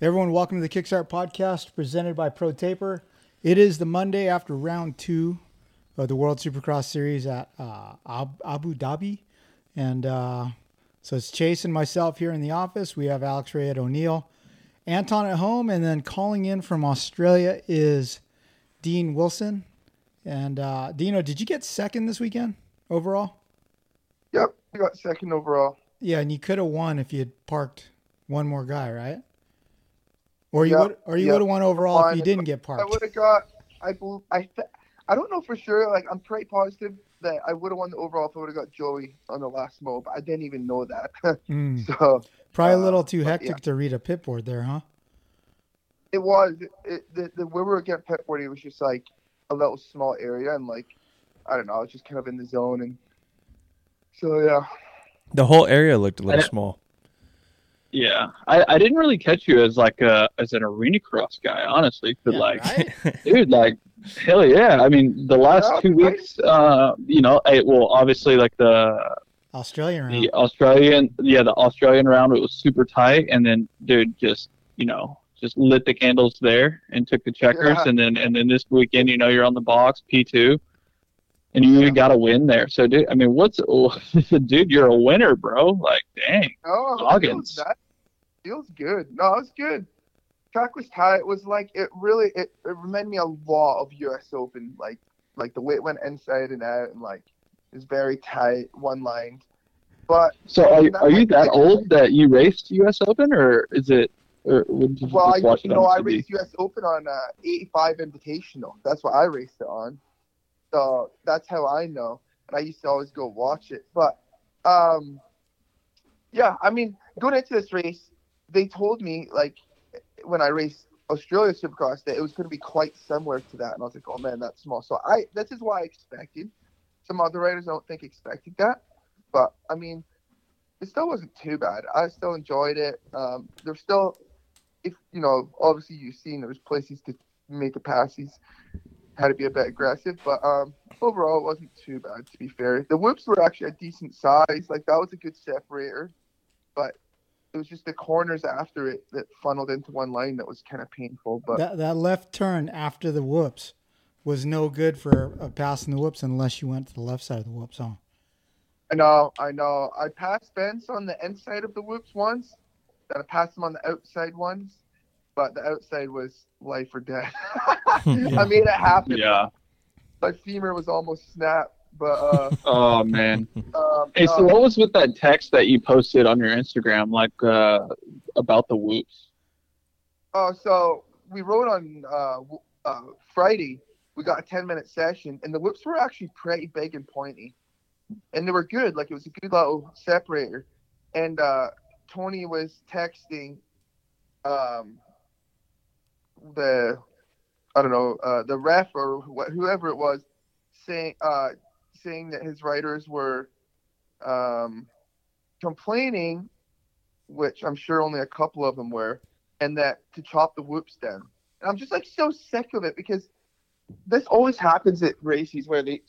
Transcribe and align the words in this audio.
Everyone, 0.00 0.30
welcome 0.30 0.58
to 0.58 0.62
the 0.62 0.68
Kickstart 0.68 1.08
Podcast 1.08 1.74
presented 1.74 2.14
by 2.14 2.28
Pro 2.28 2.52
Taper. 2.52 3.02
It 3.42 3.58
is 3.58 3.78
the 3.78 3.84
Monday 3.84 4.28
after 4.28 4.56
round 4.56 4.96
two 4.96 5.40
of 5.96 6.06
the 6.06 6.14
World 6.14 6.38
Supercross 6.38 6.84
Series 6.84 7.26
at 7.26 7.50
uh, 7.58 7.96
Abu 8.06 8.74
Dhabi. 8.74 9.18
And 9.74 10.06
uh, 10.06 10.46
so 11.02 11.16
it's 11.16 11.32
Chase 11.32 11.64
and 11.64 11.74
myself 11.74 12.20
here 12.20 12.30
in 12.30 12.40
the 12.40 12.52
office. 12.52 12.96
We 12.96 13.06
have 13.06 13.24
Alex 13.24 13.52
Ray 13.56 13.70
at 13.70 13.76
O'Neill, 13.76 14.30
Anton 14.86 15.26
at 15.26 15.38
home, 15.38 15.68
and 15.68 15.82
then 15.82 16.02
calling 16.02 16.44
in 16.44 16.62
from 16.62 16.84
Australia 16.84 17.60
is 17.66 18.20
Dean 18.82 19.14
Wilson. 19.14 19.64
And 20.24 20.60
uh, 20.60 20.92
Deano, 20.94 21.24
did 21.24 21.40
you 21.40 21.46
get 21.46 21.64
second 21.64 22.06
this 22.06 22.20
weekend 22.20 22.54
overall? 22.88 23.40
Yep, 24.30 24.54
I 24.76 24.78
got 24.78 24.96
second 24.96 25.32
overall. 25.32 25.76
Yeah, 25.98 26.20
and 26.20 26.30
you 26.30 26.38
could 26.38 26.58
have 26.58 26.68
won 26.68 27.00
if 27.00 27.12
you 27.12 27.18
had 27.18 27.46
parked 27.46 27.90
one 28.28 28.46
more 28.46 28.64
guy, 28.64 28.92
right? 28.92 29.22
Or 30.52 30.64
you 30.64 30.72
yep, 30.72 30.80
would, 30.80 30.96
or 31.04 31.16
you 31.16 31.26
yep. 31.26 31.34
would 31.34 31.42
have 31.42 31.48
won 31.48 31.62
overall 31.62 32.08
if 32.08 32.16
you 32.16 32.22
didn't 32.22 32.44
get 32.44 32.62
parked. 32.62 32.82
I 32.82 32.86
would 32.86 33.02
have 33.02 33.14
got. 33.14 33.48
I 33.82 33.92
believe. 33.92 34.22
I. 34.30 34.42
Th- 34.42 34.68
I 35.08 35.14
don't 35.14 35.30
know 35.30 35.40
for 35.40 35.56
sure. 35.56 35.90
Like 35.90 36.04
I'm 36.10 36.20
pretty 36.20 36.44
positive 36.44 36.94
that 37.22 37.40
I 37.46 37.52
would 37.52 37.72
have 37.72 37.78
won 37.78 37.90
the 37.90 37.96
overall 37.96 38.28
if 38.28 38.36
I 38.36 38.40
would 38.40 38.48
have 38.48 38.56
got 38.56 38.70
Joey 38.70 39.16
on 39.28 39.40
the 39.40 39.48
last 39.48 39.82
mow, 39.82 40.00
but 40.00 40.12
I 40.16 40.20
didn't 40.20 40.42
even 40.42 40.66
know 40.66 40.84
that. 40.84 41.10
mm. 41.48 41.84
So 41.86 42.22
probably 42.52 42.74
uh, 42.74 42.78
a 42.78 42.84
little 42.84 43.04
too 43.04 43.22
hectic 43.22 43.48
yeah. 43.48 43.56
to 43.56 43.74
read 43.74 43.92
a 43.92 43.98
pit 43.98 44.22
board 44.22 44.44
there, 44.44 44.62
huh? 44.62 44.80
It 46.12 46.18
was. 46.18 46.54
It, 46.84 47.14
the 47.14 47.30
the 47.36 47.46
where 47.46 47.64
we 47.64 47.70
were 47.70 47.82
getting 47.82 48.02
pit 48.02 48.26
board, 48.26 48.42
it 48.42 48.48
was 48.48 48.60
just 48.60 48.80
like 48.80 49.04
a 49.50 49.54
little 49.54 49.76
small 49.76 50.16
area, 50.20 50.54
and 50.54 50.66
like 50.66 50.86
I 51.46 51.56
don't 51.56 51.66
know, 51.66 51.74
I 51.74 51.80
was 51.80 51.90
just 51.90 52.04
kind 52.04 52.18
of 52.18 52.28
in 52.28 52.36
the 52.36 52.44
zone, 52.44 52.82
and 52.82 52.98
so 54.14 54.40
yeah. 54.40 54.60
The 55.34 55.46
whole 55.46 55.66
area 55.66 55.98
looked 55.98 56.20
a 56.20 56.22
little 56.22 56.42
small. 56.42 56.78
Yeah, 57.90 58.28
I, 58.46 58.64
I 58.68 58.78
didn't 58.78 58.98
really 58.98 59.16
catch 59.16 59.48
you 59.48 59.62
as 59.62 59.76
like 59.76 60.00
a 60.02 60.28
as 60.38 60.52
an 60.52 60.62
arena 60.62 61.00
cross 61.00 61.40
guy, 61.42 61.64
honestly. 61.64 62.16
But 62.22 62.34
yeah, 62.34 62.40
like, 62.40 62.64
right? 62.64 63.16
dude, 63.24 63.50
like, 63.50 63.78
hell 64.24 64.44
yeah! 64.44 64.82
I 64.82 64.88
mean, 64.90 65.26
the 65.26 65.38
last 65.38 65.70
yeah, 65.74 65.80
two 65.80 65.96
right? 65.96 66.12
weeks, 66.12 66.38
uh, 66.40 66.94
you 67.06 67.22
know, 67.22 67.40
it, 67.46 67.64
well, 67.64 67.86
obviously, 67.86 68.36
like 68.36 68.54
the 68.58 69.16
Australian 69.54 70.04
round, 70.04 70.22
the 70.22 70.30
Australian, 70.32 71.14
yeah, 71.22 71.42
the 71.42 71.54
Australian 71.54 72.06
round, 72.06 72.36
it 72.36 72.40
was 72.40 72.52
super 72.52 72.84
tight, 72.84 73.28
and 73.30 73.44
then, 73.44 73.66
dude, 73.86 74.16
just 74.18 74.50
you 74.76 74.84
know, 74.84 75.18
just 75.40 75.56
lit 75.56 75.86
the 75.86 75.94
candles 75.94 76.38
there 76.42 76.82
and 76.90 77.08
took 77.08 77.24
the 77.24 77.32
checkers, 77.32 77.78
yeah. 77.78 77.88
and 77.88 77.98
then 77.98 78.18
and 78.18 78.36
then 78.36 78.48
this 78.48 78.66
weekend, 78.68 79.08
you 79.08 79.16
know, 79.16 79.28
you're 79.28 79.44
on 79.44 79.54
the 79.54 79.62
box 79.62 80.02
P 80.08 80.24
two, 80.24 80.60
and 81.54 81.64
you 81.64 81.80
yeah. 81.80 81.90
got 81.90 82.08
to 82.08 82.18
win 82.18 82.46
there. 82.46 82.68
So, 82.68 82.86
dude, 82.86 83.06
I 83.10 83.14
mean, 83.14 83.32
what's 83.32 83.58
dude? 84.46 84.70
You're 84.70 84.86
a 84.86 84.96
winner, 84.96 85.34
bro. 85.34 85.70
Like, 85.70 86.04
dang, 86.16 86.54
oh, 86.64 86.96
Goggins. 86.98 87.56
That 87.56 87.76
feels 88.44 88.68
good. 88.76 89.06
No, 89.12 89.34
it 89.34 89.38
was 89.38 89.52
good. 89.56 89.86
Track 90.52 90.76
was 90.76 90.88
tight. 90.88 91.18
It 91.18 91.26
was 91.26 91.44
like 91.44 91.70
it 91.74 91.88
really 91.94 92.32
it, 92.34 92.52
it 92.64 92.76
reminded 92.76 93.08
me 93.08 93.18
a 93.18 93.24
lot 93.24 93.82
of 93.82 93.92
U.S. 93.92 94.28
Open, 94.32 94.74
like 94.78 94.98
like 95.36 95.54
the 95.54 95.60
way 95.60 95.74
it 95.74 95.82
went 95.82 95.98
inside 96.04 96.50
and 96.50 96.62
out, 96.62 96.90
and 96.90 97.00
like 97.00 97.22
it's 97.72 97.84
very 97.84 98.16
tight, 98.16 98.68
one 98.74 99.02
lined. 99.02 99.42
But 100.06 100.34
so 100.46 100.72
are 100.72 100.82
you, 100.82 100.90
are 100.94 101.10
you 101.10 101.26
that 101.26 101.50
old 101.50 101.90
that 101.90 102.12
you 102.12 102.28
raced 102.28 102.70
U.S. 102.70 102.98
Open, 103.06 103.32
or 103.32 103.68
is 103.72 103.90
it? 103.90 104.10
Or 104.44 104.64
well, 104.68 105.34
I, 105.34 105.56
you 105.62 105.68
know, 105.68 105.84
I 105.84 105.98
raced 105.98 106.30
U.S. 106.30 106.54
Open 106.58 106.82
on 106.82 107.06
uh, 107.06 107.32
85 107.44 107.96
Invitational. 107.98 108.74
That's 108.82 109.04
what 109.04 109.10
I 109.10 109.24
raced 109.24 109.60
it 109.60 109.64
on. 109.64 109.98
So 110.70 111.12
that's 111.24 111.48
how 111.48 111.66
I 111.66 111.86
know. 111.86 112.20
And 112.48 112.56
I 112.56 112.60
used 112.60 112.82
to 112.82 112.88
always 112.88 113.10
go 113.10 113.26
watch 113.26 113.70
it. 113.70 113.86
But 113.94 114.18
um, 114.64 115.20
yeah, 116.32 116.56
I 116.62 116.70
mean, 116.70 116.96
going 117.20 117.34
into 117.34 117.54
this 117.54 117.72
race, 117.72 118.10
they 118.48 118.66
told 118.66 119.00
me 119.00 119.28
like 119.32 119.56
when 120.24 120.42
I 120.42 120.48
raced 120.48 120.86
Australia 121.10 121.54
Supercross 121.54 122.04
that 122.04 122.16
it 122.16 122.20
was 122.20 122.32
going 122.32 122.44
to 122.44 122.50
be 122.50 122.58
quite 122.58 122.96
similar 122.96 123.40
to 123.40 123.56
that, 123.56 123.74
and 123.74 123.82
I 123.82 123.84
was 123.84 123.94
like, 123.94 124.08
oh 124.08 124.18
man, 124.18 124.38
that's 124.40 124.62
small. 124.62 124.82
So 124.82 124.98
I 125.04 125.24
this 125.34 125.52
is 125.52 125.60
why 125.60 125.80
I 125.80 125.84
expected. 125.84 126.50
Some 127.04 127.20
other 127.20 127.40
riders 127.40 127.66
I 127.66 127.72
don't 127.72 127.86
think 127.86 128.02
expected 128.02 128.54
that, 128.58 128.82
but 129.32 129.54
I 129.70 129.74
mean, 129.74 130.04
it 130.80 130.88
still 130.88 131.08
wasn't 131.08 131.34
too 131.34 131.56
bad. 131.56 131.84
I 131.94 132.08
still 132.08 132.34
enjoyed 132.34 132.76
it. 132.76 133.00
Um, 133.14 133.48
there's 133.64 133.80
still, 133.80 134.18
if 134.84 134.92
you 135.12 135.20
know, 135.20 135.50
obviously 135.60 135.96
you've 135.96 136.16
seen 136.16 136.40
there 136.40 136.48
was 136.48 136.58
places 136.58 137.00
to 137.06 137.14
make 137.48 137.72
the 137.72 137.80
passes 137.80 138.38
had 139.18 139.28
to 139.28 139.34
be 139.34 139.44
a 139.44 139.50
bit 139.50 139.66
aggressive, 139.66 140.18
but 140.24 140.42
um, 140.44 140.72
overall 141.02 141.38
it 141.38 141.44
wasn't 141.44 141.70
too 141.84 142.00
bad. 142.00 142.26
To 142.30 142.38
be 142.38 142.48
fair, 142.48 142.86
the 142.88 142.96
whoops 142.96 143.26
were 143.26 143.42
actually 143.42 143.68
a 143.68 143.72
decent 143.72 144.14
size. 144.14 144.66
Like 144.68 144.86
that 144.86 144.96
was 144.96 145.12
a 145.12 145.16
good 145.16 145.36
separator, 145.36 146.12
but 146.74 146.92
it 147.52 147.58
was 147.58 147.66
just 147.66 147.84
the 147.84 147.92
corners 147.92 148.44
after 148.44 148.88
it 148.88 149.04
that 149.12 149.26
funneled 149.42 149.70
into 149.70 149.90
one 149.90 150.12
line 150.12 150.36
that 150.36 150.46
was 150.46 150.62
kind 150.68 150.82
of 150.82 150.90
painful. 150.90 151.42
But 151.46 151.58
that, 151.58 151.78
that 151.78 151.96
left 151.96 152.32
turn 152.32 152.68
after 152.68 153.10
the 153.10 153.22
whoops 153.22 153.74
was 154.24 154.44
no 154.44 154.68
good 154.68 154.98
for 154.98 155.32
uh, 155.40 155.48
passing 155.48 155.94
the 155.94 156.00
whoops 156.00 156.22
unless 156.22 156.62
you 156.62 156.68
went 156.68 156.88
to 156.88 156.94
the 156.94 157.00
left 157.00 157.24
side 157.24 157.38
of 157.38 157.44
the 157.44 157.50
whoops. 157.50 157.78
Huh? 157.78 157.92
I 158.92 158.94
know, 158.94 159.32
I 159.38 159.52
know. 159.52 159.90
I 159.98 160.08
passed 160.08 160.54
Benz 160.54 160.88
on 160.88 161.06
the 161.06 161.16
inside 161.24 161.64
of 161.64 161.74
the 161.74 161.82
whoops 161.82 162.14
once, 162.14 162.54
and 163.12 163.22
I 163.22 163.26
passed 163.26 163.56
him 163.56 163.64
on 163.64 163.74
the 163.74 163.88
outside 163.88 164.36
ones, 164.36 164.72
but 165.34 165.54
the 165.54 165.62
outside 165.62 166.08
was 166.08 166.46
life 166.60 166.88
or 166.94 167.00
death. 167.00 167.32
I 168.06 168.44
made 168.44 168.64
it 168.64 168.68
happen. 168.68 169.16
Yeah. 169.16 169.48
My 170.20 170.32
femur 170.32 170.74
was 170.74 170.88
almost 170.88 171.32
snapped, 171.32 171.74
but 171.98 172.12
uh, 172.12 172.50
oh 172.64 173.04
man. 173.04 173.46
Um, 173.74 174.12
hey, 174.14 174.26
so 174.26 174.38
uh, 174.38 174.42
what 174.42 174.62
was 174.62 174.76
with 174.76 174.92
that 174.92 175.16
text 175.16 175.52
that 175.52 175.68
you 175.68 175.80
posted 175.80 176.26
on 176.26 176.38
your 176.38 176.48
Instagram, 176.48 177.10
like 177.12 177.32
uh, 177.42 177.86
about 178.36 178.66
the 178.68 178.76
whoops? 178.76 179.28
Oh, 180.34 180.52
so 180.52 181.04
we 181.30 181.42
wrote 181.42 181.68
on 181.68 182.04
uh, 182.10 182.40
uh, 182.84 183.00
Friday. 183.34 183.80
We 184.16 184.24
got 184.24 184.40
a 184.40 184.42
ten 184.42 184.66
minute 184.66 184.88
session, 184.88 185.38
and 185.42 185.54
the 185.54 185.60
whoops 185.60 185.86
were 185.86 185.96
actually 185.96 186.30
pretty 186.34 186.66
big 186.66 186.94
and 186.94 187.06
pointy, 187.06 187.54
and 188.32 188.46
they 188.46 188.52
were 188.52 188.64
good. 188.64 188.96
Like 188.96 189.10
it 189.10 189.14
was 189.14 189.26
a 189.26 189.30
good 189.40 189.52
little 189.52 189.92
separator. 189.94 190.66
And 191.14 191.40
uh, 191.40 191.68
Tony 192.08 192.46
was 192.46 192.82
texting 192.90 193.56
um, 194.44 194.98
the 196.54 196.98
I 197.78 197.82
don't 197.82 197.92
know 197.92 198.16
uh, 198.24 198.42
the 198.42 198.58
ref 198.58 198.88
or 198.94 199.22
wh- 199.22 199.52
whoever 199.52 199.88
it 199.88 199.96
was 199.96 200.24
saying 200.84 201.14
uh, 201.20 201.50
saying 202.02 202.30
that 202.30 202.42
his 202.42 202.62
writers 202.62 203.06
were 203.08 203.50
um, 204.24 204.86
complaining, 205.60 206.48
which 207.28 207.62
I'm 207.64 207.76
sure 207.76 208.02
only 208.02 208.20
a 208.20 208.26
couple 208.26 208.64
of 208.64 208.74
them 208.74 208.90
were, 208.90 209.20
and 209.60 209.78
that 209.78 210.00
to 210.14 210.22
chop 210.22 210.56
the 210.56 210.62
whoops 210.62 210.96
down. 211.00 211.22
And 211.60 211.70
I'm 211.70 211.76
just 211.76 211.92
like 211.92 212.04
so 212.04 212.32
sick 212.32 212.70
of 212.74 212.82
it 212.84 212.96
because 212.96 213.28
this 214.06 214.26
always 214.26 214.58
happens 214.58 215.02
at 215.02 215.14
races 215.22 215.68
where 215.68 215.82
they 215.82 216.02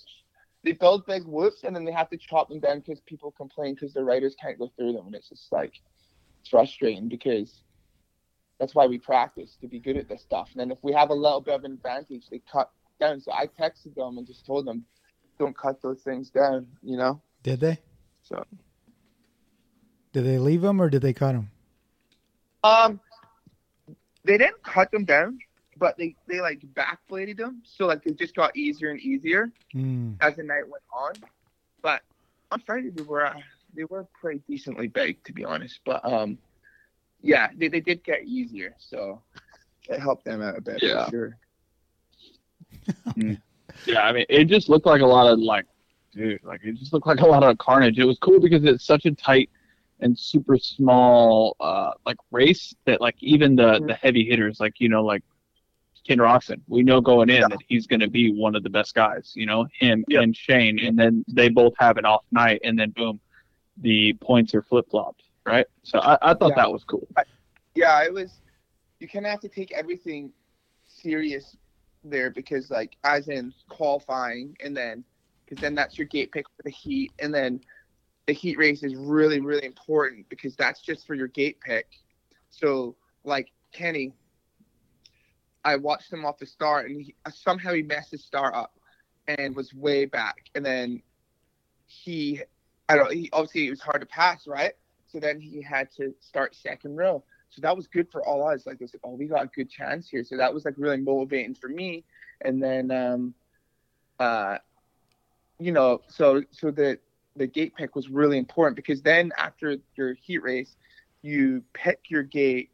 they 0.64 0.72
build 0.72 1.06
big 1.06 1.24
whoops 1.24 1.64
and 1.64 1.76
then 1.76 1.86
they 1.86 1.92
have 1.92 2.10
to 2.10 2.18
chop 2.18 2.50
them 2.50 2.60
down 2.60 2.80
because 2.80 3.00
people 3.02 3.32
complain 3.32 3.76
because 3.76 3.94
the 3.94 4.04
riders 4.04 4.36
can't 4.42 4.58
go 4.58 4.72
through 4.76 4.94
them, 4.94 5.06
and 5.06 5.16
it's 5.16 5.30
just 5.30 5.52
like 5.52 5.74
it's 6.42 6.50
frustrating 6.50 7.08
because 7.08 7.62
that's 8.60 8.76
why 8.76 8.86
we 8.86 8.98
practice 8.98 9.58
to 9.62 9.68
be 9.68 9.80
good 9.80 9.98
at 9.98 10.10
this 10.10 10.22
stuff. 10.22 10.50
And 10.52 10.60
then 10.60 10.72
if 10.72 10.78
we 10.82 10.92
have 10.94 11.10
a 11.10 11.14
little 11.14 11.42
bit 11.42 11.56
of 11.56 11.64
an 11.64 11.72
advantage, 11.72 12.26
they 12.30 12.42
cut 12.52 12.70
down. 13.00 13.22
So 13.22 13.32
I 13.32 13.48
texted 13.48 13.96
them 13.96 14.18
and 14.18 14.28
just 14.28 14.46
told 14.46 14.66
them, 14.66 14.86
don't 15.40 15.58
cut 15.58 15.82
those 15.82 16.02
things 16.02 16.30
down, 16.30 16.68
you 16.84 16.98
know? 16.98 17.22
Did 17.42 17.62
they? 17.62 17.80
So. 18.22 18.44
Did 20.12 20.26
they 20.26 20.38
leave 20.38 20.62
them 20.62 20.82
or 20.82 20.90
did 20.90 21.02
they 21.02 21.14
cut 21.14 21.32
them? 21.32 21.50
Um, 22.64 23.00
they 24.26 24.38
didn't 24.38 24.62
cut 24.62 24.92
them 24.92 25.06
down, 25.06 25.40
but 25.78 25.98
they, 25.98 26.16
they 26.28 26.42
like 26.42 26.62
backbladed 26.74 27.38
them. 27.38 27.62
So 27.64 27.86
like 27.86 28.06
it 28.06 28.20
just 28.20 28.36
got 28.36 28.58
easier 28.58 28.90
and 28.90 29.00
easier 29.00 29.50
mm. 29.74 30.16
as 30.20 30.36
the 30.36 30.44
night 30.44 30.68
went 30.68 30.84
on. 30.94 31.14
But 31.82 32.02
on 32.52 32.62
Friday 32.66 32.90
they 32.90 33.04
were, 33.04 33.26
uh, 33.26 33.40
they 33.74 33.86
were 33.86 34.06
pretty 34.20 34.42
decently 34.50 34.88
baked 34.88 35.28
to 35.28 35.34
be 35.34 35.46
honest. 35.46 35.80
But, 35.86 36.04
um, 36.04 36.38
yeah, 37.22 37.50
they, 37.58 37.68
they 37.68 37.80
did 37.82 38.04
get 38.04 38.24
easier, 38.26 38.76
so 38.80 39.22
it 39.90 40.00
helped 40.00 40.26
them 40.26 40.42
out 40.42 40.58
a 40.58 40.62
bit 40.62 40.80
yeah. 40.82 41.06
for 41.06 41.12
sure. 41.12 41.38
mm. 43.18 43.42
Yeah, 43.86 44.02
I 44.02 44.12
mean, 44.12 44.26
it 44.30 44.46
just 44.46 44.68
looked 44.68 44.86
like 44.88 45.02
a 45.02 45.06
lot 45.06 45.32
of 45.32 45.40
like, 45.40 45.66
dude, 46.12 46.44
like 46.44 46.62
it 46.64 46.74
just 46.76 46.92
looked 46.92 47.08
like 47.08 47.20
a 47.22 47.26
lot 47.26 47.44
of 47.44 47.58
carnage. 47.60 47.98
It 48.00 48.04
was 48.04 48.18
cool 48.20 48.40
because 48.40 48.64
it's 48.66 48.84
such 48.86 49.06
a 49.06 49.12
tight 49.12 49.50
and 50.02 50.18
super 50.18 50.58
small 50.58 51.56
uh, 51.60 51.92
like 52.06 52.18
race 52.32 52.74
that 52.86 53.00
like 53.00 53.16
even 53.20 53.56
the 53.56 53.80
Mhm. 53.80 53.88
the 53.88 53.94
heavy 53.94 54.26
hitters 54.26 54.60
like 54.60 54.80
you 54.80 54.90
know 54.90 55.04
like 55.06 55.24
Ken 56.06 56.18
Roczen, 56.18 56.62
we 56.68 56.82
know 56.84 57.00
going 57.00 57.30
in 57.30 57.42
Yeah. 57.42 57.48
that 57.50 57.60
he's 57.68 57.86
going 57.86 58.00
to 58.00 58.10
be 58.10 58.32
one 58.34 58.56
of 58.56 58.64
the 58.64 58.70
best 58.70 58.96
guys. 58.96 59.32
You 59.36 59.46
know 59.46 59.68
him 59.80 60.04
Yeah. 60.10 60.22
and 60.22 60.36
Shane, 60.36 60.80
and 60.80 60.98
then 60.98 61.24
they 61.28 61.48
both 61.50 61.74
have 61.78 61.98
an 61.98 62.06
off 62.06 62.26
night, 62.32 62.60
and 62.64 62.78
then 62.78 62.90
boom, 62.92 63.20
the 63.78 64.14
points 64.14 64.54
are 64.56 64.64
flip 64.64 64.90
flopped. 64.90 65.24
Right. 65.50 65.66
So 65.84 66.00
I, 66.00 66.18
I 66.22 66.34
thought 66.36 66.50
Yeah. 66.50 66.56
that 66.58 66.72
was 66.72 66.84
cool. 66.84 67.08
yeah, 67.76 68.04
it 68.04 68.14
was. 68.14 68.42
You 69.00 69.08
kind 69.08 69.26
of 69.26 69.32
have 69.32 69.40
to 69.42 69.50
take 69.50 69.72
everything 69.72 70.32
serious 70.86 71.56
there 72.04 72.30
because, 72.30 72.70
like, 72.70 72.98
as 73.04 73.30
in 73.30 73.54
qualifying, 73.70 74.56
and 74.64 74.76
then 74.76 75.04
because 75.46 75.60
then 75.62 75.74
that's 75.74 75.98
your 75.98 76.06
gate 76.08 76.32
pick 76.32 76.46
for 76.56 76.62
the 76.64 76.70
heat, 76.70 77.12
and 77.20 77.34
then 77.34 77.62
the 78.28 78.34
heat 78.34 78.58
race 78.60 78.84
is 78.84 78.96
really, 78.96 79.40
really 79.40 79.66
important 79.66 80.30
because 80.30 80.56
that's 80.56 80.82
just 80.82 81.08
for 81.08 81.16
your 81.16 81.28
gate 81.30 81.60
pick. 81.62 81.88
So, 82.52 82.96
like 83.24 83.52
Kenny, 83.72 84.14
I 85.66 85.78
watched 85.78 86.14
him 86.14 86.26
off 86.26 86.38
the 86.38 86.46
start, 86.46 86.90
and 86.90 87.02
he, 87.02 87.16
somehow 87.34 87.74
he 87.74 87.82
messed 87.82 88.12
his 88.12 88.24
start 88.24 88.54
up 88.54 88.74
and 89.28 89.56
was 89.56 89.74
way 89.74 90.06
back, 90.06 90.50
and 90.54 90.64
then 90.64 91.02
he, 91.88 92.42
I 92.88 92.98
don't, 92.98 93.12
he 93.12 93.30
obviously 93.34 93.66
it 93.68 93.72
was 93.72 93.82
hard 93.82 94.02
to 94.02 94.08
pass, 94.08 94.46
right? 94.46 94.74
So 95.12 95.20
then 95.20 95.40
he 95.40 95.62
had 95.62 95.92
to 95.98 96.14
start 96.20 96.56
second 96.56 96.96
row. 96.96 97.24
So 97.50 97.62
that 97.62 97.76
was 97.76 97.88
good 97.88 98.12
for 98.12 98.24
all 98.28 98.48
us. 98.48 98.68
Like, 98.68 98.76
it 98.76 98.82
was 98.82 98.94
like, 98.94 99.02
oh, 99.04 99.16
we 99.16 99.26
got 99.26 99.44
a 99.44 99.48
good 99.48 99.70
chance 99.70 100.08
here. 100.08 100.24
So 100.24 100.38
that 100.38 100.54
was 100.54 100.66
like 100.66 100.76
really 100.78 100.98
motivating 100.98 101.56
for 101.56 101.68
me. 101.68 102.04
And 102.42 102.62
then, 102.62 102.92
um, 102.92 103.34
uh, 104.20 104.58
you 105.60 105.72
know, 105.72 106.02
so 106.08 106.44
so 106.52 106.72
the 106.72 107.00
the 107.36 107.48
gate 107.48 107.76
pick 107.76 107.96
was 107.96 108.10
really 108.10 108.38
important 108.38 108.76
because 108.76 109.02
then 109.02 109.32
after 109.38 109.78
your 109.96 110.14
heat 110.14 110.44
race, 110.44 110.76
you 111.22 111.64
pick 111.74 112.02
your 112.10 112.24
gate 112.24 112.70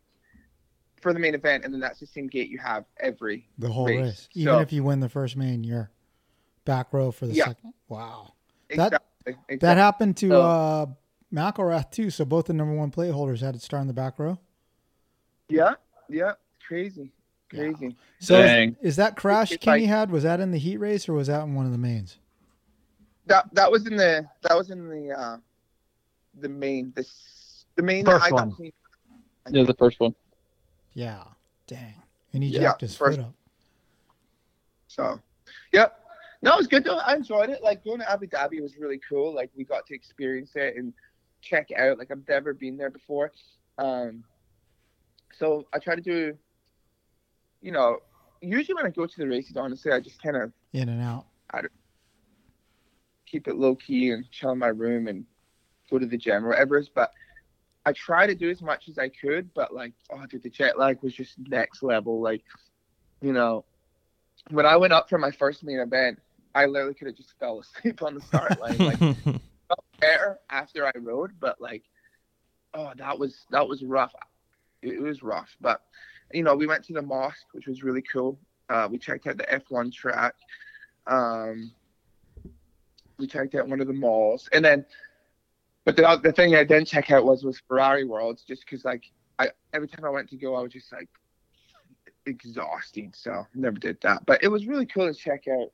for 1.01 1.13
the 1.13 1.19
main 1.19 1.35
event, 1.35 1.63
and 1.63 1.73
then 1.73 1.79
that's 1.79 1.99
the 1.99 2.07
same 2.07 2.27
gate 2.27 2.49
you 2.49 2.57
have 2.57 2.83
every. 2.99 3.47
The 3.59 3.69
whole 3.69 3.87
race. 3.87 4.01
race. 4.01 4.29
Even 4.33 4.53
So- 4.55 4.59
if 4.59 4.73
you 4.73 4.83
win 4.83 4.99
the 4.99 5.09
first 5.09 5.37
main, 5.37 5.63
you're 5.63 5.89
back 6.65 6.91
row 6.93 7.11
for 7.11 7.27
the 7.27 7.33
Yeah. 7.33 7.45
second. 7.45 7.73
Wow. 7.87 8.33
That- 8.69 8.73
Exactly. 8.93 8.99
exactly. 9.27 9.57
That 9.57 9.77
happened 9.77 10.17
to 10.17 10.29
So- 10.29 10.41
uh, 10.41 10.85
McElrath 11.35 11.91
too. 11.91 12.09
So 12.09 12.25
both 12.25 12.45
the 12.45 12.53
number 12.53 12.73
one 12.73 12.89
plate 12.91 13.11
holders 13.11 13.41
had 13.41 13.53
to 13.53 13.59
start 13.59 13.81
in 13.81 13.87
the 13.87 13.93
back 13.93 14.17
row. 14.17 14.39
Yeah, 15.49 15.75
yeah, 16.09 16.33
crazy, 16.65 17.11
Yeah. 17.51 17.59
crazy. 17.59 17.95
So 18.19 18.39
is, 18.39 18.45
Dang. 18.49 18.75
is 18.81 18.95
that 18.95 19.15
crash 19.15 19.51
It's 19.51 19.63
Kenny 19.63 19.81
like- 19.81 19.89
had? 19.89 20.11
Was 20.11 20.23
that 20.23 20.39
in 20.39 20.51
the 20.51 20.57
heat 20.57 20.77
race 20.77 21.07
or 21.09 21.13
was 21.13 21.27
that 21.27 21.43
in 21.43 21.53
one 21.53 21.65
of 21.65 21.71
the 21.71 21.77
mains? 21.77 22.17
That 23.27 23.53
that 23.53 23.71
was 23.71 23.85
in 23.87 23.95
the 23.97 24.27
that 24.43 24.55
was 24.55 24.69
in 24.71 24.87
the 24.87 25.11
uh 25.11 25.37
the 26.39 26.49
main 26.49 26.93
this 26.95 27.65
the 27.75 27.83
main 27.83 28.05
First 28.05 28.23
that 28.23 28.31
I 28.31 28.33
one. 28.33 28.51
clean. 28.51 28.73
Yeah, 29.49 29.63
the 29.63 29.73
first 29.73 29.99
one. 29.99 30.15
Yeah. 30.93 31.23
Dang. 31.67 31.95
And 32.33 32.43
he 32.43 32.49
Yeah, 32.49 32.61
jacked 32.61 32.81
his 32.81 32.95
first- 32.95 33.17
foot 33.17 33.25
up. 33.25 33.33
So, 34.87 35.19
yep. 35.73 35.99
No, 36.41 36.53
it 36.53 36.57
was 36.57 36.67
good 36.67 36.83
though. 36.83 36.97
I 36.97 37.15
enjoyed 37.15 37.49
it. 37.49 37.61
Like 37.63 37.83
going 37.83 37.99
to 37.99 38.09
Abu 38.11 38.27
Dhabi 38.27 38.61
was 38.61 38.77
really 38.77 38.99
cool. 39.09 39.33
Like 39.33 39.49
we 39.55 39.63
got 39.63 39.85
to 39.87 39.95
experience 39.95 40.51
it 40.55 40.75
and 40.77 40.93
check 41.45 41.71
it 41.71 41.77
out. 41.77 41.97
Like 41.97 42.11
I've 42.11 42.27
never 42.27 42.53
been 42.53 42.77
there 42.77 42.89
before. 42.89 43.31
Um, 43.77 44.23
so 45.37 45.65
I 45.73 45.79
try 45.79 45.95
to 45.95 46.01
do, 46.01 46.37
you 47.61 47.71
know, 47.71 47.99
usually 48.41 48.75
when 48.75 48.85
I 48.85 48.89
go 48.89 49.05
to 49.05 49.17
the 49.17 49.27
races, 49.27 49.55
honestly, 49.57 49.91
I 49.91 49.99
just 49.99 50.21
kind 50.21 50.35
of 50.35 50.51
In 50.73 50.89
and 50.89 51.01
out. 51.01 51.25
I 51.53 51.61
keep 53.25 53.47
it 53.47 53.55
low 53.55 53.75
key 53.75 54.11
and 54.11 54.29
chill 54.31 54.51
in 54.51 54.59
my 54.59 54.67
room 54.67 55.07
and 55.07 55.25
go 55.89 55.99
to 55.99 56.05
the 56.05 56.17
gym 56.17 56.45
or 56.45 56.49
whatever. 56.49 56.83
But 56.93 57.11
I 57.85 57.93
try 57.93 58.25
to 58.27 58.35
do 58.35 58.49
as 58.49 58.61
much 58.61 58.87
as 58.89 58.97
I 58.97 59.09
could. 59.09 59.53
But 59.53 59.73
like, 59.73 59.93
oh, 60.09 60.25
dude, 60.25 60.43
the 60.43 60.49
jet 60.49 60.77
lag 60.77 61.01
was 61.01 61.13
just 61.13 61.37
next 61.37 61.83
level. 61.83 62.21
Like, 62.21 62.43
you 63.21 63.33
know, 63.33 63.65
when 64.49 64.65
I 64.65 64.77
went 64.77 64.93
up 64.93 65.09
for 65.09 65.17
my 65.17 65.31
first 65.31 65.63
main 65.63 65.79
event, 65.79 66.19
I 66.53 66.65
literally 66.65 66.93
could 66.93 67.07
have 67.07 67.17
just 67.17 67.37
fell 67.39 67.59
asleep 67.59 68.01
on 68.01 68.15
the 68.15 68.21
start 68.21 68.59
line. 68.59 68.77
Like, 68.77 69.41
better 70.05 70.39
after 70.49 70.85
I 70.85 70.91
rode, 70.95 71.31
but 71.39 71.59
like, 71.59 71.83
oh, 72.73 72.91
that 72.97 73.17
was 73.17 73.45
that 73.51 73.67
was 73.67 73.83
rough. 73.83 74.13
It, 74.81 75.01
was 75.01 75.23
rough, 75.23 75.55
but 75.61 75.81
you 76.31 76.43
know, 76.43 76.55
we 76.55 76.67
went 76.67 76.83
to 76.85 76.93
the 76.93 77.01
mosque, 77.01 77.45
which 77.53 77.67
was 77.67 77.83
really 77.83 78.03
cool. 78.03 78.37
Uh, 78.69 78.87
we 78.89 78.97
checked 78.97 79.25
out 79.27 79.37
the 79.37 79.43
F1 79.45 79.91
track. 79.91 80.35
Um, 81.07 81.71
we 83.17 83.27
checked 83.27 83.55
out 83.55 83.67
one 83.67 83.81
of 83.81 83.87
the 83.87 83.93
malls, 83.93 84.49
and 84.51 84.63
then, 84.63 84.85
but 85.85 85.95
the 85.95 86.19
the 86.21 86.31
thing 86.31 86.55
I 86.55 86.63
didn't 86.63 86.87
check 86.87 87.11
out 87.11 87.25
was 87.25 87.43
was 87.43 87.61
Ferrari 87.67 88.03
Worlds, 88.03 88.43
just 88.43 88.65
because 88.65 88.85
like 88.85 89.05
I 89.39 89.49
every 89.73 89.87
time 89.87 90.05
I 90.05 90.09
went 90.09 90.29
to 90.29 90.37
go, 90.37 90.55
I 90.55 90.61
was 90.61 90.73
just 90.73 90.91
like 90.91 91.09
exhausting, 92.25 93.11
so 93.15 93.45
never 93.55 93.77
did 93.77 93.97
that. 94.01 94.25
But 94.25 94.43
it 94.43 94.49
was 94.49 94.67
really 94.67 94.85
cool 94.85 95.11
to 95.11 95.17
check 95.17 95.47
out 95.47 95.71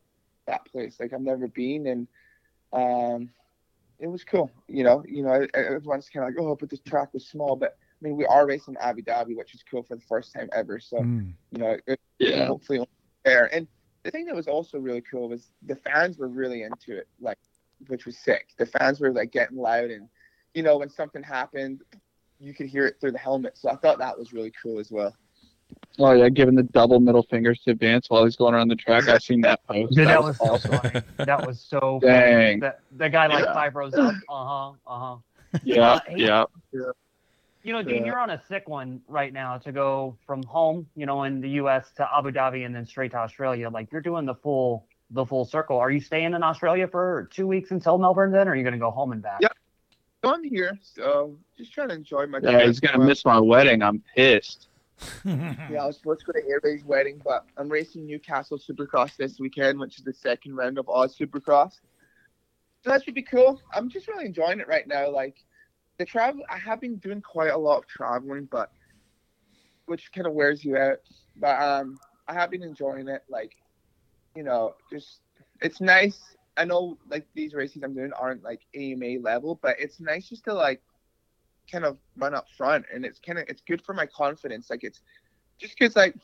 that 0.48 0.66
place. 0.66 0.98
Like 1.00 1.14
I've 1.14 1.22
never 1.22 1.48
been, 1.48 1.88
and 1.88 2.08
um, 2.74 3.30
it 4.02 4.08
was 4.08 4.24
cool. 4.24 4.52
You 4.68 4.84
know, 4.84 5.04
you 5.08 5.24
know, 5.24 5.48
everyone's 5.54 6.10
kind 6.10 6.28
of 6.28 6.34
like, 6.36 6.44
oh, 6.44 6.56
but 6.56 6.70
this 6.70 6.82
track 6.82 7.14
was 7.14 7.28
small, 7.28 7.56
but 7.56 7.78
I 7.80 8.08
mean, 8.08 8.18
we 8.18 8.26
are 8.26 8.48
racing 8.48 8.76
Abu 8.82 9.04
Dhabi, 9.04 9.38
which 9.38 9.54
is 9.54 9.64
cool 9.70 9.84
for 9.84 9.96
the 9.96 10.02
first 10.02 10.34
time 10.34 10.50
ever. 10.54 10.80
So 10.80 10.98
Mm. 10.98 11.34
you 11.52 11.60
know, 11.60 11.78
it, 11.86 12.00
Yeah. 12.18 12.46
hopefully 12.48 12.86
there. 13.24 13.54
And 13.54 13.68
the 14.04 14.12
thing 14.12 14.26
that 14.26 14.36
was 14.36 14.48
also 14.48 14.80
really 14.80 15.02
cool 15.02 15.30
was 15.30 15.52
the 15.62 15.76
fans 15.76 16.18
were 16.18 16.30
really 16.30 16.64
into 16.64 16.98
it, 16.98 17.08
like, 17.20 17.38
which 17.88 18.06
was 18.06 18.18
sick. 18.18 18.50
The 18.58 18.66
fans 18.66 19.00
were 19.00 19.12
like 19.12 19.32
getting 19.32 19.58
loud, 19.58 19.92
and 19.92 20.10
you 20.54 20.64
know, 20.64 20.78
when 20.78 20.90
something 20.90 21.22
happened, 21.24 21.82
you 22.40 22.54
could 22.54 22.68
hear 22.68 22.88
it 22.88 23.00
through 23.00 23.12
the 23.12 23.20
helmet. 23.20 23.58
So 23.58 23.70
I 23.70 23.76
thought 23.76 24.00
that 24.00 24.18
was 24.18 24.34
really 24.34 24.52
cool 24.62 24.80
as 24.80 24.92
well. 24.92 25.16
Oh 26.00 26.14
yeah, 26.14 26.30
giving 26.30 26.56
the 26.56 26.64
double 26.64 27.00
middle 27.00 27.24
fingers 27.24 27.60
to 27.68 27.76
Vance 27.76 28.10
while 28.10 28.24
he's 28.24 28.36
going 28.36 28.54
around 28.54 28.70
the 28.70 28.76
track. 28.76 29.08
I've 29.10 29.22
seen 29.22 29.42
that 29.42 29.66
post. 29.68 29.94
Dude, 29.96 30.08
that 30.08 30.24
was 30.24 30.38
so 30.38 30.46
awesome. 30.46 30.78
funny. 30.80 31.02
That 31.18 31.46
was 31.46 31.60
so 31.60 32.00
Dang. 32.04 32.60
funny. 32.62 32.72
The, 32.92 32.98
the 32.98 33.10
guy 33.10 33.28
like 33.28 33.44
Yeah. 33.46 33.54
five 33.54 33.76
rows 33.76 33.94
up. 33.94 34.14
Uh 34.30 34.46
huh. 34.46 34.72
Uh 34.88 35.00
huh. 35.00 35.16
Yeah, 35.64 36.00
Hey, 36.08 36.16
yeah. 36.18 36.46
You 37.64 37.74
know, 37.74 37.84
Dean, 37.84 37.98
Yeah. 37.98 38.06
you're 38.06 38.20
on 38.20 38.30
a 38.32 38.42
sick 38.48 38.68
one 38.70 39.02
right 39.08 39.32
now 39.34 39.58
to 39.60 39.72
go 39.72 40.18
from 40.26 40.42
home, 40.44 40.88
you 40.96 41.06
know, 41.06 41.24
in 41.24 41.42
the 41.42 41.50
U.S. 41.62 41.92
to 41.98 42.08
Abu 42.18 42.32
Dhabi 42.32 42.66
and 42.66 42.74
then 42.74 42.86
straight 42.86 43.12
to 43.12 43.18
Australia. 43.18 43.70
Like 43.70 43.92
you're 43.92 44.02
doing 44.02 44.26
the 44.26 44.36
full 44.36 44.86
the 45.12 45.26
full 45.26 45.44
circle. 45.44 45.78
Are 45.78 45.92
you 45.92 46.00
staying 46.00 46.34
in 46.34 46.42
Australia 46.42 46.88
for 46.88 47.28
two 47.34 47.46
weeks 47.46 47.72
until 47.72 47.98
Melbourne? 47.98 48.32
Then, 48.32 48.48
or 48.48 48.52
are 48.52 48.56
you 48.56 48.64
going 48.64 48.74
to 48.74 48.80
go 48.80 48.92
home 48.92 49.12
and 49.12 49.22
back? 49.22 49.40
Yeah. 49.42 49.50
So 50.24 50.34
I'm 50.34 50.44
here, 50.44 50.78
so 50.82 51.36
just 51.58 51.74
trying 51.74 51.90
to 51.90 51.96
enjoy 51.96 52.28
my. 52.28 52.40
Yeah, 52.42 52.66
he's 52.66 52.80
gonna 52.80 53.04
miss 53.04 53.26
my 53.26 53.40
wedding. 53.40 53.82
I'm 53.82 54.04
pissed. 54.16 54.68
Yeah, 55.26 55.84
I 55.84 55.86
was 55.88 55.98
supposed 55.98 56.22
to 56.22 56.26
go 56.28 56.32
to 56.34 56.48
Airways 56.48 56.84
wedding, 56.84 57.22
but 57.24 57.46
I'm 57.58 57.70
racing 57.70 58.06
Newcastle 58.06 58.58
Supercross 58.58 59.16
this 59.16 59.40
weekend, 59.40 59.80
which 59.80 59.98
is 59.98 60.04
the 60.04 60.14
second 60.14 60.56
round 60.56 60.78
of 60.78 60.90
Oz 60.90 61.18
Supercross. 61.18 61.80
So 62.84 62.90
that 62.90 63.04
should 63.04 63.16
be 63.16 63.22
cool. 63.22 63.62
I'm 63.74 63.90
just 63.90 64.08
really 64.08 64.26
enjoying 64.26 64.60
it 64.60 64.68
right 64.68 64.88
now. 64.88 65.12
Like 65.12 65.36
the 65.98 66.06
travel, 66.06 66.42
I 66.50 66.58
have 66.58 66.82
been 66.82 66.96
doing 66.98 67.22
quite 67.22 67.52
a 67.52 67.58
lot 67.58 67.78
of 67.80 67.88
traveling, 67.88 68.48
but 68.52 68.72
which 69.86 70.12
kind 70.12 70.26
of 70.26 70.34
wears 70.34 70.66
you 70.66 70.78
out. 70.78 70.98
But 71.38 71.62
um, 71.62 72.00
I 72.28 72.34
have 72.34 72.50
been 72.50 72.64
enjoying 72.64 73.08
it. 73.08 73.24
Like, 73.30 73.56
you 74.36 74.44
know, 74.44 74.76
just 74.92 75.22
it's 75.62 75.80
nice. 75.80 76.20
I 76.58 76.66
know 76.66 76.98
like 77.10 77.28
these 77.36 77.54
races 77.54 77.84
I'm 77.84 77.94
doing 77.94 78.12
aren't 78.14 78.44
like 78.44 78.62
AMA 78.76 79.20
level, 79.22 79.60
but 79.62 79.76
it's 79.80 80.00
nice 80.00 80.28
just 80.28 80.44
to 80.46 80.54
like 80.54 80.82
kind 81.72 81.86
of 81.86 81.98
run 82.18 82.34
up 82.34 82.48
front, 82.58 82.86
and 82.94 83.06
it's 83.06 83.20
kind 83.20 83.40
of 83.40 83.46
it's 83.48 83.62
good 83.62 83.82
for 83.82 83.94
my 83.94 84.06
confidence. 84.06 84.70
Like 84.70 84.84
it's 84.84 85.02
just 85.58 85.78
because 85.78 85.96
like 85.96 86.16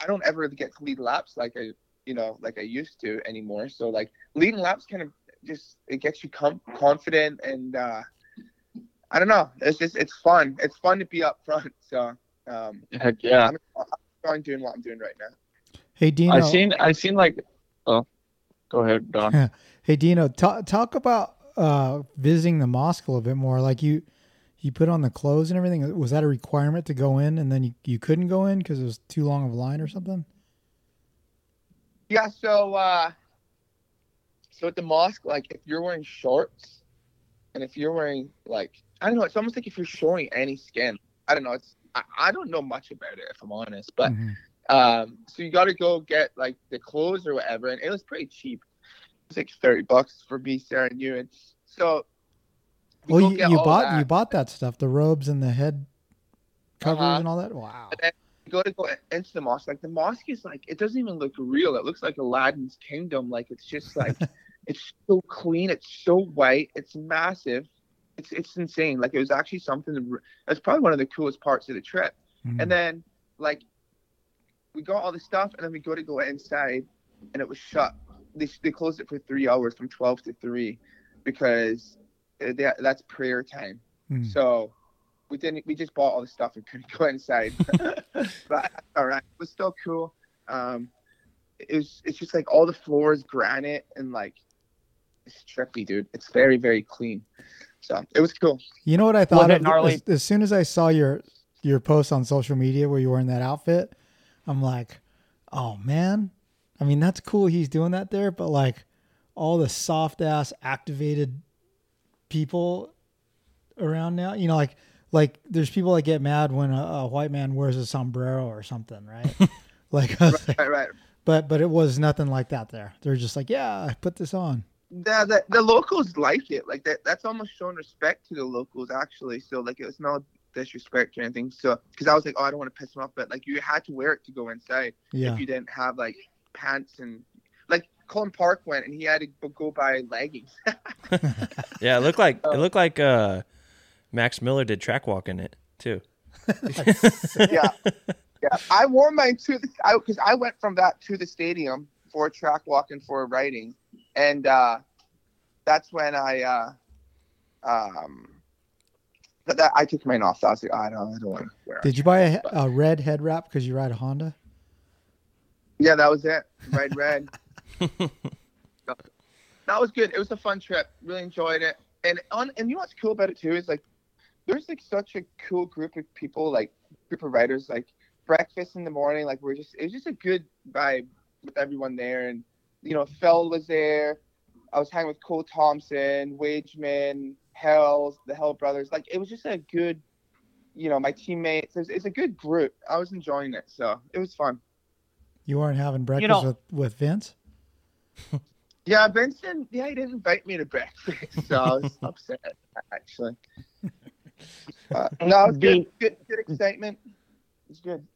I 0.00 0.06
don't 0.06 0.22
ever 0.24 0.46
get 0.48 0.76
to 0.76 0.84
lead 0.84 0.98
laps 0.98 1.36
like 1.36 1.54
I 1.56 1.70
you 2.04 2.14
know 2.14 2.38
like 2.40 2.58
I 2.58 2.62
used 2.62 3.00
to 3.00 3.20
anymore. 3.26 3.68
So 3.68 3.88
like 3.88 4.12
leading 4.34 4.60
laps 4.60 4.86
kind 4.86 5.02
of 5.02 5.12
just 5.44 5.76
it 5.88 5.98
gets 5.98 6.22
you 6.22 6.30
com- 6.30 6.60
confident 6.76 7.40
and 7.44 7.76
uh 7.76 8.02
I 9.10 9.18
don't 9.18 9.28
know. 9.28 9.50
It's 9.60 9.78
just 9.78 9.96
it's 9.96 10.16
fun. 10.18 10.56
It's 10.60 10.76
fun 10.78 10.98
to 10.98 11.06
be 11.06 11.22
up 11.22 11.40
front. 11.44 11.72
So 11.88 12.16
um 12.48 12.82
Heck 12.92 13.22
yeah. 13.22 13.48
I'm, 13.48 13.56
I'm 13.76 13.84
enjoying 14.24 14.42
doing 14.42 14.60
what 14.60 14.74
I'm 14.74 14.82
doing 14.82 14.98
right 14.98 15.14
now. 15.18 15.80
hey 15.94 16.10
Deano. 16.10 16.32
I 16.32 16.40
seen 16.40 16.72
I 16.78 16.92
seen 16.92 17.14
like 17.14 17.38
oh 17.86 18.06
go 18.68 18.80
ahead, 18.80 19.10
Don. 19.10 19.50
Hey 19.82 19.96
Deano, 19.96 20.34
talk 20.34 20.66
talk 20.66 20.96
about 20.96 21.36
uh, 21.56 22.02
visiting 22.16 22.58
the 22.58 22.66
mosque 22.66 23.06
a 23.06 23.10
little 23.12 23.22
bit 23.22 23.36
more. 23.36 23.60
Like 23.60 23.82
you, 23.84 24.02
you 24.58 24.72
put 24.72 24.88
on 24.88 25.02
the 25.02 25.10
clothes 25.10 25.50
and 25.50 25.56
everything. 25.58 25.96
Was 25.98 26.10
that 26.10 26.24
a 26.24 26.26
requirement 26.26 26.86
to 26.86 26.94
go 26.94 27.18
in, 27.18 27.38
and 27.38 27.50
then 27.52 27.62
you, 27.64 27.74
you 27.84 27.98
couldn't 27.98 28.28
go 28.28 28.46
in 28.46 28.58
because 28.58 28.80
it 28.80 28.84
was 28.84 28.98
too 29.08 29.24
long 29.24 29.46
of 29.46 29.52
a 29.52 29.56
line 29.56 29.80
or 29.80 29.88
something? 29.88 30.24
Yeah, 32.08 32.28
so 32.28 32.74
uh 32.74 33.10
so 34.50 34.68
at 34.68 34.76
the 34.76 34.82
mosque, 34.82 35.24
like 35.24 35.46
if 35.50 35.60
you're 35.66 35.82
wearing 35.82 36.02
shorts 36.02 36.82
and 37.54 37.62
if 37.62 37.76
you're 37.76 37.92
wearing 37.92 38.30
like 38.46 38.72
I 39.00 39.08
don't 39.08 39.16
know, 39.18 39.24
it's 39.24 39.36
almost 39.36 39.56
like 39.56 39.66
if 39.66 39.76
you're 39.76 39.86
showing 39.86 40.28
any 40.32 40.56
skin. 40.56 40.98
I 41.28 41.34
don't 41.34 41.42
know, 41.42 41.52
it's 41.52 41.76
I, 41.94 42.02
I 42.18 42.32
don't 42.32 42.50
know 42.50 42.62
much 42.62 42.90
about 42.90 43.14
it 43.14 43.24
if 43.30 43.42
I'm 43.42 43.52
honest, 43.52 43.92
but 43.96 44.12
Mhm. 44.12 44.36
um 44.68 45.18
so 45.28 45.42
you 45.42 45.50
gotta 45.50 45.74
go 45.74 46.00
get 46.00 46.30
like 46.36 46.56
the 46.70 46.78
clothes 46.78 47.26
or 47.26 47.34
whatever 47.34 47.68
and 47.68 47.80
it 47.82 47.90
was 47.90 48.02
pretty 48.02 48.26
cheap. 48.26 48.62
It 49.02 49.28
was 49.28 49.36
like 49.36 49.50
thirty 49.60 49.82
bucks 49.82 50.24
for 50.26 50.38
me, 50.38 50.58
Sarah 50.58 50.88
and 50.90 51.00
you 51.00 51.16
and 51.16 51.28
so 51.66 52.06
Well, 53.08 53.32
you, 53.32 53.48
you 53.48 53.56
bought 53.56 53.90
that. 53.90 53.98
you 53.98 54.04
bought 54.04 54.30
that 54.32 54.48
stuff, 54.50 54.78
the 54.78 54.88
robes 54.88 55.28
and 55.28 55.42
the 55.42 55.50
head 55.52 55.86
covers 56.80 57.00
Uh-huh. 57.02 57.18
and 57.18 57.28
all 57.28 57.36
that. 57.38 57.52
Wow. 57.54 57.88
And 57.92 58.00
then 58.02 58.12
you 58.44 58.52
go 58.52 58.62
to 58.62 58.72
go 58.72 58.88
into 59.12 59.32
the 59.32 59.40
mosque. 59.40 59.68
Like 59.68 59.80
the 59.80 59.88
mosque 59.88 60.28
is 60.28 60.44
like 60.44 60.64
it 60.68 60.78
doesn't 60.78 60.98
even 61.00 61.14
look 61.18 61.32
real. 61.38 61.76
It 61.76 61.84
looks 61.84 62.02
like 62.02 62.16
Aladdin's 62.18 62.76
kingdom. 62.86 63.28
Like 63.30 63.50
it's 63.50 63.64
just 63.64 63.96
like 63.96 64.16
it's 64.66 64.92
so 65.06 65.20
clean. 65.28 65.70
It's 65.70 65.88
so 66.04 66.20
white. 66.20 66.70
It's 66.74 66.94
massive. 66.96 67.66
It's 68.18 68.32
it's 68.32 68.56
insane. 68.56 68.98
Like 69.00 69.14
it 69.14 69.18
was 69.18 69.30
actually 69.30 69.58
something. 69.60 70.10
That's 70.46 70.60
probably 70.60 70.80
one 70.82 70.92
of 70.92 70.98
the 70.98 71.06
coolest 71.06 71.40
parts 71.40 71.68
of 71.68 71.74
the 71.74 71.80
trip. 71.82 72.14
Mm. 72.46 72.62
And 72.62 72.70
then 72.70 73.04
like 73.38 73.62
we 74.74 74.82
got 74.82 75.02
all 75.02 75.12
the 75.12 75.20
stuff, 75.20 75.52
and 75.54 75.64
then 75.64 75.72
we 75.72 75.78
go 75.80 75.94
to 75.94 76.02
go 76.02 76.18
inside, 76.20 76.84
and 77.34 77.40
it 77.40 77.48
was 77.48 77.58
shut. 77.58 77.94
They 78.34 78.48
they 78.62 78.70
closed 78.70 79.00
it 79.00 79.08
for 79.08 79.18
three 79.18 79.48
hours 79.48 79.74
from 79.74 79.88
twelve 79.88 80.22
to 80.22 80.32
three, 80.34 80.78
because 81.24 81.96
uh, 82.40 82.52
they, 82.54 82.70
that's 82.78 83.02
prayer 83.02 83.42
time. 83.42 83.80
Mm. 84.10 84.30
So 84.30 84.72
we 85.28 85.38
didn't. 85.38 85.66
We 85.66 85.74
just 85.74 85.94
bought 85.94 86.12
all 86.12 86.20
the 86.20 86.26
stuff 86.26 86.56
and 86.56 86.66
couldn't 86.66 86.90
go 86.98 87.06
inside. 87.06 87.52
but 88.48 88.72
all 88.96 89.06
right, 89.06 89.22
it 89.22 89.38
was 89.38 89.50
still 89.50 89.74
cool. 89.82 90.14
Um, 90.48 90.88
it 91.58 91.76
was. 91.76 92.02
It's 92.04 92.18
just 92.18 92.34
like 92.34 92.52
all 92.52 92.66
the 92.66 92.72
floors 92.72 93.22
granite 93.22 93.86
and 93.96 94.12
like 94.12 94.34
it's 95.26 95.44
trippy, 95.44 95.84
dude. 95.84 96.06
It's 96.12 96.30
very 96.32 96.56
very 96.56 96.82
clean. 96.82 97.22
So 97.80 98.04
it 98.14 98.20
was 98.20 98.32
cool. 98.32 98.60
You 98.84 98.96
know 98.96 99.06
what 99.06 99.16
I 99.16 99.24
thought 99.24 99.50
of 99.50 99.86
as, 99.86 100.02
as 100.08 100.22
soon 100.22 100.42
as 100.42 100.52
I 100.52 100.62
saw 100.62 100.88
your 100.88 101.22
your 101.62 101.80
post 101.80 102.12
on 102.12 102.24
social 102.24 102.56
media 102.56 102.88
where 102.88 103.00
you 103.00 103.10
were 103.10 103.18
in 103.18 103.26
that 103.26 103.42
outfit, 103.42 103.92
I'm 104.46 104.62
like, 104.62 105.00
oh 105.52 105.76
man. 105.76 106.30
I 106.78 106.84
mean, 106.84 107.00
that's 107.00 107.20
cool 107.20 107.46
he's 107.46 107.70
doing 107.70 107.92
that 107.92 108.10
there, 108.10 108.30
but 108.30 108.48
like 108.48 108.84
all 109.34 109.56
the 109.56 109.68
soft 109.68 110.20
ass 110.20 110.52
activated 110.62 111.40
people 112.28 112.92
around 113.78 114.16
now, 114.16 114.34
you 114.34 114.48
know, 114.48 114.56
like 114.56 114.76
like 115.12 115.38
there's 115.48 115.70
people 115.70 115.94
that 115.94 116.02
get 116.02 116.20
mad 116.20 116.52
when 116.52 116.72
a, 116.72 116.82
a 116.82 117.06
white 117.06 117.30
man 117.30 117.54
wears 117.54 117.76
a 117.76 117.86
sombrero 117.86 118.46
or 118.46 118.62
something, 118.62 119.04
right? 119.06 119.34
like, 119.90 120.20
I 120.20 120.30
was 120.32 120.48
like- 120.48 120.58
Right, 120.58 120.70
right. 120.70 120.88
but 121.24 121.48
but 121.48 121.60
it 121.60 121.70
was 121.70 121.98
nothing 121.98 122.26
like 122.26 122.48
that 122.50 122.68
there. 122.70 122.92
They're 123.02 123.16
just 123.16 123.36
like, 123.36 123.48
yeah, 123.50 123.86
I 123.90 123.94
put 123.94 124.16
this 124.16 124.34
on. 124.34 124.64
The, 124.90 125.24
the 125.26 125.44
the 125.48 125.62
locals 125.62 126.16
like 126.16 126.50
it. 126.50 126.66
Like 126.68 126.84
that. 126.84 127.04
That's 127.04 127.24
almost 127.24 127.52
showing 127.56 127.76
respect 127.76 128.26
to 128.28 128.34
the 128.34 128.44
locals 128.44 128.90
actually. 128.90 129.40
So 129.40 129.60
like 129.60 129.80
it's 129.80 129.98
not 130.00 130.22
disrespect 130.54 131.18
or 131.18 131.22
anything. 131.22 131.50
So 131.50 131.78
because 131.90 132.06
I 132.08 132.14
was 132.14 132.24
like, 132.24 132.34
oh, 132.38 132.44
I 132.44 132.50
don't 132.50 132.58
want 132.58 132.74
to 132.74 132.78
piss 132.80 132.92
them 132.94 133.02
off, 133.02 133.10
but 133.14 133.28
like 133.30 133.46
you 133.46 133.60
had 133.60 133.84
to 133.86 133.92
wear 133.92 134.12
it 134.12 134.24
to 134.26 134.32
go 134.32 134.48
inside. 134.50 134.94
Yeah. 135.12 135.32
if 135.34 135.40
you 135.40 135.46
didn't 135.46 135.68
have 135.70 135.98
like 135.98 136.16
pants 136.52 136.98
and 137.00 137.22
like 137.68 137.88
Colin 138.06 138.30
Park 138.30 138.62
went 138.64 138.86
and 138.86 138.94
he 138.94 139.04
had 139.04 139.20
to 139.20 139.48
go 139.48 139.70
buy 139.70 140.02
leggings. 140.08 140.50
Yeah, 141.80 141.98
it 141.98 142.00
looked 142.00 142.18
like 142.18 142.40
Oh. 142.44 142.52
it 142.52 142.58
looked 142.58 142.74
like 142.74 142.98
uh, 142.98 143.42
Max 144.12 144.40
Miller 144.40 144.64
did 144.64 144.80
track 144.80 145.06
walk 145.06 145.28
in 145.28 145.38
it 145.40 145.56
too. 145.78 146.00
yeah, 147.50 147.68
yeah. 148.42 148.56
I 148.70 148.86
wore 148.86 149.10
mine 149.10 149.36
to 149.44 149.58
the 149.58 149.68
I 149.84 149.94
because 149.94 150.18
I 150.24 150.34
went 150.34 150.54
from 150.60 150.74
that 150.76 151.00
to 151.02 151.16
the 151.16 151.26
stadium 151.26 151.86
for 152.10 152.30
track 152.30 152.62
walking 152.66 153.00
for 153.00 153.26
writing, 153.26 153.74
and 154.14 154.46
uh, 154.46 154.78
that's 155.64 155.92
when 155.92 156.14
I 156.14 156.42
uh, 156.42 156.72
um. 157.62 158.28
But 159.44 159.58
that, 159.58 159.70
I 159.76 159.84
took 159.84 160.04
mine 160.06 160.22
off. 160.22 160.40
So 160.40 160.48
I 160.48 160.50
was 160.50 160.62
like, 160.64 160.72
oh, 160.74 160.78
I 160.78 160.90
don't, 160.90 161.14
I 161.14 161.18
don't 161.18 161.30
want 161.30 161.44
to 161.44 161.50
wear. 161.66 161.76
it. 161.78 161.82
Did 161.84 161.98
you 161.98 162.02
buy 162.04 162.18
a, 162.20 162.40
a 162.52 162.68
red 162.68 162.98
head 162.98 163.22
wrap 163.22 163.44
because 163.48 163.66
you 163.66 163.76
ride 163.76 163.92
a 163.92 163.94
Honda? 163.94 164.34
Yeah, 165.78 165.94
that 165.94 166.10
was 166.10 166.24
it. 166.24 166.44
Red, 166.72 166.96
red. 166.96 167.28
that 169.66 169.80
was 169.80 169.90
good. 169.90 170.12
It 170.14 170.18
was 170.18 170.30
a 170.30 170.36
fun 170.36 170.60
trip. 170.60 170.90
Really 171.02 171.22
enjoyed 171.22 171.62
it. 171.62 171.76
And 172.04 172.20
on 172.30 172.50
and 172.56 172.68
you 172.68 172.76
know 172.76 172.80
what's 172.80 172.94
cool 172.94 173.12
about 173.12 173.30
it 173.30 173.38
too 173.38 173.52
is 173.52 173.68
like 173.68 173.82
there's 174.46 174.68
like 174.68 174.80
such 174.80 175.16
a 175.16 175.22
cool 175.48 175.66
group 175.66 175.96
of 175.96 176.12
people, 176.14 176.50
like 176.50 176.72
group 177.08 177.22
of 177.22 177.32
writers, 177.32 177.68
like 177.68 177.86
breakfast 178.26 178.76
in 178.76 178.84
the 178.84 178.90
morning. 178.90 179.26
Like 179.26 179.42
we're 179.42 179.54
just 179.54 179.74
it 179.78 179.84
was 179.84 179.92
just 179.92 180.06
a 180.06 180.12
good 180.12 180.44
vibe 180.70 181.06
with 181.44 181.56
everyone 181.58 181.96
there. 181.96 182.28
And 182.28 182.44
you 182.82 182.94
know, 182.94 183.06
Phil 183.06 183.50
was 183.50 183.66
there. 183.66 184.18
I 184.72 184.78
was 184.78 184.90
hanging 184.90 185.08
with 185.08 185.22
Cole 185.24 185.44
Thompson, 185.44 186.36
Wageman, 186.38 187.34
Hells, 187.52 188.18
the 188.26 188.34
Hell 188.34 188.54
Brothers. 188.54 188.90
Like 188.92 189.06
it 189.10 189.18
was 189.18 189.28
just 189.28 189.46
a 189.46 189.58
good, 189.58 190.00
you 190.74 190.90
know, 190.90 191.00
my 191.00 191.12
teammates. 191.12 191.76
It's, 191.76 191.88
it's 191.88 192.04
a 192.04 192.10
good 192.10 192.36
group. 192.36 192.74
I 192.88 192.98
was 192.98 193.12
enjoying 193.12 193.54
it, 193.54 193.64
so 193.66 194.00
it 194.12 194.18
was 194.18 194.34
fun. 194.34 194.60
You 195.46 195.58
weren't 195.58 195.78
having 195.78 196.04
breakfast 196.04 196.28
know- 196.28 196.48
with, 196.48 196.56
with 196.72 196.98
Vince? 196.98 197.35
Yeah, 198.88 199.08
Benson. 199.08 199.66
Yeah, 199.72 199.88
he 199.88 199.96
didn't 199.96 200.12
invite 200.12 200.46
me 200.46 200.56
to 200.58 200.64
breakfast, 200.64 201.48
so 201.48 201.56
I 201.56 201.74
was 201.74 201.98
upset 202.04 202.38
actually. 202.92 203.34
Uh, 204.94 205.08
no, 205.22 205.44
it 205.44 205.48
was 205.48 205.58
good. 205.58 205.86
Good, 205.98 206.16
good 206.28 206.38
excitement. 206.38 206.96
It's 207.68 207.80
good. 207.80 208.06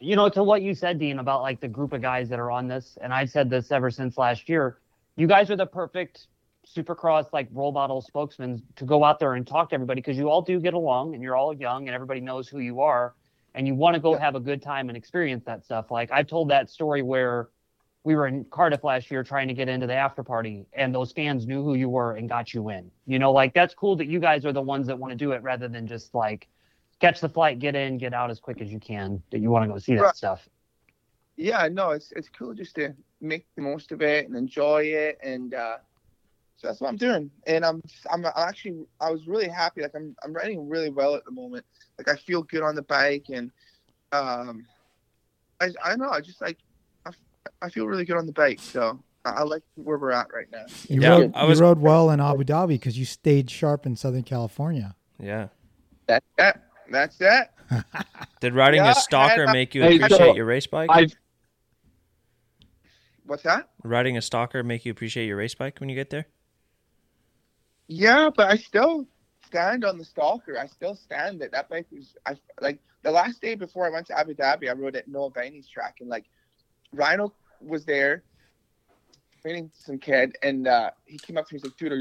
you 0.00 0.14
know, 0.14 0.28
to 0.28 0.42
what 0.44 0.60
you 0.60 0.74
said, 0.74 0.98
Dean, 0.98 1.20
about 1.20 1.40
like 1.40 1.58
the 1.60 1.68
group 1.68 1.94
of 1.94 2.02
guys 2.02 2.28
that 2.28 2.38
are 2.38 2.50
on 2.50 2.68
this, 2.68 2.98
and 3.00 3.14
I've 3.14 3.30
said 3.30 3.48
this 3.48 3.72
ever 3.72 3.90
since 3.90 4.18
last 4.18 4.46
year. 4.46 4.76
You 5.16 5.26
guys 5.26 5.50
are 5.50 5.56
the 5.56 5.64
perfect 5.66 6.26
supercross 6.66 7.26
like 7.32 7.48
role 7.52 7.72
model 7.72 8.02
spokesmen 8.02 8.62
to 8.76 8.84
go 8.84 9.04
out 9.04 9.18
there 9.18 9.34
and 9.34 9.46
talk 9.46 9.70
to 9.70 9.74
everybody 9.74 10.02
because 10.02 10.18
you 10.18 10.28
all 10.28 10.42
do 10.42 10.60
get 10.60 10.74
along 10.74 11.14
and 11.14 11.22
you're 11.22 11.36
all 11.36 11.54
young 11.54 11.88
and 11.88 11.94
everybody 11.94 12.20
knows 12.20 12.46
who 12.46 12.58
you 12.58 12.80
are 12.80 13.14
and 13.54 13.66
you 13.66 13.74
want 13.74 13.94
to 13.94 14.00
go 14.00 14.12
Yeah. 14.12 14.20
have 14.20 14.34
a 14.34 14.40
good 14.40 14.60
time 14.60 14.88
and 14.90 14.96
experience 14.98 15.44
that 15.44 15.64
stuff. 15.64 15.90
Like 15.90 16.10
I've 16.10 16.26
told 16.26 16.50
that 16.50 16.68
story 16.68 17.00
where 17.00 17.48
we 18.04 18.14
were 18.14 18.26
in 18.26 18.44
Cardiff 18.44 18.84
last 18.84 19.10
year 19.10 19.24
trying 19.24 19.48
to 19.48 19.54
get 19.54 19.68
into 19.68 19.86
the 19.86 19.94
after 19.94 20.22
party 20.22 20.66
and 20.74 20.94
those 20.94 21.10
fans 21.12 21.46
knew 21.46 21.64
who 21.64 21.74
you 21.74 21.88
were 21.88 22.16
and 22.16 22.28
got 22.28 22.52
you 22.52 22.68
in. 22.68 22.90
You 23.06 23.18
know, 23.18 23.32
like 23.32 23.54
that's 23.54 23.74
cool 23.74 23.96
that 23.96 24.06
you 24.06 24.20
guys 24.20 24.44
are 24.44 24.52
the 24.52 24.62
ones 24.62 24.86
that 24.86 24.98
want 24.98 25.10
to 25.12 25.16
do 25.16 25.32
it 25.32 25.42
rather 25.42 25.68
than 25.68 25.86
just 25.86 26.14
like 26.14 26.46
catch 27.00 27.20
the 27.20 27.28
flight, 27.28 27.58
get 27.58 27.74
in, 27.74 27.96
get 27.96 28.12
out 28.12 28.30
as 28.30 28.40
quick 28.40 28.60
as 28.60 28.70
you 28.70 28.78
can. 28.78 29.22
That 29.30 29.40
you 29.40 29.50
want 29.50 29.64
to 29.64 29.72
go 29.72 29.78
see 29.78 29.94
that 29.94 30.02
Right. 30.02 30.16
stuff. 30.16 30.48
Yeah, 31.36 31.66
no, 31.68 31.90
it's 31.90 32.12
it's 32.12 32.28
cool 32.28 32.54
just 32.54 32.76
to 32.76 32.94
make 33.20 33.46
the 33.56 33.62
most 33.62 33.90
of 33.90 34.02
it 34.02 34.26
and 34.28 34.36
enjoy 34.36 34.82
it, 34.84 35.18
and 35.22 35.54
uh, 35.54 35.78
so 36.56 36.68
that's 36.68 36.80
what 36.80 36.88
I'm 36.88 36.96
doing. 36.96 37.30
And 37.46 37.64
I'm 37.64 37.82
I'm, 38.12 38.24
actually 38.36 38.86
I 39.00 39.10
was 39.10 39.26
really 39.26 39.48
happy. 39.48 39.82
Like 39.82 39.94
I'm 39.96 40.14
I'm 40.22 40.32
riding 40.32 40.68
really 40.68 40.90
well 40.90 41.14
at 41.14 41.24
the 41.24 41.32
moment. 41.32 41.64
Like 41.98 42.08
I 42.08 42.16
feel 42.16 42.42
good 42.42 42.62
on 42.62 42.76
the 42.76 42.82
bike, 42.82 43.26
and 43.32 43.50
um, 44.12 44.66
I 45.60 45.70
I 45.82 45.88
don't 45.88 46.00
know. 46.00 46.10
I 46.10 46.20
just 46.20 46.40
like 46.40 46.58
I, 47.46 47.66
I 47.66 47.70
feel 47.70 47.86
really 47.86 48.04
good 48.04 48.16
on 48.16 48.26
the 48.26 48.32
bike. 48.32 48.60
So 48.60 49.00
I, 49.24 49.30
I 49.30 49.42
like 49.42 49.62
where 49.76 49.98
we're 49.98 50.10
at 50.12 50.28
right 50.32 50.46
now. 50.52 50.64
You, 50.88 51.00
Yeah, 51.00 51.08
rode, 51.10 51.32
I 51.34 51.44
was- 51.44 51.58
you 51.60 51.64
rode 51.66 51.78
well 51.78 52.10
in 52.10 52.20
Abu 52.20 52.44
Dhabi 52.44 52.68
because 52.68 52.98
you 52.98 53.04
stayed 53.04 53.50
sharp 53.50 53.86
in 53.86 53.96
Southern 53.96 54.22
California. 54.22 54.94
Yeah. 55.18 55.48
That's 56.06 56.26
that. 56.36 56.62
That's 56.90 57.16
it. 57.20 57.48
Did 58.40 58.54
riding 58.54 58.84
Yeah, 58.84 58.90
a 58.90 58.94
stalker 58.94 59.44
and, 59.44 59.52
make 59.52 59.74
you 59.74 59.82
Hey, 59.82 59.96
appreciate 59.96 60.18
so 60.18 60.34
your 60.34 60.44
race 60.44 60.66
bike? 60.66 60.90
I've 60.92 61.14
What's 63.26 63.42
that? 63.44 63.70
Riding 63.82 64.16
a 64.18 64.22
stalker 64.22 64.62
make 64.62 64.84
you 64.84 64.92
appreciate 64.92 65.26
your 65.26 65.36
race 65.38 65.54
bike 65.54 65.80
when 65.80 65.88
you 65.88 65.94
get 65.94 66.10
there? 66.10 66.26
Yeah, 67.88 68.28
but 68.34 68.50
I 68.50 68.56
still 68.56 69.06
stand 69.46 69.84
on 69.84 69.96
the 69.98 70.04
stalker. 70.04 70.58
I 70.58 70.66
still 70.66 70.94
stand 70.94 71.40
it. 71.42 71.52
That 71.52 71.68
bike 71.70 71.86
was 71.90 72.14
I 72.26 72.36
like 72.60 72.80
the 73.02 73.10
last 73.10 73.40
day 73.40 73.54
before 73.54 73.86
I 73.86 73.90
went 73.90 74.06
to 74.08 74.18
Abu 74.18 74.34
Dhabi. 74.34 74.68
I 74.68 74.72
rode 74.72 74.96
at 74.96 75.08
Noah 75.08 75.30
Bainey's 75.30 75.68
track, 75.68 75.96
and 76.00 76.08
like 76.08 76.24
Rhino 76.96 77.32
was 77.60 77.84
there 77.84 78.22
training 79.42 79.70
some 79.74 79.98
kid, 79.98 80.36
and 80.42 80.66
uh, 80.66 80.90
he 81.04 81.18
came 81.18 81.36
up 81.36 81.46
to 81.48 81.54
me 81.54 81.58
and 81.58 81.64
was 81.64 81.72
like, 81.72 81.76
"Dude, 81.78 81.92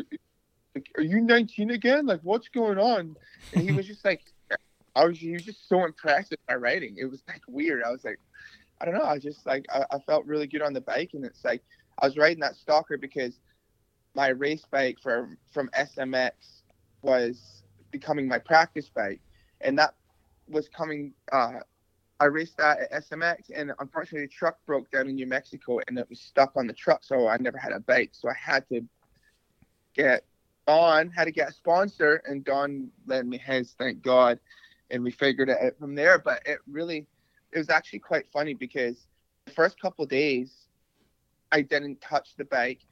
are, 0.76 1.02
are 1.02 1.04
you 1.04 1.22
19 1.22 1.72
again? 1.72 2.06
Like, 2.06 2.22
what's 2.24 2.48
going 2.50 2.78
on?" 2.78 3.16
And 3.54 3.62
he 3.62 3.72
was 3.74 3.86
just 3.86 4.06
like, 4.06 4.22
I 4.96 5.06
was 5.06 5.18
he 5.18 5.34
was 5.34 5.44
just 5.44 5.68
so 5.68 5.86
impressed 5.86 6.32
with 6.32 6.40
my 6.48 6.56
riding. 6.56 6.96
It 6.98 7.06
was 7.06 7.24
like 7.28 7.42
weird. 7.48 7.84
I 7.84 7.92
was 7.92 8.04
like, 8.04 8.20
I 8.80 8.86
don't 8.86 8.94
know. 8.94 9.02
I 9.02 9.14
was 9.14 9.24
just 9.24 9.46
like 9.46 9.66
I, 9.74 9.86
I 9.92 10.00
felt 10.00 10.26
really 10.26 10.48
good 10.48 10.62
on 10.62 10.74
the 10.74 10.82
bike, 10.82 11.12
and 11.14 11.26
it's 11.26 11.44
like 11.44 11.64
I 12.00 12.06
was 12.06 12.18
riding 12.18 12.40
that 12.40 12.56
stalker 12.56 12.98
because 12.98 13.40
my 14.16 14.30
race 14.30 14.64
bike 14.70 14.98
from 15.02 15.38
from 15.52 15.70
SMX 15.78 16.32
was 17.02 17.64
becoming 17.92 18.28
my 18.28 18.40
practice 18.40 18.90
bike, 18.90 19.22
and 19.62 19.78
that 19.80 19.96
was 20.48 20.70
coming. 20.70 21.14
Uh, 21.32 21.60
I 22.24 22.28
raced 22.28 22.56
that 22.56 22.80
at 22.80 23.10
SMX, 23.10 23.52
and 23.54 23.74
unfortunately, 23.80 24.28
the 24.28 24.32
truck 24.32 24.58
broke 24.66 24.90
down 24.92 25.10
in 25.10 25.16
New 25.16 25.28
Mexico, 25.28 25.80
and 25.90 26.00
it 26.00 26.10
was 26.10 26.22
stuck 26.22 26.54
on 26.56 26.68
the 26.68 26.74
truck, 26.74 27.04
so 27.04 27.28
I 27.28 27.36
never 27.36 27.58
had 27.58 27.74
a 27.74 27.82
bike. 27.82 28.12
So 28.14 28.30
I 28.30 28.34
had 28.34 28.66
to 28.70 28.82
get 29.94 30.24
on, 30.66 31.10
had 31.10 31.26
to 31.26 31.32
get 31.32 31.50
a 31.50 31.52
sponsor, 31.52 32.24
and 32.26 32.46
Don 32.46 32.88
lent 33.08 33.28
me 33.28 33.38
his, 33.38 33.76
thank 33.78 34.02
God, 34.02 34.40
and 34.90 35.04
we 35.04 35.12
figured 35.12 35.50
it 35.50 35.58
out 35.62 35.78
from 35.78 35.96
there. 35.96 36.18
But 36.18 36.42
it 36.46 36.60
really, 36.66 37.08
it 37.52 37.58
was 37.58 37.70
actually 37.70 38.00
quite 38.00 38.26
funny 38.32 38.54
because 38.54 39.06
the 39.44 39.52
first 39.52 39.78
couple 39.82 40.06
days, 40.06 40.68
I 41.52 41.62
didn't 41.62 42.00
touch 42.00 42.38
the 42.38 42.46
bike, 42.46 42.86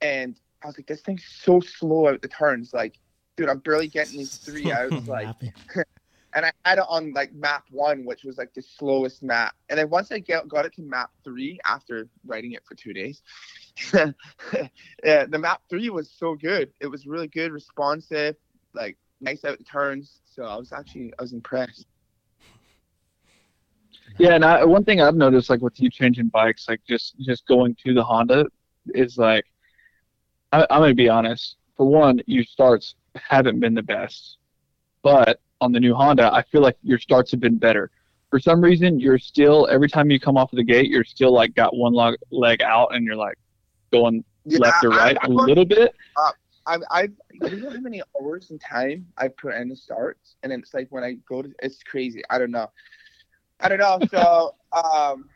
and 0.00 0.34
I 0.64 0.68
was 0.68 0.78
like, 0.78 0.86
this 0.86 1.02
thing's 1.02 1.26
so 1.26 1.60
slow 1.60 2.08
out 2.08 2.22
the 2.22 2.28
turns. 2.28 2.72
Like, 2.72 2.98
dude, 3.36 3.50
I'm 3.50 3.58
barely 3.58 3.88
getting 3.88 4.16
these 4.16 4.38
three 4.38 4.72
outs. 4.72 5.06
Like. 5.06 5.28
and 6.34 6.46
I 6.46 6.52
had 6.64 6.78
it 6.78 6.84
on 6.88 7.12
like 7.12 7.32
map 7.34 7.64
one, 7.70 8.04
which 8.04 8.24
was 8.24 8.38
like 8.38 8.54
the 8.54 8.62
slowest 8.62 9.22
map. 9.22 9.54
And 9.68 9.78
then 9.78 9.90
once 9.90 10.10
I 10.10 10.18
get, 10.18 10.48
got 10.48 10.64
it 10.64 10.74
to 10.74 10.82
map 10.82 11.10
three 11.24 11.58
after 11.66 12.08
writing 12.26 12.52
it 12.52 12.64
for 12.64 12.74
two 12.74 12.92
days, 12.92 13.22
yeah, 13.94 15.26
the 15.26 15.38
map 15.38 15.62
three 15.68 15.90
was 15.90 16.10
so 16.10 16.34
good. 16.34 16.72
It 16.80 16.86
was 16.86 17.06
really 17.06 17.28
good, 17.28 17.52
responsive. 17.52 18.36
like 18.74 18.96
nice 19.20 19.44
out 19.44 19.58
turns. 19.64 20.20
So 20.24 20.44
I 20.44 20.56
was 20.56 20.72
actually 20.72 21.12
I 21.18 21.22
was 21.22 21.32
impressed. 21.32 21.86
Yeah, 24.18 24.34
and 24.34 24.44
I, 24.44 24.64
one 24.64 24.84
thing 24.84 25.00
I've 25.00 25.14
noticed, 25.14 25.48
like 25.48 25.60
with 25.60 25.80
you 25.80 25.90
changing 25.90 26.28
bikes, 26.28 26.68
like 26.68 26.80
just 26.86 27.14
just 27.20 27.46
going 27.46 27.76
to 27.84 27.94
the 27.94 28.04
Honda, 28.04 28.46
is 28.94 29.16
like, 29.16 29.44
I, 30.52 30.66
I'm 30.70 30.82
gonna 30.82 30.94
be 30.94 31.08
honest. 31.08 31.56
For 31.76 31.86
one, 31.86 32.20
your 32.26 32.44
starts 32.44 32.94
haven't 33.16 33.60
been 33.60 33.74
the 33.74 33.82
best, 33.82 34.36
but 35.02 35.40
on 35.62 35.72
the 35.72 35.80
new 35.80 35.94
Honda, 35.94 36.30
I 36.34 36.42
feel 36.42 36.60
like 36.60 36.76
your 36.82 36.98
starts 36.98 37.30
have 37.30 37.40
been 37.40 37.56
better. 37.56 37.90
For 38.30 38.40
some 38.40 38.60
reason, 38.60 38.98
you're 38.98 39.18
still 39.18 39.68
every 39.70 39.88
time 39.88 40.10
you 40.10 40.18
come 40.18 40.36
off 40.36 40.52
of 40.52 40.56
the 40.56 40.64
gate, 40.64 40.88
you're 40.90 41.04
still 41.04 41.32
like 41.32 41.54
got 41.54 41.76
one 41.76 41.92
leg 41.94 42.16
leg 42.30 42.62
out, 42.62 42.94
and 42.94 43.04
you're 43.04 43.16
like 43.16 43.38
going 43.92 44.24
Yeah, 44.44 44.58
left 44.58 44.84
or 44.84 44.90
right 44.90 45.16
I- 45.20 45.26
a 45.26 45.30
little 45.30 45.64
bit. 45.64 45.94
I've, 46.64 46.82
I've 46.92 47.10
you 47.32 47.60
know 47.60 47.70
how 47.70 47.80
many 47.80 48.00
hours 48.20 48.50
and 48.52 48.60
time 48.60 49.06
I 49.18 49.28
put 49.28 49.54
in 49.54 49.68
the 49.68 49.74
starts, 49.76 50.36
and 50.42 50.52
it's 50.52 50.72
like 50.72 50.86
when 50.90 51.02
I 51.02 51.14
go 51.28 51.42
to, 51.42 51.52
it's 51.60 51.82
crazy. 51.82 52.22
I 52.30 52.38
don't 52.38 52.52
know, 52.52 52.70
I 53.60 53.68
don't 53.68 53.78
know. 53.78 54.00
So 54.08 54.54
um, 54.72 55.28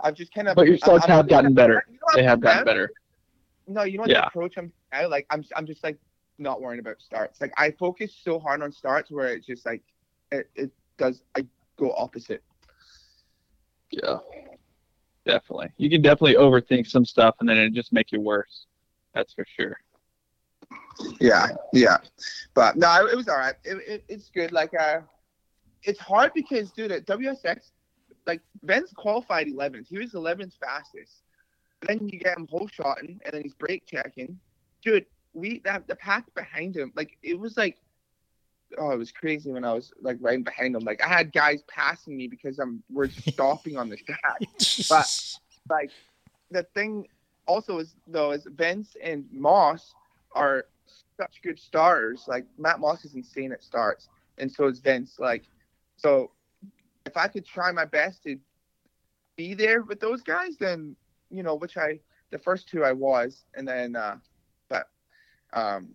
I've 0.00 0.14
just 0.14 0.32
kind 0.34 0.48
of. 0.48 0.56
But 0.56 0.66
your 0.66 0.78
starts 0.78 1.04
I'm 1.04 1.10
have 1.10 1.28
gotten 1.28 1.52
better. 1.54 1.84
you 1.88 1.94
know 1.94 2.00
They 2.14 2.24
have 2.24 2.40
gotten 2.40 2.64
better. 2.64 2.90
No, 3.66 3.82
you 3.82 3.98
know 3.98 4.02
what 4.02 4.10
Yeah. 4.10 4.22
the 4.22 4.26
approach 4.28 4.54
I'm 4.56 4.72
I 4.92 5.04
like. 5.06 5.26
I'm 5.30 5.44
I'm 5.54 5.66
just 5.66 5.84
like 5.84 5.98
not 6.40 6.60
worrying 6.60 6.80
about 6.80 7.00
starts. 7.00 7.40
Like 7.40 7.52
I 7.56 7.70
focus 7.72 8.14
so 8.22 8.38
hard 8.38 8.62
on 8.62 8.72
starts 8.72 9.10
where 9.10 9.28
it's 9.28 9.46
just 9.46 9.66
like 9.66 9.82
it, 10.32 10.50
it 10.54 10.70
does. 10.96 11.22
I 11.36 11.46
go 11.76 11.92
opposite. 11.96 12.42
Yeah, 13.90 14.18
definitely. 15.26 15.70
You 15.76 15.90
can 15.90 16.02
definitely 16.02 16.34
overthink 16.34 16.86
some 16.86 17.04
stuff, 17.04 17.36
and 17.40 17.48
then 17.48 17.56
it 17.56 17.72
just 17.72 17.92
make 17.92 18.12
you 18.12 18.20
worse. 18.20 18.66
That's 19.14 19.32
for 19.32 19.44
sure. 19.56 19.78
Yeah, 21.20 21.48
yeah, 21.72 21.98
but 22.54 22.76
no, 22.76 23.06
it 23.06 23.16
was 23.16 23.28
all 23.28 23.38
right. 23.38 23.54
It, 23.64 23.78
it, 23.86 24.04
it's 24.08 24.30
good. 24.30 24.52
Like, 24.52 24.72
uh, 24.78 25.00
it's 25.82 25.98
hard 25.98 26.32
because, 26.34 26.70
dude, 26.72 26.92
at 26.92 27.06
WSX, 27.06 27.70
like 28.26 28.40
Ben's 28.62 28.92
qualified 28.94 29.46
11th. 29.46 29.88
He 29.88 29.98
was 29.98 30.12
11th 30.12 30.52
fastest. 30.60 31.22
Then 31.82 32.06
you 32.08 32.18
get 32.18 32.36
him 32.36 32.46
whole 32.50 32.68
shotting, 32.68 33.18
and 33.24 33.32
then 33.32 33.42
he's 33.42 33.54
brake 33.54 33.84
checking. 33.86 34.38
Dude, 34.84 35.06
we 35.34 35.60
that 35.64 35.86
the 35.86 35.96
pack 35.96 36.32
behind 36.34 36.76
him, 36.76 36.92
like 36.96 37.16
it 37.22 37.38
was 37.38 37.56
like, 37.56 37.78
oh, 38.78 38.90
it 38.90 38.98
was 38.98 39.12
crazy 39.12 39.50
when 39.50 39.64
I 39.64 39.72
was 39.72 39.92
like 40.00 40.18
right 40.20 40.42
behind 40.42 40.76
him. 40.76 40.82
Like 40.82 41.02
I 41.02 41.08
had 41.08 41.32
guys 41.32 41.62
passing 41.68 42.16
me 42.16 42.26
because 42.28 42.58
I'm 42.58 42.82
we're 42.90 43.08
stopping 43.10 43.76
on 43.76 43.88
the 43.88 43.96
track. 43.96 44.40
But- 44.88 45.36
like 45.68 45.90
the 46.50 46.64
thing 46.74 47.06
also 47.46 47.78
is 47.78 47.94
though 48.06 48.32
is 48.32 48.46
Vince 48.56 48.96
and 49.02 49.24
Moss 49.32 49.94
are 50.32 50.66
such 51.16 51.40
good 51.42 51.58
starters. 51.58 52.24
Like 52.26 52.44
Matt 52.58 52.80
Moss 52.80 53.04
is 53.04 53.14
insane 53.14 53.52
at 53.52 53.62
starts, 53.62 54.08
and 54.38 54.50
so 54.50 54.66
is 54.66 54.80
Vince. 54.80 55.16
Like 55.18 55.44
so, 55.96 56.30
if 57.06 57.16
I 57.16 57.28
could 57.28 57.46
try 57.46 57.70
my 57.72 57.84
best 57.84 58.22
to 58.24 58.38
be 59.36 59.54
there 59.54 59.82
with 59.82 60.00
those 60.00 60.22
guys, 60.22 60.56
then 60.58 60.96
you 61.30 61.42
know, 61.42 61.54
which 61.54 61.76
I 61.76 62.00
the 62.30 62.38
first 62.38 62.68
two 62.68 62.84
I 62.84 62.92
was, 62.92 63.44
and 63.54 63.66
then 63.66 63.96
uh, 63.96 64.16
um, 65.52 65.88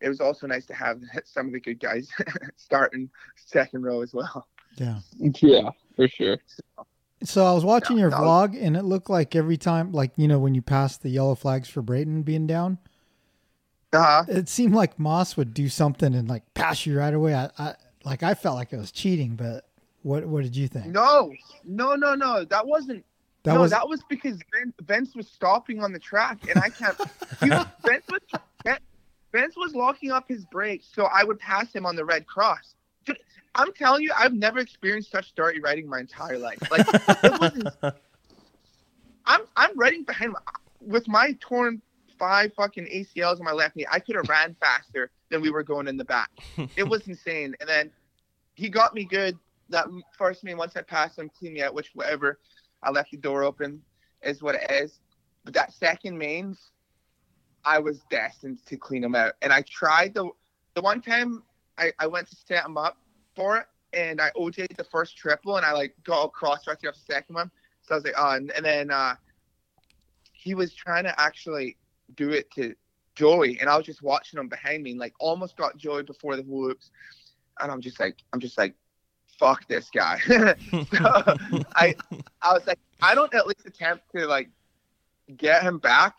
it 0.00 0.08
was 0.08 0.20
also 0.20 0.46
nice 0.46 0.66
to 0.66 0.74
have 0.74 1.00
some 1.24 1.46
of 1.46 1.52
the 1.52 1.60
good 1.60 1.80
guys 1.80 2.08
starting 2.56 3.10
second 3.36 3.82
row 3.82 4.02
as 4.02 4.14
well. 4.14 4.46
Yeah. 4.76 4.98
Yeah, 5.18 5.70
for 5.96 6.06
sure. 6.08 6.38
So 7.24 7.44
I 7.44 7.52
was 7.52 7.64
watching 7.64 7.96
Yeah, 7.96 8.02
your 8.02 8.10
that 8.10 8.20
vlog, 8.20 8.56
and 8.60 8.76
it 8.76 8.84
looked 8.84 9.10
like 9.10 9.34
every 9.34 9.56
time, 9.56 9.90
like 9.92 10.12
you 10.16 10.28
know, 10.28 10.38
when 10.38 10.54
you 10.54 10.62
passed 10.62 11.02
the 11.02 11.08
yellow 11.08 11.34
flags 11.34 11.68
for 11.68 11.82
Brayton 11.82 12.22
being 12.22 12.46
down, 12.46 12.78
Uh-huh. 13.92 14.24
it 14.28 14.48
seemed 14.48 14.74
like 14.74 14.98
Moss 15.00 15.36
would 15.36 15.52
do 15.54 15.68
something 15.68 16.14
and 16.14 16.28
like 16.28 16.42
pass 16.54 16.86
you 16.86 16.96
right 16.98 17.12
away. 17.12 17.34
I, 17.34 17.50
I 17.58 17.74
like 18.04 18.22
I 18.22 18.34
felt 18.34 18.54
like 18.54 18.72
it 18.72 18.76
was 18.76 18.92
cheating, 18.92 19.34
but 19.34 19.66
what 20.02 20.26
what 20.26 20.44
did 20.44 20.54
you 20.54 20.68
think? 20.68 20.86
No, 20.86 21.32
no, 21.64 21.96
no, 21.96 22.14
no. 22.14 22.44
That 22.44 22.66
wasn't 22.68 23.04
that 23.42 23.54
no, 23.54 23.62
was 23.62 23.72
that 23.72 23.88
was 23.88 24.00
because 24.08 24.38
Vince, 24.54 24.74
Vince 24.82 25.16
was 25.16 25.26
stopping 25.26 25.82
on 25.82 25.92
the 25.92 25.98
track, 25.98 26.38
and 26.48 26.58
I 26.60 26.68
can't. 26.68 26.96
he 27.42 27.50
was, 27.50 27.66
Vince 27.84 28.04
was 28.08 28.20
Vince 29.32 29.56
was 29.56 29.74
locking 29.74 30.10
up 30.10 30.26
his 30.28 30.44
brakes, 30.46 30.86
so 30.92 31.04
I 31.12 31.24
would 31.24 31.38
pass 31.38 31.72
him 31.72 31.84
on 31.84 31.96
the 31.96 32.04
red 32.04 32.26
cross. 32.26 32.74
Dude, 33.04 33.18
I'm 33.54 33.72
telling 33.72 34.02
you, 34.02 34.12
I've 34.16 34.32
never 34.32 34.58
experienced 34.58 35.10
such 35.10 35.34
dirty 35.34 35.60
riding 35.60 35.88
my 35.88 36.00
entire 36.00 36.38
life. 36.38 36.58
Like 36.70 36.86
it 36.88 37.40
wasn't. 37.40 37.68
I'm 39.26 39.42
I'm 39.56 39.78
riding 39.78 40.04
behind 40.04 40.34
with 40.80 41.06
my 41.06 41.36
torn 41.40 41.82
five 42.18 42.52
fucking 42.54 42.86
ACLs 42.86 43.38
on 43.38 43.44
my 43.44 43.52
left 43.52 43.76
knee. 43.76 43.86
I 43.90 44.00
could 44.00 44.16
have 44.16 44.28
ran 44.28 44.56
faster 44.60 45.10
than 45.30 45.40
we 45.40 45.50
were 45.50 45.62
going 45.62 45.86
in 45.88 45.96
the 45.96 46.04
back. 46.04 46.30
It 46.76 46.84
was 46.88 47.06
insane. 47.08 47.54
And 47.60 47.68
then 47.68 47.90
he 48.54 48.68
got 48.68 48.94
me 48.94 49.04
good. 49.04 49.38
That 49.70 49.86
first 50.16 50.44
main, 50.44 50.56
once 50.56 50.76
I 50.76 50.82
passed 50.82 51.18
him, 51.18 51.30
clean 51.38 51.52
me 51.52 51.62
out, 51.62 51.74
which 51.74 51.90
whatever. 51.94 52.38
I 52.82 52.90
left 52.90 53.10
the 53.10 53.18
door 53.18 53.42
open, 53.42 53.82
is 54.22 54.42
what 54.42 54.54
it 54.54 54.70
is. 54.70 55.00
But 55.44 55.52
that 55.54 55.72
second 55.72 56.16
main, 56.16 56.56
I 57.68 57.78
was 57.78 58.00
destined 58.10 58.64
to 58.64 58.78
clean 58.78 59.04
him 59.04 59.14
out. 59.14 59.34
And 59.42 59.52
I 59.52 59.62
tried 59.62 60.14
the 60.14 60.30
the 60.74 60.80
one 60.80 61.02
time 61.02 61.42
I, 61.76 61.92
I 61.98 62.06
went 62.06 62.28
to 62.28 62.36
set 62.36 62.64
him 62.64 62.78
up 62.78 62.96
for 63.36 63.58
it, 63.58 63.66
and 63.92 64.22
I 64.22 64.30
OJ'd 64.30 64.76
the 64.76 64.84
first 64.84 65.18
triple, 65.18 65.58
and 65.58 65.66
I 65.66 65.72
like 65.72 65.94
got 66.02 66.24
across 66.24 66.66
right 66.66 66.76
off 66.86 66.94
the 66.94 67.12
second 67.12 67.34
one. 67.34 67.50
So 67.82 67.94
I 67.94 67.98
was 67.98 68.04
like, 68.04 68.14
oh, 68.16 68.30
and, 68.30 68.50
and 68.52 68.64
then 68.64 68.90
uh, 68.90 69.16
he 70.32 70.54
was 70.54 70.72
trying 70.72 71.04
to 71.04 71.20
actually 71.20 71.76
do 72.16 72.30
it 72.30 72.50
to 72.52 72.74
Joey, 73.14 73.60
and 73.60 73.68
I 73.68 73.76
was 73.76 73.84
just 73.84 74.02
watching 74.02 74.40
him 74.40 74.48
behind 74.48 74.82
me, 74.82 74.92
and 74.92 75.00
like 75.00 75.12
almost 75.20 75.54
got 75.58 75.76
Joey 75.76 76.04
before 76.04 76.36
the 76.36 76.44
whoops, 76.44 76.90
and 77.60 77.70
I'm 77.70 77.82
just 77.82 78.00
like, 78.00 78.16
I'm 78.32 78.40
just 78.40 78.56
like, 78.56 78.74
fuck 79.38 79.68
this 79.68 79.90
guy. 79.90 80.18
so 80.26 80.38
I, 81.76 81.94
I 82.40 82.52
was 82.54 82.66
like, 82.66 82.78
I 83.02 83.14
don't 83.14 83.34
at 83.34 83.46
least 83.46 83.66
attempt 83.66 84.04
to 84.16 84.26
like 84.26 84.48
get 85.36 85.62
him 85.62 85.78
back. 85.78 86.16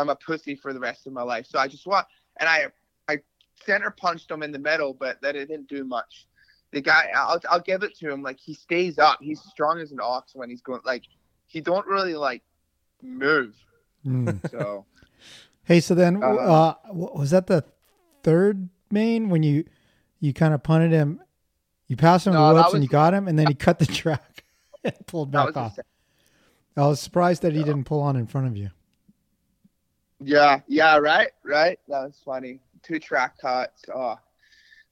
I'm 0.00 0.08
a 0.08 0.16
pussy 0.16 0.54
for 0.54 0.72
the 0.72 0.80
rest 0.80 1.06
of 1.06 1.12
my 1.12 1.22
life. 1.22 1.46
So 1.46 1.58
I 1.58 1.68
just 1.68 1.86
want, 1.86 2.06
and 2.38 2.48
I, 2.48 2.66
I 3.08 3.18
center 3.64 3.90
punched 3.90 4.30
him 4.30 4.42
in 4.42 4.52
the 4.52 4.58
middle, 4.58 4.94
but 4.94 5.20
that 5.22 5.36
it 5.36 5.48
didn't 5.48 5.68
do 5.68 5.84
much. 5.84 6.26
The 6.72 6.80
guy, 6.80 7.10
I'll, 7.14 7.40
I'll 7.50 7.60
give 7.60 7.82
it 7.82 7.96
to 7.98 8.10
him. 8.10 8.22
Like 8.22 8.38
he 8.38 8.54
stays 8.54 8.98
up. 8.98 9.18
He's 9.20 9.40
strong 9.40 9.80
as 9.80 9.92
an 9.92 9.98
ox 10.02 10.34
when 10.34 10.48
he's 10.48 10.62
going. 10.62 10.80
Like 10.84 11.04
he 11.46 11.60
don't 11.60 11.86
really 11.86 12.14
like 12.14 12.42
move. 13.02 13.54
Hmm. 14.04 14.30
So 14.50 14.86
Hey, 15.64 15.80
so 15.80 15.94
then 15.94 16.22
Uh, 16.22 16.26
uh, 16.26 16.74
was 16.92 17.30
that 17.30 17.46
the 17.46 17.64
third 18.22 18.68
main 18.90 19.28
when 19.28 19.42
you 19.42 19.64
you 20.18 20.32
kind 20.32 20.54
of 20.54 20.62
punted 20.62 20.90
him? 20.90 21.20
You 21.86 21.96
passed 21.96 22.26
him 22.26 22.32
No, 22.32 22.48
the 22.48 22.62
whoops 22.62 22.74
and 22.74 22.82
you 22.82 22.88
got 22.88 23.14
him, 23.14 23.28
and 23.28 23.38
then 23.38 23.46
he 23.46 23.54
cut 23.66 23.78
the 23.78 23.86
track 23.86 24.44
and 24.84 24.94
pulled 25.06 25.30
back 25.30 25.56
off. 25.56 25.78
I 26.76 26.86
was 26.86 27.00
surprised 27.00 27.42
that 27.42 27.52
he 27.52 27.62
didn't 27.62 27.84
pull 27.84 28.00
on 28.00 28.16
in 28.16 28.26
front 28.26 28.46
of 28.46 28.56
you. 28.56 28.70
Yeah, 30.22 30.60
yeah, 30.68 30.96
right, 30.98 31.28
right. 31.44 31.78
That 31.88 32.04
was 32.04 32.20
funny. 32.24 32.60
Two 32.82 32.98
track 32.98 33.38
cuts. 33.38 33.84
Oh, 33.94 34.18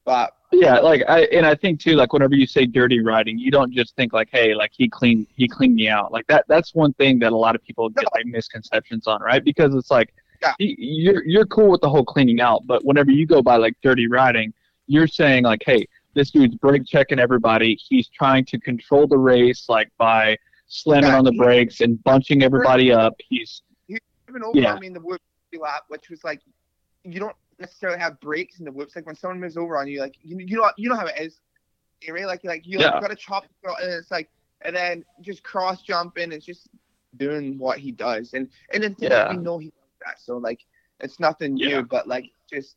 but 0.05 0.35
Yeah, 0.53 0.79
like 0.79 1.03
I 1.09 1.23
and 1.27 1.45
I 1.47 1.55
think 1.55 1.81
too, 1.81 1.95
like 1.95 2.13
whenever 2.13 2.35
you 2.35 2.47
say 2.47 2.67
dirty 2.67 3.01
riding, 3.03 3.39
you 3.39 3.51
don't 3.51 3.73
just 3.73 3.95
think 3.97 4.13
like, 4.13 4.29
hey, 4.31 4.55
like 4.55 4.73
he 4.75 4.89
cleaned 4.89 5.27
he 5.35 5.49
cleaned 5.49 5.75
me 5.75 5.89
out. 5.89 6.13
Like 6.13 6.27
that 6.29 6.45
that's 6.49 6.75
one 6.75 6.93
thing 6.95 7.19
that 7.21 7.33
a 7.33 7.37
lot 7.37 7.55
of 7.55 7.63
people 7.63 7.89
get 7.91 8.05
like 8.15 8.27
misconceptions 8.27 9.07
on, 9.07 9.21
right? 9.23 9.43
Because 9.45 9.75
it's 9.75 9.91
like 9.91 10.13
Yeah. 10.43 10.55
you're 10.59 11.25
you're 11.25 11.47
cool 11.47 11.69
with 11.71 11.81
the 11.81 11.89
whole 11.91 12.05
cleaning 12.05 12.41
out, 12.41 12.67
but 12.67 12.85
whenever 12.85 13.11
you 13.11 13.27
go 13.27 13.43
by 13.43 13.57
like 13.57 13.75
dirty 13.83 14.07
riding, 14.07 14.53
you're 14.87 15.07
saying 15.09 15.45
like, 15.45 15.63
hey, 15.65 15.87
this 16.15 16.31
dude's 16.31 16.55
brake 16.57 16.85
checking 16.87 17.19
everybody. 17.19 17.79
He's 17.89 18.09
trying 18.09 18.45
to 18.47 18.59
control 18.59 19.07
the 19.07 19.19
race 19.19 19.69
like 19.69 19.91
by 19.99 20.37
slamming 20.69 21.11
Yeah, 21.11 21.19
on 21.19 21.25
the 21.25 21.33
he- 21.33 21.39
brakes 21.39 21.81
and 21.81 22.03
bunching 22.05 22.43
everybody 22.43 22.93
up. 22.93 23.15
He's 23.19 23.63
even 24.29 24.43
over 24.45 24.59
Yeah. 24.59 24.77
the 24.77 25.01
whoop 25.01 25.21
lap, 25.59 25.85
which 25.89 26.11
was 26.11 26.23
like, 26.25 26.43
you 27.05 27.19
don't 27.21 27.37
necessarily 27.59 27.99
have 27.99 28.21
breaks 28.21 28.59
in 28.59 28.65
the 28.65 28.73
whoops. 28.73 28.95
Like 28.97 29.07
when 29.07 29.17
someone 29.17 29.41
moves 29.41 29.57
over 29.57 29.79
on 29.79 29.89
you, 29.89 30.01
like 30.01 30.17
you, 30.23 30.39
you 30.39 30.57
know 30.57 30.71
you 30.77 30.89
know 30.89 30.97
how 30.97 31.07
it 31.07 31.19
is. 31.19 31.41
Right? 32.09 32.27
Like 32.27 32.45
like 32.45 32.67
you 32.67 32.79
like, 32.79 32.93
Yeah. 32.93 33.01
got 33.01 33.09
to 33.11 33.17
chop 33.17 33.45
and 33.65 33.93
it's 33.93 34.11
like 34.11 34.31
and 34.63 34.75
then 34.75 35.05
just 35.21 35.43
cross 35.43 35.83
jumping 35.83 36.33
and 36.33 36.43
just 36.43 36.69
doing 37.17 37.59
what 37.59 37.79
he 37.79 37.93
does. 37.93 38.35
And 38.35 38.49
and 38.73 38.83
then 38.83 38.97
Yeah. 38.99 39.31
we 39.31 39.39
know 39.39 39.59
he 39.59 39.67
does 39.67 39.99
that, 40.05 40.21
so 40.21 40.37
like 40.37 40.61
it's 41.01 41.19
nothing 41.19 41.57
Yeah. 41.57 41.69
new. 41.69 41.83
But 41.85 42.07
like 42.07 42.31
just 42.51 42.77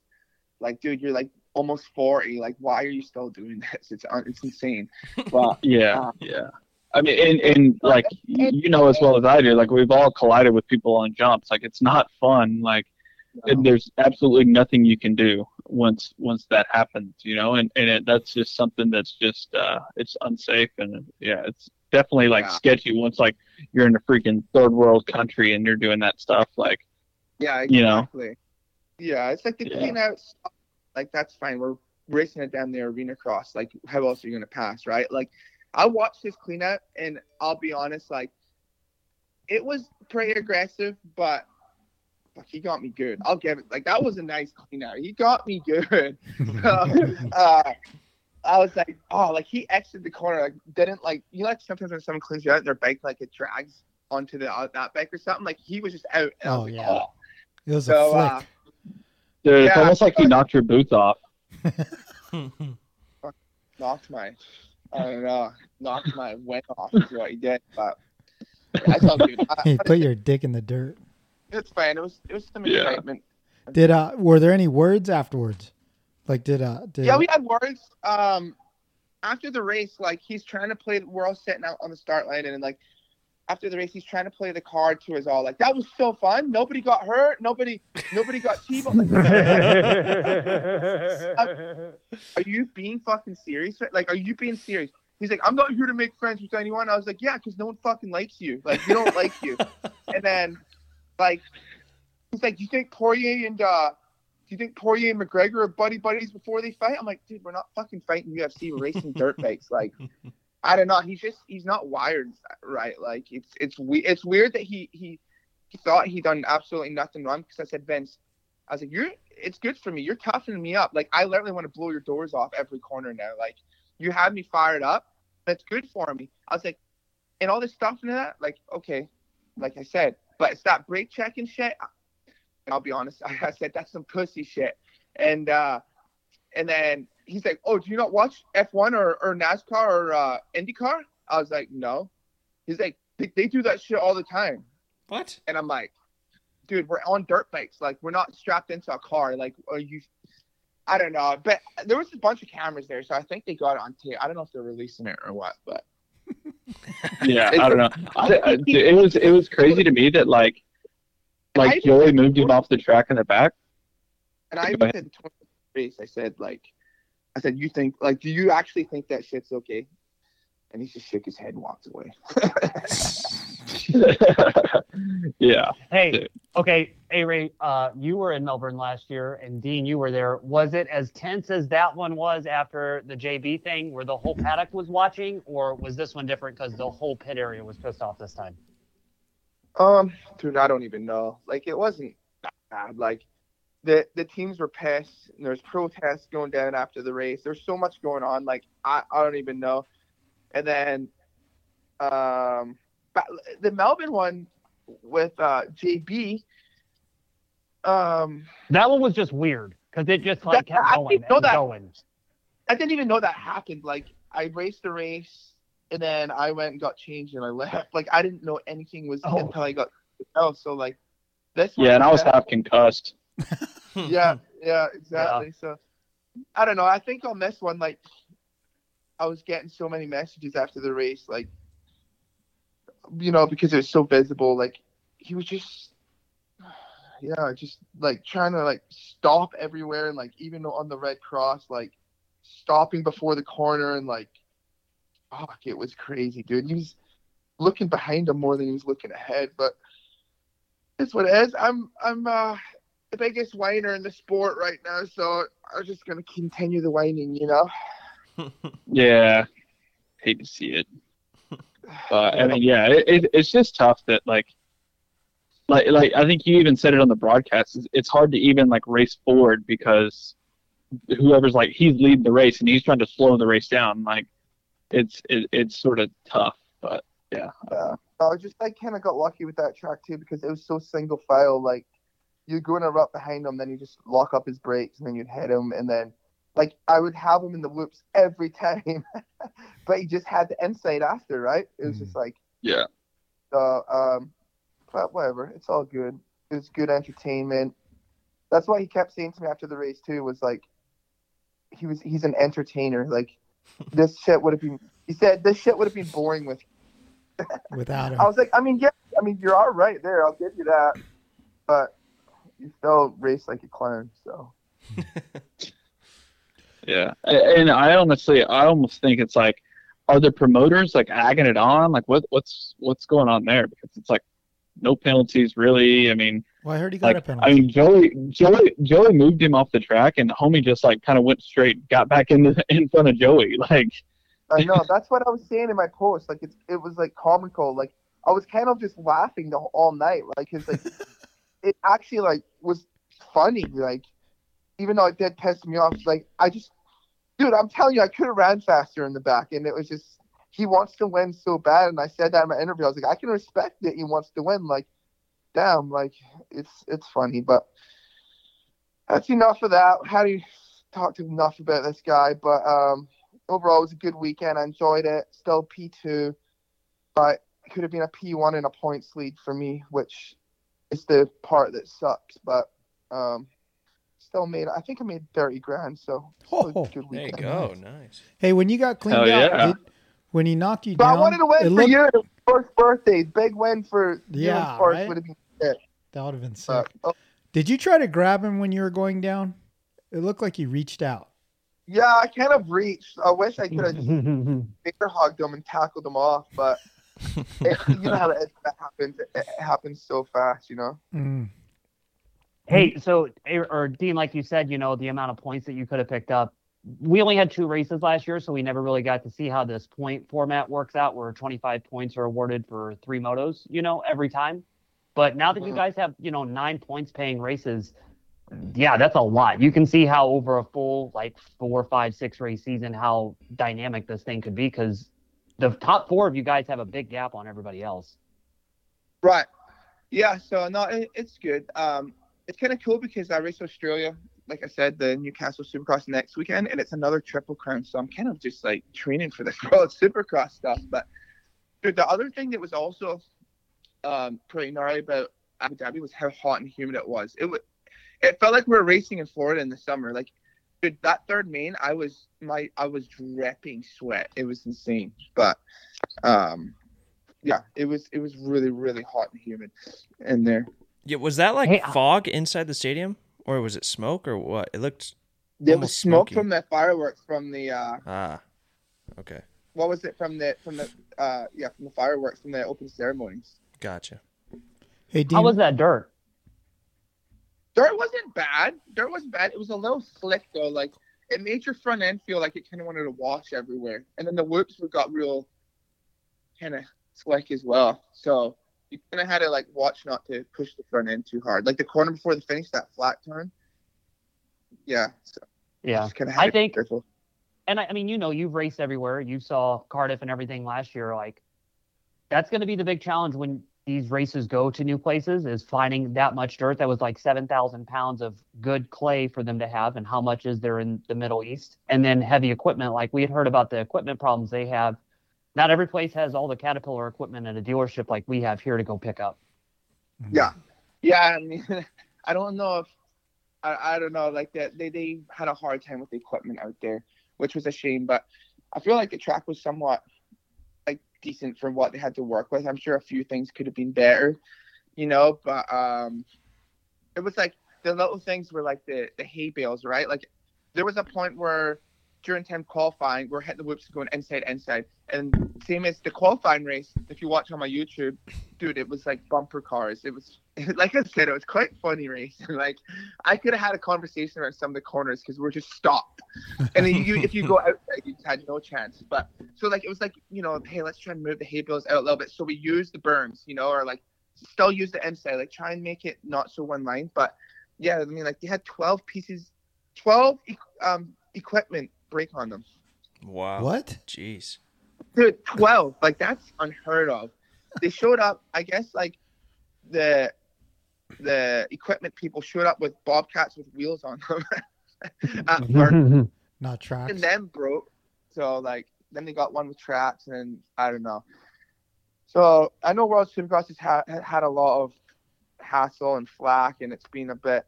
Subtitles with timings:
[0.59, 2.39] like dude, you're like almost forty.
[2.39, 3.91] Like why are you still doing this?
[3.91, 4.89] It's it's insane.
[5.31, 6.49] But Yeah, Uh, yeah.
[6.93, 10.11] I mean, and, and like you know as well as I do, like we've all
[10.11, 11.49] collided with people on jumps.
[11.51, 12.61] Like it's not fun.
[12.61, 12.85] Like
[13.45, 17.13] and there's absolutely nothing you can do once once that happens.
[17.23, 21.43] You know, and and it, that's just something that's just uh it's unsafe and yeah,
[21.45, 22.49] it's definitely like Yeah.
[22.49, 23.35] sketchy once like
[23.73, 26.49] you're in a freaking third world country and you're doing that stuff.
[26.57, 26.79] Like
[27.39, 28.07] Yeah, You know?
[28.99, 29.77] Yeah, it's like the Yeah.
[29.79, 30.19] clean out.
[30.95, 31.57] Like that's fine.
[31.57, 31.75] We're
[32.09, 33.55] racing it down the arena cross.
[33.55, 35.09] Like how else are you gonna pass, right?
[35.11, 35.29] Like
[35.73, 38.29] I watched his cleanup, and I'll be honest, like
[39.47, 41.45] it was pretty aggressive, but
[42.35, 43.19] fuck, he got me good.
[43.25, 43.65] I'll give it.
[43.71, 44.97] Like that was a nice cleanup.
[44.97, 46.17] He got me good.
[46.63, 47.73] uh,
[48.43, 51.61] I was like, oh, like he exited the corner, like didn't like you know, like
[51.61, 54.93] sometimes when someone cleans you out, their bike like it drags onto the uh, that
[54.93, 55.45] bike or something.
[55.45, 56.31] Like he was just out.
[56.41, 56.89] And I was Oh, like, yeah.
[56.89, 57.11] oh.
[57.67, 58.47] It was So, a uh, flick.
[59.43, 61.17] Dude, it's almost like he knocked your boots off.
[63.79, 64.31] knocked my,
[64.93, 67.61] I don't know, knocked my went off is what he did.
[67.75, 67.97] But
[68.87, 69.39] I it's all good.
[69.49, 70.97] I, he put your dick in the dirt.
[71.51, 71.97] it's fine.
[71.97, 72.79] It was it was some Yeah.
[72.79, 73.23] excitement.
[73.71, 75.71] Did uh were there any words afterwards?
[76.27, 77.81] Like did uh did Yeah, we had words.
[78.03, 78.55] Um,
[79.23, 80.99] after the race, like he's trying to play.
[80.99, 82.79] We're all sitting out on the start line, and like
[83.49, 85.43] after the race, he's trying to play the card to us all.
[85.43, 86.51] Like that was so fun.
[86.51, 87.41] Nobody got hurt.
[87.41, 87.81] Nobody,
[88.13, 89.11] nobody got T-boned.
[89.11, 89.11] Like,
[91.37, 91.93] are
[92.45, 93.81] you being fucking serious?
[93.91, 94.91] Like, are you being serious?
[95.19, 96.89] He's like, I'm not here to make friends with anyone.
[96.89, 98.59] I was like, yeah, because no one fucking likes you.
[98.65, 99.55] Like, we don't like you.
[100.13, 100.57] And then,
[101.19, 101.41] like,
[102.31, 103.95] he's like, do you think Poirier and uh, do
[104.49, 106.97] you think Poirier and McGregor are buddy buddies before they fight?
[106.99, 108.71] I'm like, dude, we're not fucking fighting UFC.
[108.71, 109.71] We're racing dirt bikes.
[109.71, 109.93] Like,
[110.63, 111.01] I don't know.
[111.01, 112.31] He's just he's not wired
[112.63, 112.99] right.
[113.01, 115.19] Like, it's it's we it's weird that he he
[115.69, 117.41] he thought he done absolutely nothing wrong.
[117.41, 118.17] Because I said, Vince,
[118.67, 120.01] I was like, you're it's good for me.
[120.01, 120.91] You're toughening me up.
[120.93, 123.31] Like, I literally want to blow your doors off every corner now.
[123.39, 123.55] Like,
[123.97, 125.07] you have me fired up.
[125.45, 126.29] That's good for me.
[126.47, 126.79] I was like,
[127.39, 129.07] and all this stuff and that, like, okay,
[129.57, 131.75] like I said, but it's that checking shit.
[132.65, 134.77] And I'll be honest, I said that's some pussy shit.
[135.15, 135.79] And uh,
[136.55, 140.37] and then he's like, oh, do you not watch F1 or, or NASCAR or uh,
[140.55, 141.01] IndyCar?
[141.27, 142.09] I was like, no.
[142.67, 144.63] He's like, they, they do that shit all the time.
[145.07, 145.39] What?
[145.47, 145.91] And I'm like,
[146.67, 147.81] dude, we're on dirt bikes.
[147.81, 149.35] Like, we're not strapped into a car.
[149.35, 150.01] Like, are you?
[150.87, 151.37] I don't know.
[151.41, 153.93] But there was a bunch of cameras there, so I think they got it on
[153.93, 154.17] tape.
[154.19, 155.85] I don't know if they're releasing it or what, but
[157.23, 157.89] Yeah, I don't know.
[158.15, 160.63] I, I, it was it was crazy to me that like
[161.55, 163.53] like I- Joey moved him off the track in the back.
[164.51, 165.11] And I Go even said
[165.73, 166.61] to him in the race, I said like,
[167.35, 169.87] I said, you think like, do you actually think that shit's okay?
[170.73, 172.11] And he just shook his head and walked away.
[175.39, 175.69] yeah.
[175.91, 180.11] Hey, okay, hey Ray, uh, you were in Melbourne last year, and Dean, you were
[180.11, 180.37] there.
[180.37, 184.35] Was it as tense as that one was after the JB thing, where the whole
[184.35, 188.01] paddock was watching, or was this one different because the whole pit area was pissed
[188.01, 188.55] off this time?
[189.77, 191.39] Um, dude, I don't even know.
[191.47, 192.97] Like, it wasn't that bad.
[192.97, 193.25] Like,
[193.83, 195.31] the the teams were pissed.
[195.37, 197.41] And there's protests going down after the race.
[197.43, 198.45] There's so much going on.
[198.45, 199.85] Like, I, I don't even know.
[200.51, 201.07] And then,
[201.99, 202.77] um,
[203.13, 203.25] but
[203.61, 204.47] the Melbourne one
[205.01, 206.43] with uh JB.
[207.83, 211.29] Um, That one was just weird because it just like That- kept I going didn't
[211.29, 211.53] know and that.
[211.55, 211.93] going.
[212.69, 213.83] I didn't even know that happened.
[213.83, 215.53] Like, I raced the race,
[215.89, 217.93] and then I went and got changed, and I left.
[217.93, 219.37] Like, I didn't know anything was Oh.
[219.39, 219.89] until I got.
[220.35, 220.97] Oh, so like,
[221.55, 221.75] this.
[221.75, 223.15] one Yeah, and I was half concussed.
[223.95, 225.51] Yeah, yeah, exactly.
[225.59, 225.77] So
[226.55, 226.85] I don't know.
[226.85, 227.99] I think on this one, like
[229.19, 231.47] I was getting so many messages after the race, like
[233.17, 234.57] you know, because it was so visible.
[234.57, 234.79] Like
[235.17, 235.91] he was just,
[237.21, 241.65] yeah, just like trying to like stop everywhere, and like even on the red cross,
[241.69, 241.91] like
[242.43, 244.29] stopping before the corner, and like,
[245.29, 246.67] fuck, it was crazy, dude.
[246.67, 246.95] He was
[247.59, 249.73] looking behind him more than he was looking ahead, but.
[250.99, 251.55] It's what it is.
[251.57, 252.55] I'm I'm uh
[253.11, 255.43] the biggest whiner in the sport right now, so
[255.75, 257.67] I'm just gonna continue the whining, you know.
[258.87, 259.45] Yeah.
[260.17, 260.87] Hate to see it.
[262.09, 264.47] But I mean, yeah, it, it, it's just tough that like,
[265.67, 267.75] like, like I think you even said it on the broadcast.
[267.75, 270.35] It's, it's hard to even like race forward because
[271.07, 274.03] whoever's like he's leading the race and he's trying to slow the race down.
[274.03, 274.27] Like,
[274.91, 276.57] it's it, it's sort of tough.
[276.81, 280.43] But yeah, Uh, I just I kind of got lucky with that track too because
[280.43, 281.61] it was so single file.
[281.61, 281.85] Like
[282.47, 285.07] you go in a rut behind him, then you just lock up his brakes, and
[285.07, 286.13] then you'd hit him, and then
[286.55, 289.03] like I would have him in the loops every time,
[289.85, 291.67] but he just had the insight after, right?
[291.77, 292.85] It was just like yeah,
[293.51, 294.31] So, um,
[294.91, 296.19] but whatever, it's all good.
[296.51, 297.73] It was good entertainment.
[298.51, 300.61] That's why he kept saying to me after the race too was like,
[301.71, 303.07] he was he's an entertainer.
[303.07, 303.37] Like
[303.93, 304.79] this shit would have been.
[305.07, 306.59] He said this shit would have been boring with.
[307.75, 308.19] without him.
[308.19, 310.25] I was like, I mean, yeah, I mean, you're all right there.
[310.25, 310.93] I'll give you that,
[311.65, 311.95] but
[312.61, 314.09] you still race like a clown.
[314.23, 314.53] So
[316.87, 317.13] yeah.
[317.23, 319.61] And I honestly, I almost think it's like,
[320.07, 321.91] are the promoters like agging it on?
[321.91, 323.67] Like, what what's what's going on there?
[323.67, 324.21] Because it's like
[324.81, 326.11] no penalties really.
[326.11, 327.51] I mean, Well, I heard he got a penalty.
[327.51, 331.17] I mean, Joey Joey Joey moved him off the track, and homie just like kind
[331.17, 333.57] of went straight, got back in the, in front of Joey.
[333.69, 333.91] Like,
[334.51, 334.83] I know.
[334.89, 336.27] That's what I was saying in my post.
[336.27, 337.75] Like it's it was like comical.
[337.75, 337.93] Like
[338.27, 340.23] I was kind of just laughing the all night.
[340.35, 340.81] Like it's like
[341.63, 342.85] it actually like was
[343.33, 343.65] funny.
[343.73, 344.05] Like
[344.81, 345.95] even though it did piss me off.
[346.05, 346.71] Like I just,
[347.37, 349.87] dude, I'm telling you, I could have ran faster in the back, and it was
[349.87, 350.17] just
[350.49, 351.89] he wants to win so bad.
[351.89, 352.85] And I said that in my interview.
[352.85, 354.65] I was like, I can respect that he wants to win.
[354.67, 354.87] Like,
[355.53, 356.13] damn, like
[356.49, 357.67] it's it's funny, but
[359.07, 359.97] that's enough of that.
[360.05, 360.41] How do you
[360.93, 362.33] talked enough about this guy?
[362.41, 363.07] But um
[363.49, 364.57] overall, it was a good weekend.
[364.57, 365.25] I enjoyed it.
[365.31, 366.33] Still P2,
[367.15, 370.35] but it could have been a P1 and a points lead for me, which
[370.91, 372.37] is the part that sucks.
[372.45, 372.65] But
[373.11, 373.47] um,
[374.19, 374.67] still made.
[374.67, 377.73] I think I made 30 grand, so still a Oh, good There you go.
[377.77, 378.21] Nice.
[378.37, 379.65] Hey, when you got cleaned Hell out, yeah.
[379.67, 379.75] did,
[380.31, 382.23] when he knocked you But down, I wanted to it win for looked- you.
[382.49, 385.07] First birthday, big win for you Yeah, and right?
[385.07, 385.75] would have been.
[386.11, 386.87] That would have been sick.
[387.01, 387.13] But, oh,
[387.53, 389.53] Did you try to grab him when you were going down?
[390.11, 391.29] It looked like he reached out.
[391.87, 393.17] yeah, I kind of reached.
[393.23, 396.79] I wish I could have just bear hugged him and tackled him off, but
[397.19, 399.19] it, you know how that, that happens.
[399.19, 400.99] It, it happens so fast, you know.
[401.13, 401.49] Mm.
[402.67, 405.73] Hey, so or or Dean, like you said, you know the amount of points that
[405.73, 406.53] you could have picked up.
[406.99, 409.63] We only had two races last year, so we never really got to see how
[409.63, 413.99] this point format works out, where 25 points are awarded for three motos, you know,
[414.09, 414.63] every time.
[415.13, 415.75] But now that you Mhm.
[415.75, 417.93] guys have, you know, nine points paying races,
[418.73, 419.61] yeah, that's a lot.
[419.61, 424.07] You can see how over a full like four, five, six race season, how dynamic
[424.07, 425.09] this thing could be because
[425.61, 428.17] the top four of you guys have a big gap on everybody else.
[429.21, 429.45] Right.
[430.09, 430.37] Yeah.
[430.37, 431.69] So no, it, it's good.
[431.75, 432.13] Um,
[432.47, 436.35] it's kind of cool because I race Australia, like I said, the Newcastle Supercross next
[436.35, 437.85] weekend, and it's another Triple Crown.
[437.85, 440.79] So I'm kind of just like training for the World Supercross stuff.
[440.89, 441.05] But
[441.83, 443.21] dude, the other thing that was also
[444.03, 445.29] um, pretty gnarly about
[445.61, 447.35] Abu Dhabi was how hot and humid it was.
[447.37, 447.59] It was.
[448.21, 450.13] It felt like we were racing in Florida in the summer.
[450.13, 450.31] Like,
[450.81, 454.29] dude, that third main, I was my I was dripping sweat.
[454.35, 455.11] It was insane.
[455.35, 455.57] But
[456.23, 456.73] um,
[457.43, 459.71] yeah, it was it was really really hot and humid
[460.19, 460.65] in there.
[461.05, 464.37] Yeah, was that like Hey, I- fog inside the stadium, or was it smoke, or
[464.37, 464.69] what?
[464.73, 465.15] It looked
[465.59, 466.35] There was smoke smoky.
[466.35, 468.41] from the fireworks from the uh, ah,
[469.19, 469.41] okay,
[469.73, 472.87] what was it from the from the uh, yeah from the fireworks from the open
[472.89, 473.55] ceremonies.
[473.79, 474.21] gotcha.
[475.07, 476.10] Hey, Dean, How was that dirt?
[477.75, 478.75] Dirt wasn't bad.
[478.93, 479.51] Dirt wasn't bad.
[479.53, 480.67] It was a little slick though.
[480.67, 480.91] Like
[481.29, 484.27] it made your front end feel like it kind of wanted to wash everywhere, and
[484.27, 485.47] then the whoops were got real
[486.59, 488.03] kind of slick as well.
[488.13, 488.55] So
[488.89, 491.65] you kind of had to like watch not to push the front end too hard.
[491.65, 493.49] Like the corner before the finish, that flat turn.
[494.85, 495.07] Yeah.
[495.23, 495.41] So
[495.83, 496.01] Yeah.
[496.01, 497.05] just kind of I had to be think- careful.
[497.67, 499.21] and I, I mean, you know, you've raced everywhere.
[499.21, 501.15] You saw Cardiff and everything last year.
[501.15, 501.41] Like,
[502.29, 505.63] that's going to be the big challenge when these races go to new places is
[505.63, 509.67] finding that much dirt that was like 7,000 pounds of good clay for them to
[509.67, 512.93] have, and how much is there in the Middle East, and then heavy equipment.
[512.93, 514.97] Like we had heard about the equipment problems they have.
[515.55, 518.77] Not every place has all the Caterpillar equipment at a dealership like we have here
[518.77, 519.37] to go pick up.
[520.23, 520.35] Mm-hmm.
[520.35, 520.51] Yeah.
[521.01, 521.65] Yeah, I mean,
[522.25, 522.87] I don't know if
[523.63, 526.59] I, I don't know like that they they had a hard time with the equipment
[526.59, 527.03] out there,
[527.37, 528.05] which was a shame.
[528.05, 528.25] But
[528.73, 530.03] I feel like the track was somewhat like
[531.21, 532.67] decent for what they had to work with.
[532.67, 534.37] I'm sure a few things could have been better,
[534.95, 535.39] you know.
[535.43, 536.25] But um,
[537.15, 537.53] it was like
[537.83, 540.07] the little things were like the the hay bales, right?
[540.07, 540.29] Like
[540.73, 541.79] there was a point where
[542.23, 545.33] during time qualifying, we're hitting the whoops going inside inside, and
[545.65, 546.93] same as the qualifying race.
[547.09, 548.17] If you watch on my YouTube,
[548.59, 550.01] dude, it was like bumper cars.
[550.05, 550.39] It was
[550.75, 552.35] like I said, it was quite funny race.
[552.49, 552.77] like
[553.25, 556.21] I could have had a conversation around some of the corners because we're just stopped.
[556.75, 559.03] And then you, if you go outside, you just had no chance.
[559.09, 561.61] But so like it was like you know, hey, let's try and move the hay
[561.61, 562.29] bales out a little bit.
[562.29, 564.01] So we use the berms, you know, or like
[564.35, 567.09] still use the inside, like try and make it not so one line.
[567.13, 567.35] But
[567.79, 569.51] yeah, I mean, like they had 12 pieces,
[569.95, 572.63] 12 e- um, equipment break on them.
[573.25, 573.63] Wow.
[573.63, 573.99] What?
[574.07, 574.57] Jeez.
[575.15, 575.95] Dude, 12.
[576.01, 577.31] Like, that's unheard of.
[577.81, 579.17] They showed up, I guess, like,
[579.89, 580.31] the
[581.19, 584.43] the equipment people showed up with bobcats with wheels on them
[585.47, 585.97] at first,
[586.59, 587.11] Not tracks.
[587.11, 587.89] and then broke.
[588.31, 591.23] So, like, then they got one with tracks, and I don't know.
[592.25, 594.93] So, I know World Supercross has had, had a lot of
[595.59, 597.65] hassle and flack, and it's been a bit,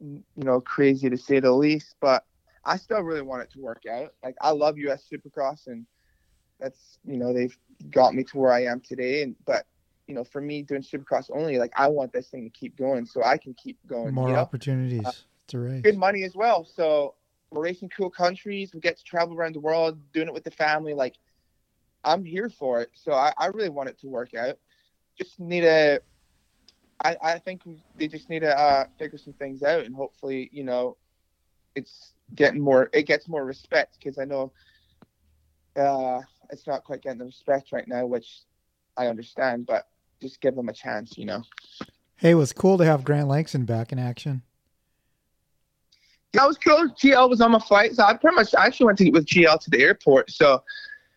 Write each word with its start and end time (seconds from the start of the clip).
you 0.00 0.22
know, 0.36 0.60
crazy 0.60 1.08
to 1.08 1.16
say 1.16 1.40
the 1.40 1.52
least, 1.52 1.96
but 2.00 2.24
I 2.64 2.76
still 2.76 3.00
really 3.00 3.22
want 3.22 3.42
it 3.42 3.50
to 3.52 3.60
work 3.60 3.82
out. 3.90 4.14
Like, 4.22 4.36
I 4.40 4.50
love 4.50 4.78
US 4.78 5.08
Supercross, 5.10 5.66
and 5.66 5.86
that's 6.60 6.98
you 7.04 7.16
know 7.16 7.32
they've 7.32 7.56
got 7.90 8.14
me 8.14 8.22
to 8.24 8.38
where 8.38 8.52
I 8.52 8.64
am 8.64 8.80
today. 8.80 9.22
And 9.22 9.34
but 9.46 9.66
you 10.12 10.18
know 10.18 10.24
for 10.24 10.42
me 10.42 10.60
doing 10.60 10.82
Supercross 10.82 11.30
only, 11.34 11.56
like 11.56 11.72
I 11.74 11.88
want 11.88 12.12
this 12.12 12.28
thing 12.28 12.44
to 12.44 12.50
keep 12.50 12.76
going 12.76 13.06
so 13.06 13.24
I 13.24 13.38
can 13.38 13.54
keep 13.54 13.78
going. 13.86 14.14
More 14.14 14.28
you 14.28 14.34
know? 14.34 14.40
opportunities 14.40 15.24
to 15.46 15.58
race. 15.58 15.80
Good 15.80 15.96
money 15.96 16.22
as 16.24 16.36
well. 16.36 16.66
So 16.66 17.14
we're 17.50 17.62
racing 17.62 17.88
cool 17.96 18.10
countries. 18.10 18.74
We 18.74 18.80
get 18.80 18.98
to 18.98 19.04
travel 19.04 19.34
around 19.34 19.54
the 19.54 19.60
world, 19.60 19.98
doing 20.12 20.28
it 20.28 20.34
with 20.34 20.44
the 20.44 20.50
family. 20.50 20.92
Like 20.92 21.14
I'm 22.04 22.26
here 22.26 22.50
for 22.50 22.82
it. 22.82 22.90
So 22.92 23.12
I, 23.12 23.32
I 23.38 23.46
really 23.46 23.70
want 23.70 23.88
it 23.88 23.98
to 24.00 24.08
work 24.08 24.34
out. 24.34 24.58
just 25.16 25.40
need 25.40 25.62
to. 25.62 26.02
I, 27.02 27.16
I 27.22 27.38
think 27.38 27.62
they 27.96 28.06
just 28.06 28.28
need 28.28 28.40
to 28.40 28.56
uh, 28.56 28.84
figure 28.98 29.16
some 29.16 29.32
things 29.32 29.62
out, 29.62 29.86
and 29.86 29.94
hopefully, 29.94 30.50
you 30.52 30.62
know, 30.62 30.98
it's 31.74 32.12
getting 32.34 32.60
more. 32.60 32.90
It 32.92 33.04
gets 33.04 33.28
more 33.28 33.46
respect 33.46 33.96
because 33.98 34.18
I 34.18 34.26
know 34.26 34.52
uh, 35.74 36.20
it's 36.50 36.66
not 36.66 36.84
quite 36.84 37.00
getting 37.00 37.18
the 37.18 37.24
respect 37.24 37.72
right 37.72 37.88
now, 37.88 38.04
which 38.04 38.42
I 38.94 39.06
understand. 39.06 39.64
But 39.64 39.86
just 40.22 40.40
give 40.40 40.54
them 40.54 40.68
a 40.68 40.72
chance, 40.72 41.18
you 41.18 41.26
know. 41.26 41.42
Hey, 42.16 42.30
it 42.30 42.34
was 42.34 42.52
cool 42.52 42.78
to 42.78 42.84
have 42.84 43.04
Grant 43.04 43.28
Langston 43.28 43.64
back 43.64 43.92
in 43.92 43.98
action. 43.98 44.42
Yeah, 46.32 46.44
it 46.44 46.48
was 46.48 46.58
cool. 46.58 46.88
GL 46.88 47.28
was 47.28 47.40
on 47.42 47.50
my 47.50 47.58
flight, 47.58 47.94
so 47.94 48.04
I 48.04 48.14
pretty 48.14 48.36
much 48.36 48.54
I 48.54 48.64
actually 48.64 48.86
went 48.86 48.98
to 48.98 49.10
with 49.10 49.26
GL 49.26 49.60
to 49.60 49.70
the 49.70 49.82
airport. 49.82 50.30
So, 50.30 50.62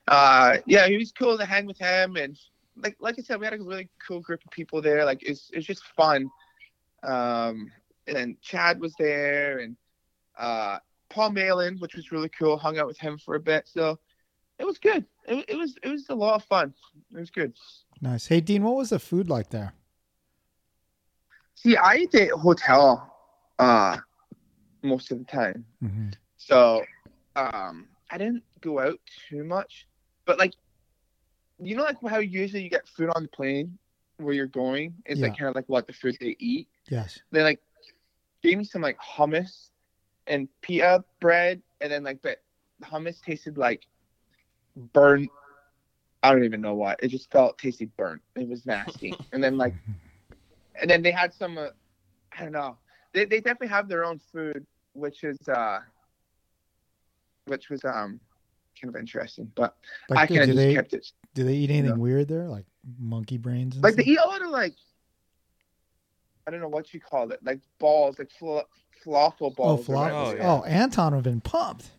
uh, 0.09 0.57
yeah, 0.65 0.87
it 0.87 0.97
was 0.97 1.13
cool 1.13 1.37
to 1.37 1.45
hang 1.45 1.65
with 1.65 1.77
him, 1.77 2.17
and 2.17 2.37
like 2.75 2.97
like 2.99 3.15
I 3.17 3.21
said, 3.21 3.39
we 3.39 3.45
had 3.45 3.53
a 3.53 3.63
really 3.63 3.87
cool 4.05 4.19
group 4.19 4.43
of 4.43 4.51
people 4.51 4.81
there. 4.81 5.05
Like 5.05 5.23
it's 5.23 5.51
it's 5.53 5.65
just 5.65 5.83
fun. 5.95 6.29
Um, 7.03 7.71
and 8.07 8.41
Chad 8.41 8.81
was 8.81 8.93
there, 8.99 9.59
and 9.59 9.77
uh, 10.37 10.79
Paul 11.09 11.29
Malin, 11.29 11.77
which 11.77 11.95
was 11.95 12.11
really 12.11 12.29
cool. 12.29 12.57
Hung 12.57 12.77
out 12.77 12.87
with 12.87 12.97
him 12.97 13.17
for 13.17 13.35
a 13.35 13.39
bit, 13.39 13.69
so 13.71 13.97
it 14.59 14.65
was 14.65 14.79
good. 14.79 15.05
It, 15.27 15.45
it 15.47 15.55
was 15.55 15.75
it 15.83 15.89
was 15.89 16.05
a 16.09 16.15
lot 16.15 16.35
of 16.35 16.43
fun. 16.43 16.73
It 17.13 17.19
was 17.19 17.31
good. 17.31 17.53
Nice. 18.01 18.27
Hey, 18.27 18.41
Dean, 18.41 18.63
what 18.63 18.75
was 18.75 18.89
the 18.89 18.99
food 18.99 19.29
like 19.29 19.49
there? 19.49 19.73
See, 21.55 21.77
I 21.77 21.93
ate 21.93 22.15
at 22.15 22.31
hotel 22.31 23.15
uh, 23.57 23.97
most 24.83 25.11
of 25.11 25.19
the 25.19 25.23
time. 25.25 25.65
Mm-hmm. 25.83 26.09
So 26.37 26.83
um, 27.35 27.87
I 28.11 28.17
didn't 28.17 28.43
go 28.61 28.79
out 28.79 28.99
too 29.29 29.43
much. 29.43 29.87
But, 30.25 30.37
like, 30.37 30.53
you 31.59 31.75
know, 31.75 31.83
like 31.83 31.97
how 32.07 32.19
usually 32.19 32.63
you 32.63 32.69
get 32.69 32.87
food 32.87 33.09
on 33.15 33.23
the 33.23 33.29
plane 33.29 33.77
where 34.17 34.33
you're 34.33 34.45
going? 34.45 34.93
It's 35.05 35.21
like 35.21 35.37
kind 35.37 35.49
of 35.49 35.55
like 35.55 35.67
what 35.67 35.87
the 35.87 35.93
food 35.93 36.17
they 36.19 36.35
eat. 36.39 36.67
Yes. 36.89 37.19
They, 37.31 37.43
like, 37.43 37.61
gave 38.43 38.57
me 38.57 38.65
some, 38.65 38.81
like, 38.81 38.99
hummus 38.99 39.69
and 40.27 40.49
pita 40.61 41.03
bread. 41.19 41.61
And 41.81 41.91
then, 41.91 42.03
like, 42.03 42.21
but 42.21 42.41
hummus 42.83 43.21
tasted 43.21 43.57
like 43.57 43.87
burnt. 44.75 45.29
I 46.25 46.31
don't 46.31 46.43
even 46.43 46.61
know 46.61 46.73
why. 46.73 46.95
It 47.01 47.09
just 47.09 47.29
felt 47.31 47.57
tasted 47.59 47.95
burnt. 47.97 48.21
It 48.35 48.47
was 48.47 48.65
nasty. 48.65 49.15
and 49.31 49.43
then, 49.43 49.57
like, 49.57 49.73
and 50.81 50.89
then 50.89 51.01
they 51.01 51.11
had 51.11 51.33
some 51.33 51.57
uh, 51.57 51.67
i 52.37 52.43
don't 52.43 52.51
know 52.51 52.77
they, 53.13 53.23
they 53.23 53.37
definitely 53.39 53.67
have 53.69 53.87
their 53.87 54.03
own 54.03 54.19
food 54.33 54.65
which 54.93 55.23
is 55.23 55.37
uh 55.47 55.79
which 57.45 57.69
was 57.69 57.83
um 57.85 58.19
kind 58.81 58.93
of 58.93 58.95
interesting 58.99 59.49
but 59.55 59.77
i 60.11 60.15
Like, 60.15 60.29
kind 60.29 60.41
of 60.41 60.47
do 60.47 60.53
just 60.53 60.67
they 60.67 60.73
kept 60.73 60.93
it 60.93 61.07
do 61.33 61.43
they 61.45 61.53
eat 61.53 61.69
anything 61.69 61.91
Yeah. 61.91 61.95
weird 61.95 62.27
there, 62.27 62.47
like 62.49 62.65
monkey 62.99 63.37
brains? 63.37 63.75
And 63.75 63.83
like 63.83 63.95
they 63.95 64.03
stuff? 64.03 64.11
eat 64.11 64.19
a 64.19 64.27
lot 64.27 64.41
of 64.41 64.49
like 64.49 64.73
i 66.47 66.51
don't 66.51 66.59
know 66.59 66.67
what 66.67 66.93
you 66.93 66.99
call 66.99 67.31
it 67.31 67.39
like 67.43 67.59
balls 67.79 68.19
like 68.19 68.31
fla- 68.37 68.65
falafel 69.05 69.35
Oh, 69.41 69.49
balls 69.51 69.79
or 69.81 69.83
flop. 69.85 70.11
whatever 70.11 70.23
Oh, 70.25 70.31
they 70.31 70.37
yeah. 70.39 70.51
Oh, 70.51 70.63
Anton 70.63 71.11
would 71.15 71.25
have 71.25 71.33
been 71.33 71.41
pumped. 71.41 71.91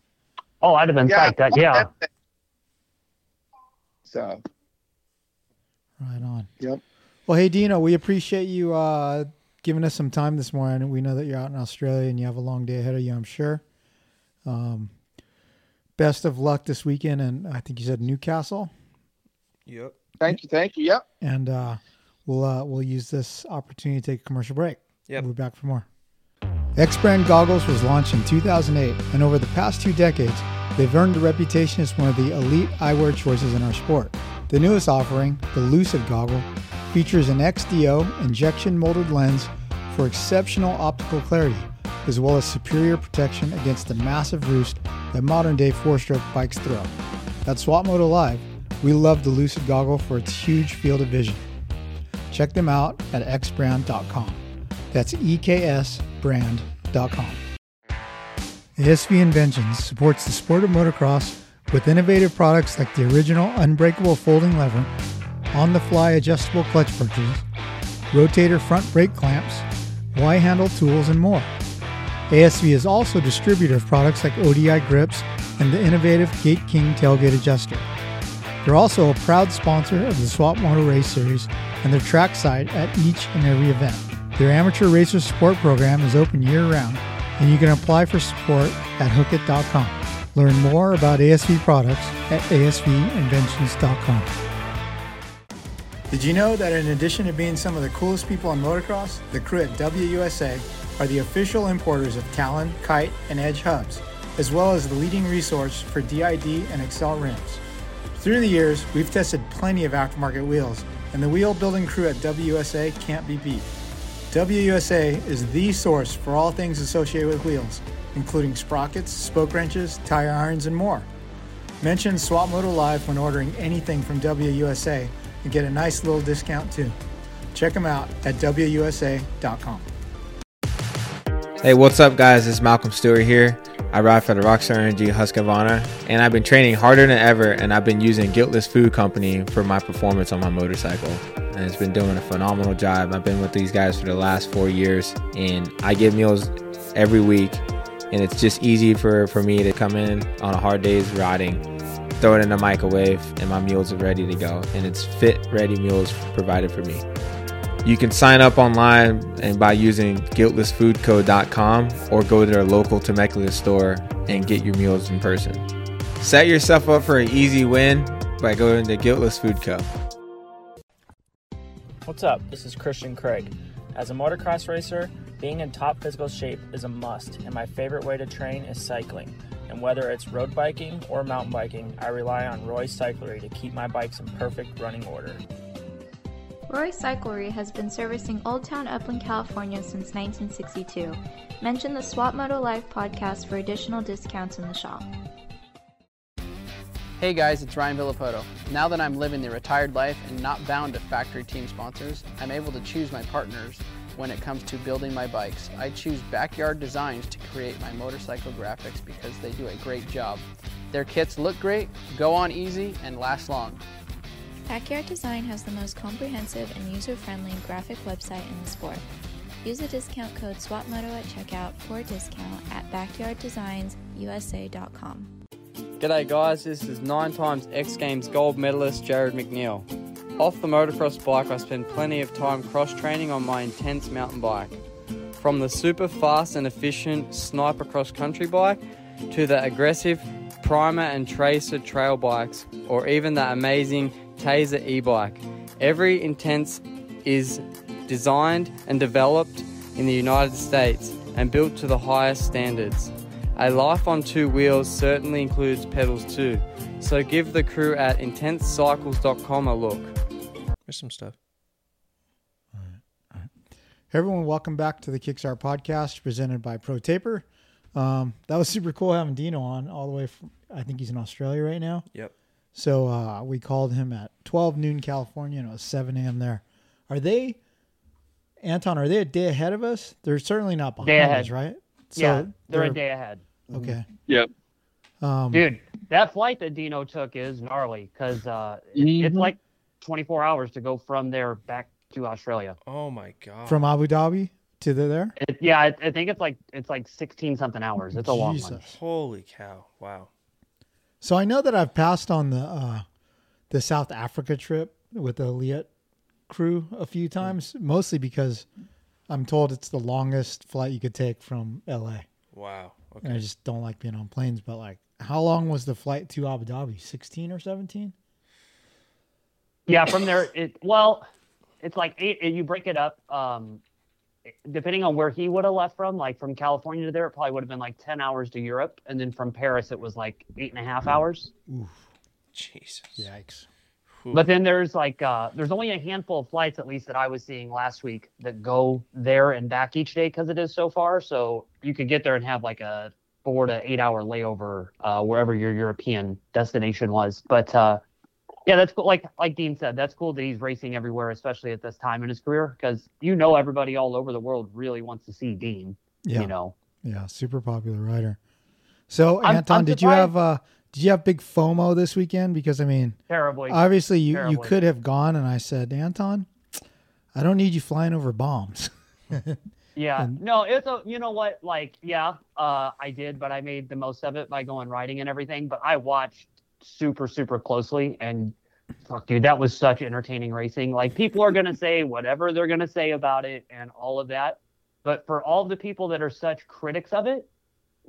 Oh, 0.61 0.75
I'd 0.75 0.89
have 0.89 0.95
been 0.95 1.07
Yeah. 1.09 1.31
psyched. 1.31 1.37
That, 1.37 1.57
yeah. 1.57 1.85
so 4.07 4.41
Right 5.99 6.21
on. 6.23 6.47
Yep. 6.59 6.79
Well, 7.25 7.37
hey, 7.37 7.49
Deano, 7.49 7.81
we 7.81 7.93
appreciate 7.93 8.45
you 8.45 8.73
uh, 8.73 9.25
giving 9.63 9.83
us 9.83 9.93
some 9.93 10.11
time 10.11 10.37
this 10.37 10.53
morning. 10.53 10.89
We 10.89 11.01
know 11.01 11.15
that 11.15 11.25
you're 11.25 11.39
out 11.39 11.49
in 11.49 11.55
Australia 11.55 12.09
and 12.09 12.19
you 12.19 12.25
have 12.25 12.35
a 12.35 12.41
long 12.41 12.65
day 12.65 12.79
ahead 12.79 12.93
of 12.93 13.01
you, 13.01 13.13
I'm 13.13 13.23
sure. 13.23 13.63
Um, 14.45 14.89
best 15.97 16.23
of 16.23 16.37
luck 16.39 16.65
this 16.65 16.85
weekend, 16.85 17.19
and 17.19 17.47
I 17.47 17.59
think 17.59 17.79
you 17.79 17.85
said 17.85 17.99
Newcastle. 17.99 18.69
Yep. 19.65 19.93
thank 20.17 20.43
you 20.43 20.49
thank 20.49 20.77
you 20.77 20.85
yep 20.85 21.05
And 21.21 21.49
uh, 21.49 21.75
we'll 22.25 22.45
uh, 22.45 22.63
we'll 22.63 22.81
use 22.83 23.11
this 23.11 23.45
opportunity 23.49 23.99
to 23.99 24.11
take 24.11 24.21
a 24.21 24.23
commercial 24.23 24.55
break. 24.55 24.77
Yep. 25.07 25.23
We'll 25.23 25.33
be 25.33 25.43
back 25.43 25.55
for 25.57 25.65
more. 25.65 25.85
X 26.77 26.95
Brand 26.97 27.25
Goggles 27.25 27.65
was 27.67 27.83
launched 27.83 28.13
in 28.13 28.23
2008, 28.25 28.95
and 29.13 29.23
over 29.23 29.39
the 29.39 29.47
past 29.47 29.81
two 29.81 29.91
decades, 29.93 30.39
they've 30.77 30.95
earned 30.95 31.17
a 31.17 31.19
reputation 31.19 31.81
as 31.81 31.97
one 31.97 32.07
of 32.07 32.15
the 32.15 32.31
elite 32.31 32.69
eyewear 32.79 33.15
choices 33.15 33.53
in 33.53 33.63
our 33.63 33.73
sport. 33.73 34.15
The 34.49 34.59
newest 34.59 34.87
offering, 34.87 35.37
the 35.55 35.59
Lucid 35.59 36.07
Goggle, 36.07 36.41
features 36.93 37.29
an 37.29 37.39
XDO 37.39 38.21
injection 38.21 38.77
molded 38.77 39.11
lens 39.11 39.49
for 39.95 40.07
exceptional 40.07 40.79
optical 40.79 41.19
clarity, 41.21 41.55
as 42.07 42.19
well 42.19 42.37
as 42.37 42.45
superior 42.45 42.95
protection 42.95 43.51
against 43.53 43.87
the 43.87 43.95
massive 43.95 44.49
roost 44.49 44.79
that 45.11 45.23
modern 45.23 45.55
day 45.55 45.71
four 45.71 45.99
stroke 45.99 46.21
bikes 46.33 46.57
throw. 46.59 46.81
At 47.45 47.59
Swap 47.59 47.85
Moto 47.85 48.07
Live, 48.07 48.39
we 48.83 48.93
love 48.93 49.23
the 49.23 49.29
Lucid 49.29 49.65
Goggle 49.67 49.97
for 49.97 50.17
its 50.17 50.33
huge 50.33 50.73
field 50.73 51.01
of 51.01 51.07
vision. 51.07 51.35
Check 52.31 52.53
them 52.53 52.69
out 52.69 53.01
at 53.13 53.25
xbrand.com. 53.41 54.33
That's 54.93 55.13
eksbrand.com. 55.13 57.46
ASV 58.77 59.19
Inventions 59.19 59.83
supports 59.83 60.25
the 60.25 60.31
sport 60.31 60.63
of 60.63 60.69
motocross 60.69 61.41
with 61.73 61.87
innovative 61.87 62.35
products 62.35 62.77
like 62.77 62.93
the 62.93 63.07
original 63.11 63.51
unbreakable 63.55 64.15
folding 64.15 64.55
lever, 64.55 64.85
on 65.55 65.73
the 65.73 65.79
fly 65.79 66.11
adjustable 66.11 66.63
clutch 66.65 66.95
perches, 66.95 67.27
rotator 68.11 68.61
front 68.61 68.85
brake 68.93 69.15
clamps, 69.15 69.61
Y 70.17 70.35
handle 70.35 70.69
tools, 70.69 71.09
and 71.09 71.19
more. 71.19 71.41
ASV 72.29 72.69
is 72.69 72.85
also 72.85 73.17
a 73.17 73.21
distributor 73.21 73.77
of 73.77 73.85
products 73.87 74.23
like 74.23 74.37
ODI 74.37 74.79
grips 74.81 75.23
and 75.59 75.73
the 75.73 75.81
innovative 75.81 76.31
Gate 76.43 76.65
King 76.67 76.93
tailgate 76.93 77.35
adjuster. 77.35 77.79
They're 78.63 78.75
also 78.75 79.09
a 79.09 79.15
proud 79.15 79.51
sponsor 79.51 80.05
of 80.05 80.21
the 80.21 80.27
Swap 80.27 80.55
Moto 80.59 80.87
Race 80.87 81.07
Series 81.07 81.47
and 81.83 81.91
their 81.91 81.99
trackside 82.01 82.69
at 82.69 82.95
each 82.99 83.25
and 83.29 83.43
every 83.43 83.69
event. 83.69 83.95
Their 84.37 84.51
amateur 84.51 84.87
racer 84.87 85.19
support 85.19 85.55
program 85.57 86.01
is 86.01 86.15
open 86.15 86.43
year 86.43 86.69
round, 86.69 86.95
and 87.39 87.49
you 87.51 87.57
can 87.57 87.69
apply 87.69 88.05
for 88.05 88.19
support 88.19 88.69
at 88.99 89.11
hookit.com. 89.11 89.87
Learn 90.35 90.55
more 90.61 90.93
about 90.93 91.19
ASV 91.19 91.59
products 91.59 92.05
at 92.31 92.41
asvinventions.com. 92.51 94.23
Did 96.11 96.23
you 96.23 96.31
know 96.33 96.55
that 96.55 96.71
in 96.71 96.87
addition 96.87 97.25
to 97.25 97.33
being 97.33 97.57
some 97.57 97.75
of 97.75 97.81
the 97.81 97.89
coolest 97.89 98.29
people 98.29 98.53
in 98.53 98.61
motocross, 98.61 99.19
the 99.31 99.41
crew 99.41 99.61
at 99.61 99.69
WUSA 99.71 101.01
are 101.01 101.07
the 101.07 101.19
official 101.19 101.67
importers 101.67 102.15
of 102.15 102.31
Talon, 102.31 102.73
Kite, 102.81 103.11
and 103.29 103.39
Edge 103.39 103.61
hubs, 103.61 104.01
as 104.37 104.51
well 104.51 104.71
as 104.71 104.87
the 104.87 104.95
leading 104.95 105.27
resource 105.27 105.81
for 105.81 106.01
DID 106.01 106.45
and 106.71 106.81
Excel 106.81 107.19
rims. 107.19 107.59
Through 108.19 108.39
the 108.39 108.47
years, 108.47 108.85
we've 108.93 109.11
tested 109.11 109.41
plenty 109.49 109.83
of 109.83 109.91
aftermarket 109.91 110.47
wheels, 110.47 110.85
and 111.13 111.21
the 111.21 111.29
wheel 111.29 111.53
building 111.53 111.85
crew 111.85 112.07
at 112.07 112.15
WUSA 112.15 112.97
can't 113.01 113.27
be 113.27 113.37
beat. 113.37 113.61
WUSA 114.37 115.25
is 115.27 115.51
the 115.51 115.71
source 115.71 116.13
for 116.13 116.35
all 116.35 116.51
things 116.51 116.79
associated 116.79 117.27
with 117.27 117.43
wheels, 117.43 117.81
including 118.13 118.55
sprockets, 118.55 119.11
spoke 119.11 119.51
wrenches, 119.51 119.99
tire 120.05 120.29
irons, 120.29 120.67
and 120.67 120.75
more. 120.75 121.01
Mention 121.81 122.19
Swap 122.19 122.47
Moto 122.49 122.69
Live 122.69 123.07
when 123.07 123.17
ordering 123.17 123.51
anything 123.55 123.99
from 123.99 124.21
WUSA 124.21 125.07
and 125.43 125.51
get 125.51 125.65
a 125.65 125.69
nice 125.71 126.03
little 126.03 126.21
discount 126.21 126.71
too. 126.71 126.91
Check 127.55 127.73
them 127.73 127.87
out 127.87 128.07
at 128.25 128.35
WUSA.com. 128.35 129.81
Hey, 131.63 131.73
what's 131.73 131.99
up, 131.99 132.15
guys? 132.15 132.45
It's 132.45 132.61
Malcolm 132.61 132.91
Stewart 132.91 133.23
here. 133.23 133.59
I 133.91 134.01
ride 134.01 134.23
for 134.23 134.35
the 134.35 134.41
Rockstar 134.41 134.77
Energy 134.77 135.07
Husqvarna, 135.07 135.83
and 136.09 136.21
I've 136.21 136.31
been 136.31 136.43
training 136.43 136.75
harder 136.75 137.07
than 137.07 137.17
ever, 137.17 137.53
and 137.53 137.73
I've 137.73 137.85
been 137.85 138.01
using 138.01 138.31
Guiltless 138.31 138.67
Food 138.67 138.93
Company 138.93 139.43
for 139.45 139.63
my 139.63 139.79
performance 139.79 140.31
on 140.31 140.41
my 140.41 140.51
motorcycle. 140.51 141.11
And 141.57 141.65
it's 141.65 141.75
been 141.75 141.91
doing 141.91 142.15
a 142.15 142.21
phenomenal 142.21 142.75
job. 142.75 143.15
I've 143.15 143.23
been 143.23 143.41
with 143.41 143.51
these 143.51 143.71
guys 143.71 143.99
for 143.99 144.05
the 144.05 144.13
last 144.13 144.51
four 144.51 144.69
years, 144.69 145.15
and 145.35 145.67
I 145.81 145.95
get 145.95 146.13
meals 146.13 146.51
every 146.95 147.19
week, 147.19 147.51
and 148.11 148.21
it's 148.21 148.39
just 148.39 148.61
easy 148.61 148.93
for, 148.93 149.25
for 149.25 149.41
me 149.41 149.63
to 149.63 149.73
come 149.73 149.95
in 149.95 150.21
on 150.41 150.53
a 150.53 150.59
hard 150.59 150.83
day's 150.83 151.09
riding, 151.13 151.59
throw 152.21 152.35
it 152.35 152.43
in 152.43 152.49
the 152.49 152.59
microwave, 152.59 153.19
and 153.41 153.49
my 153.49 153.59
meals 153.59 153.91
are 153.91 153.97
ready 153.97 154.27
to 154.27 154.35
go. 154.35 154.61
And 154.75 154.85
it's 154.85 155.03
fit, 155.03 155.47
ready 155.51 155.75
meals 155.79 156.13
provided 156.35 156.71
for 156.71 156.83
me. 156.83 157.01
You 157.87 157.97
can 157.97 158.11
sign 158.11 158.39
up 158.39 158.59
online 158.59 159.23
and 159.41 159.57
by 159.57 159.71
using 159.71 160.17
guiltlessfoodco.com 160.17 161.89
or 162.11 162.21
go 162.21 162.45
to 162.45 162.51
their 162.51 162.65
local 162.65 162.99
Temecula 162.99 163.51
store 163.51 163.95
and 164.29 164.45
get 164.45 164.63
your 164.63 164.75
meals 164.75 165.09
in 165.09 165.19
person. 165.19 165.55
Set 166.21 166.45
yourself 166.45 166.87
up 166.87 167.01
for 167.01 167.17
an 167.17 167.31
easy 167.31 167.65
win 167.65 168.05
by 168.43 168.53
going 168.53 168.85
to 168.85 168.95
Guiltless 168.95 169.39
Food 169.39 169.59
Co. 169.59 169.79
What's 172.07 172.23
up? 172.23 172.39
This 172.49 172.65
is 172.65 172.73
Christian 172.73 173.17
Craig. 173.17 173.53
As 173.97 174.11
a 174.11 174.13
motocross 174.13 174.69
racer, 174.69 175.11
being 175.41 175.59
in 175.59 175.71
top 175.71 176.01
physical 176.01 176.29
shape 176.29 176.61
is 176.71 176.85
a 176.85 176.87
must, 176.87 177.41
and 177.41 177.53
my 177.53 177.65
favorite 177.65 178.05
way 178.05 178.15
to 178.15 178.25
train 178.25 178.63
is 178.63 178.81
cycling. 178.81 179.35
And 179.67 179.81
whether 179.81 180.09
it's 180.09 180.25
road 180.29 180.55
biking 180.55 181.03
or 181.09 181.25
mountain 181.25 181.51
biking, 181.51 181.93
I 181.99 182.07
rely 182.07 182.47
on 182.47 182.65
Roy 182.65 182.85
Cyclery 182.85 183.41
to 183.41 183.49
keep 183.49 183.73
my 183.73 183.87
bikes 183.87 184.21
in 184.21 184.25
perfect 184.37 184.79
running 184.79 185.05
order. 185.05 185.35
Roy 186.69 186.91
Cyclery 186.91 187.51
has 187.51 187.73
been 187.73 187.89
servicing 187.89 188.41
Old 188.45 188.63
Town 188.63 188.87
Upland, 188.87 189.21
California 189.21 189.83
since 189.83 190.13
1962. 190.13 191.13
Mention 191.61 191.93
the 191.93 192.01
Swap 192.01 192.33
Moto 192.33 192.61
Live 192.61 192.89
podcast 192.89 193.49
for 193.49 193.57
additional 193.57 194.01
discounts 194.01 194.59
in 194.59 194.65
the 194.65 194.73
shop. 194.73 195.03
Hey 197.19 197.33
guys, 197.33 197.63
it's 197.63 197.75
Ryan 197.75 197.97
Villopoto. 197.97 198.43
Now 198.69 198.87
that 198.87 199.01
I'm 199.01 199.15
living 199.15 199.41
the 199.41 199.49
retired 199.49 199.95
life 199.95 200.15
and 200.27 200.39
not 200.39 200.63
bound 200.67 200.93
to 200.93 200.99
factory 200.99 201.43
team 201.43 201.67
sponsors, 201.67 202.23
I'm 202.39 202.51
able 202.51 202.71
to 202.71 202.79
choose 202.81 203.11
my 203.11 203.23
partners 203.23 203.79
when 204.17 204.29
it 204.29 204.39
comes 204.39 204.61
to 204.65 204.77
building 204.77 205.15
my 205.15 205.25
bikes. 205.25 205.71
I 205.79 205.89
choose 205.89 206.21
Backyard 206.29 206.79
Designs 206.79 207.25
to 207.29 207.39
create 207.51 207.81
my 207.81 207.91
motorcycle 207.93 208.51
graphics 208.51 209.03
because 209.03 209.35
they 209.39 209.49
do 209.53 209.65
a 209.65 209.73
great 209.77 210.07
job. 210.07 210.37
Their 210.91 211.05
kits 211.05 211.39
look 211.39 211.59
great, 211.59 211.89
go 212.19 212.35
on 212.35 212.51
easy, 212.51 212.93
and 213.03 213.17
last 213.17 213.49
long. 213.49 213.79
Backyard 214.67 215.07
Design 215.07 215.43
has 215.45 215.63
the 215.63 215.71
most 215.71 215.95
comprehensive 215.95 216.71
and 216.77 216.93
user-friendly 216.93 217.53
graphic 217.65 217.97
website 218.05 218.47
in 218.47 218.63
the 218.63 218.69
sport. 218.69 218.99
Use 219.65 219.79
the 219.79 219.87
discount 219.87 220.35
code 220.35 220.57
SWAPMOTO 220.57 221.17
at 221.17 221.25
checkout 221.25 221.73
for 221.79 221.97
a 221.97 222.03
discount 222.03 222.61
at 222.71 222.87
backyarddesignsusa.com. 222.91 225.36
G'day 225.77 226.27
guys, 226.27 226.63
this 226.63 226.83
is 226.85 227.01
nine 227.01 227.31
times 227.33 227.67
X 227.71 227.97
Games 227.97 228.27
gold 228.27 228.57
medalist 228.57 229.03
Jarryd 229.03 229.33
McNeil. 229.33 229.83
Off 230.39 230.59
the 230.59 230.67
motocross 230.67 231.23
bike, 231.23 231.51
I 231.51 231.57
spend 231.57 231.87
plenty 231.89 232.19
of 232.19 232.33
time 232.33 232.63
cross 232.63 232.91
training 232.95 233.29
on 233.29 233.45
my 233.45 233.61
intense 233.61 234.09
mountain 234.09 234.39
bike. 234.39 234.71
From 235.33 235.59
the 235.59 235.69
super 235.69 236.07
fast 236.07 236.55
and 236.55 236.65
efficient 236.65 237.35
sniper 237.35 237.85
cross 237.85 238.09
country 238.09 238.47
bike 238.47 238.79
to 239.33 239.45
the 239.45 239.61
aggressive 239.61 240.19
primer 240.63 241.03
and 241.03 241.27
tracer 241.27 241.77
trail 241.77 242.17
bikes, 242.17 242.65
or 242.87 243.07
even 243.07 243.35
the 243.35 243.51
amazing 243.51 244.11
Tazer 244.37 244.83
e 244.83 244.99
bike. 244.99 245.37
Every 245.79 246.19
intense 246.23 246.81
is 247.23 247.61
designed 248.07 248.71
and 248.87 248.99
developed 248.99 249.63
in 249.95 250.07
the 250.07 250.13
United 250.13 250.55
States 250.55 251.13
and 251.35 251.51
built 251.51 251.75
to 251.77 251.85
the 251.85 251.99
highest 251.99 252.47
standards. 252.47 253.11
A 253.59 253.71
life 253.71 254.07
on 254.07 254.21
two 254.21 254.47
wheels 254.47 254.87
certainly 254.87 255.41
includes 255.41 255.83
pedals 255.87 256.23
too, 256.35 256.59
so 256.99 257.23
give 257.23 257.53
the 257.53 257.63
crew 257.63 257.95
at 257.95 258.19
intensecycles.com 258.19 259.67
a 259.67 259.73
look. 259.73 259.99
There's 260.85 260.97
some 260.97 261.09
stuff. 261.09 261.33
All 262.75 262.81
right. 263.33 263.49
Hey 264.09 264.19
everyone, 264.19 264.45
welcome 264.45 264.75
back 264.75 265.01
to 265.01 265.11
the 265.11 265.19
Kickstart 265.19 265.59
podcast 265.59 266.21
presented 266.21 266.61
by 266.61 266.77
Pro 266.77 266.99
Taper. 266.99 267.45
Um, 267.95 268.35
that 268.47 268.57
was 268.57 268.69
super 268.69 268.93
cool 268.93 269.13
having 269.13 269.33
Deano 269.33 269.59
on 269.59 269.89
all 269.89 270.05
the 270.05 270.13
way 270.13 270.27
from, 270.27 270.51
I 270.71 270.83
think 270.83 270.99
he's 270.99 271.09
in 271.09 271.17
Australia 271.17 271.63
right 271.63 271.81
now. 271.81 272.03
Yep. 272.13 272.31
So 272.73 273.07
uh, 273.07 273.41
we 273.41 273.59
called 273.59 273.91
him 273.93 274.13
at 274.13 274.29
12 274.45 274.77
noon 274.77 274.99
California 274.99 275.59
and 275.59 275.67
it 275.67 275.71
was 275.71 275.81
7 275.81 276.15
a.m. 276.15 276.37
there. 276.37 276.61
Are 277.09 277.19
they, 277.19 277.55
Anton, 278.61 278.99
are 278.99 279.07
they 279.07 279.17
a 279.17 279.25
day 279.25 279.47
ahead 279.47 279.73
of 279.73 279.83
us? 279.83 280.13
They're 280.21 280.37
certainly 280.37 280.75
not 280.75 280.95
behind 280.95 281.07
Day 281.07 281.19
ahead. 281.21 281.39
us, 281.45 281.49
right? 281.49 281.75
yeah, 282.13 282.45
they're, 282.69 282.83
a 282.83 282.93
day 282.93 283.09
ahead. 283.09 283.39
Okay. 283.75 284.05
Yep. 284.27 284.49
Um, 285.21 285.51
Dude, 285.51 285.79
that 286.09 286.31
flight 286.33 286.59
that 286.59 286.73
Deano 286.75 287.07
took 287.07 287.35
is 287.35 287.61
gnarly 287.61 288.09
because 288.13 288.45
uh, 288.47 288.79
it- 288.93 289.25
it's 289.25 289.35
like 289.35 289.57
24 290.01 290.43
hours 290.43 290.71
to 290.71 290.81
go 290.81 290.97
from 290.97 291.29
there 291.29 291.55
back 291.55 291.89
to 292.13 292.25
Australia. 292.27 292.75
Oh 292.85 293.09
my 293.11 293.33
god. 293.43 293.67
From 293.67 293.83
Abu 293.83 294.07
Dhabi 294.07 294.49
to 294.81 294.93
the 294.93 295.07
there? 295.07 295.33
It, 295.47 295.57
yeah, 295.59 295.79
I, 295.79 295.87
I 296.01 296.11
think 296.11 296.29
it's 296.29 296.39
like 296.39 296.55
it's 296.71 296.89
like 296.89 297.07
16 297.07 297.57
something 297.57 297.83
hours. 297.83 298.15
It's 298.15 298.29
a 298.29 298.33
long 298.33 298.59
one. 298.59 298.73
Jesus. 298.79 298.95
Holy 298.95 299.43
cow! 299.47 299.85
Wow. 299.99 300.29
So 301.19 301.35
I 301.35 301.45
know 301.45 301.61
that 301.63 301.73
I've 301.75 301.93
passed 301.95 302.29
on 302.31 302.51
the 302.51 302.59
uh, 302.59 302.99
the 303.71 303.81
South 303.81 304.11
Africa 304.11 304.55
trip 304.55 304.93
with 305.11 305.37
the 305.37 305.45
Elliott 305.45 305.89
crew 306.47 306.87
a 306.91 307.05
few 307.05 307.27
times, 307.27 307.75
mostly 307.79 308.19
because 308.19 308.67
I'm 309.29 309.45
told 309.45 309.71
it's 309.73 309.89
the 309.89 309.99
longest 309.99 310.63
flight 310.63 310.91
you 310.91 310.99
could 310.99 311.15
take 311.15 311.41
from 311.41 311.81
LA. 311.87 312.19
Wow. 312.53 312.93
And 313.23 313.33
I 313.33 313.39
just 313.39 313.63
don't 313.63 313.81
like 313.81 313.99
being 313.99 314.15
on 314.15 314.27
planes. 314.27 314.61
But 314.61 314.77
like, 314.77 314.99
how 315.19 315.41
long 315.41 315.69
was 315.69 315.85
the 315.85 315.95
flight 315.95 316.29
to 316.29 316.47
Abu 316.47 316.65
Dhabi? 316.65 316.99
16 316.99 317.51
or 317.51 317.59
17? 317.59 318.13
Yeah, 319.87 320.05
from 320.05 320.25
there, 320.25 320.49
it 320.53 320.77
well, 320.83 321.25
it's 321.81 321.95
like 321.95 322.15
eight. 322.17 322.43
You 322.43 322.63
break 322.63 322.87
it 322.87 322.97
up. 322.97 323.19
Um, 323.29 323.79
depending 324.71 325.03
on 325.03 325.15
where 325.15 325.29
he 325.29 325.49
would 325.49 325.65
have 325.65 325.73
left 325.73 325.95
from, 325.95 326.17
like 326.17 326.39
from 326.39 326.55
California 326.55 327.05
to 327.05 327.11
there, 327.11 327.27
it 327.27 327.31
probably 327.31 327.51
would 327.51 327.63
have 327.63 327.69
been 327.69 327.79
like 327.79 327.95
10 327.97 328.21
hours 328.21 328.49
to 328.51 328.59
Europe, 328.59 329.01
and 329.05 329.19
then 329.19 329.31
from 329.31 329.51
Paris, 329.51 329.91
it 329.91 329.99
was 329.99 330.15
like 330.15 330.45
eight 330.57 330.71
and 330.71 330.79
a 330.79 330.83
half 330.83 331.07
hours. 331.07 331.51
Oof. 331.73 331.89
Jesus. 332.53 333.01
Yikes. 333.17 333.67
Whew. 334.27 334.33
But 334.35 334.45
then 334.45 334.63
there's 334.63 334.93
like 334.93 335.21
uh, 335.21 335.51
there's 335.55 335.71
only 335.71 335.91
a 335.91 335.99
handful 335.99 336.39
of 336.39 336.49
flights 336.49 336.79
at 336.79 336.87
least 336.87 337.07
that 337.07 337.15
I 337.15 337.27
was 337.27 337.43
seeing 337.43 337.71
last 337.71 338.03
week 338.03 338.29
that 338.41 338.61
go 338.61 339.01
there 339.13 339.53
and 339.53 339.69
back 339.69 339.95
each 339.95 340.13
day 340.13 340.27
because 340.27 340.49
it 340.49 340.57
is 340.59 340.73
so 340.73 340.89
far. 340.89 341.21
So 341.21 341.65
you 341.81 341.93
could 341.93 342.09
get 342.09 342.23
there 342.25 342.35
and 342.35 342.43
have 342.43 342.61
like 342.61 342.81
a 342.81 343.13
four 343.45 343.65
to 343.67 343.81
eight 343.89 344.01
hour 344.01 344.23
layover 344.23 344.89
uh, 345.01 345.23
wherever 345.23 345.55
your 345.55 345.73
European 345.73 346.37
destination 346.51 347.09
was. 347.11 347.41
But 347.47 347.73
uh, 347.73 347.99
yeah, 348.65 348.75
that's 348.75 348.91
cool. 348.91 349.05
Like 349.05 349.23
like 349.39 349.55
Dean 349.55 349.77
said, 349.77 349.95
that's 349.95 350.13
cool 350.13 350.33
that 350.33 350.41
he's 350.41 350.59
racing 350.59 350.95
everywhere, 350.97 351.29
especially 351.29 351.71
at 351.71 351.81
this 351.81 351.95
time 351.95 352.21
in 352.23 352.27
his 352.27 352.41
career, 352.41 352.75
because 352.77 353.07
you 353.21 353.33
know 353.33 353.55
everybody 353.55 353.95
all 353.95 354.13
over 354.13 354.33
the 354.33 354.41
world 354.41 354.69
really 354.73 355.01
wants 355.01 355.25
to 355.27 355.31
see 355.31 355.53
Dean. 355.53 355.95
Yeah. 356.25 356.41
You 356.41 356.47
know, 356.47 356.75
Yeah, 357.03 357.27
super 357.27 357.61
popular 357.61 357.99
rider. 357.99 358.39
So 359.07 359.41
I'm- 359.41 359.55
Anton, 359.57 359.77
I'm 359.77 359.85
did 359.85 360.01
you 360.01 360.09
have 360.09 360.35
uh 360.35 360.57
did 360.91 361.03
you 361.03 361.11
have 361.11 361.23
big 361.23 361.41
FOMO 361.41 361.95
this 361.95 362.15
weekend? 362.15 362.53
Because 362.53 362.81
I 362.81 362.85
mean, 362.85 363.13
terribly. 363.27 363.69
obviously 363.71 364.19
you, 364.19 364.49
you 364.49 364.57
could 364.57 364.83
have 364.83 365.03
gone, 365.03 365.35
and 365.35 365.45
I 365.45 365.57
said, 365.57 365.91
Anton, 365.93 366.45
I 367.35 367.43
don't 367.43 367.57
need 367.57 367.73
you 367.73 367.81
flying 367.81 368.13
over 368.13 368.31
bombs. 368.31 368.89
Yeah, 369.97 370.23
And- 370.25 370.39
no, 370.39 370.61
it's 370.61 370.85
a 370.85 371.01
you 371.05 371.17
know 371.17 371.31
what, 371.31 371.57
like 371.63 371.97
yeah, 372.03 372.35
uh, 372.55 372.91
I 373.01 373.09
did, 373.09 373.39
but 373.39 373.51
I 373.51 373.61
made 373.61 373.89
the 373.89 373.95
most 373.95 374.23
of 374.23 374.35
it 374.35 374.47
by 374.47 374.61
going 374.61 374.89
riding 374.89 375.21
and 375.21 375.27
everything. 375.27 375.67
But 375.67 375.81
I 375.83 375.97
watched 375.97 376.47
super 376.83 377.27
super 377.27 377.57
closely, 377.57 378.15
and 378.21 378.53
fuck, 379.07 379.25
dude, 379.25 379.41
that 379.41 379.57
was 379.57 379.75
such 379.75 380.03
entertaining 380.03 380.53
racing. 380.53 380.91
Like 380.91 381.15
people 381.15 381.41
are 381.41 381.51
gonna 381.51 381.75
say 381.75 382.03
whatever 382.03 382.53
they're 382.53 382.67
gonna 382.67 382.87
say 382.87 383.11
about 383.11 383.43
it 383.43 383.65
and 383.71 383.89
all 383.99 384.19
of 384.19 384.27
that, 384.27 384.59
but 385.01 385.25
for 385.25 385.43
all 385.43 385.65
the 385.65 385.75
people 385.77 386.07
that 386.09 386.21
are 386.21 386.29
such 386.29 386.67
critics 386.67 387.11
of 387.11 387.25
it, 387.25 387.49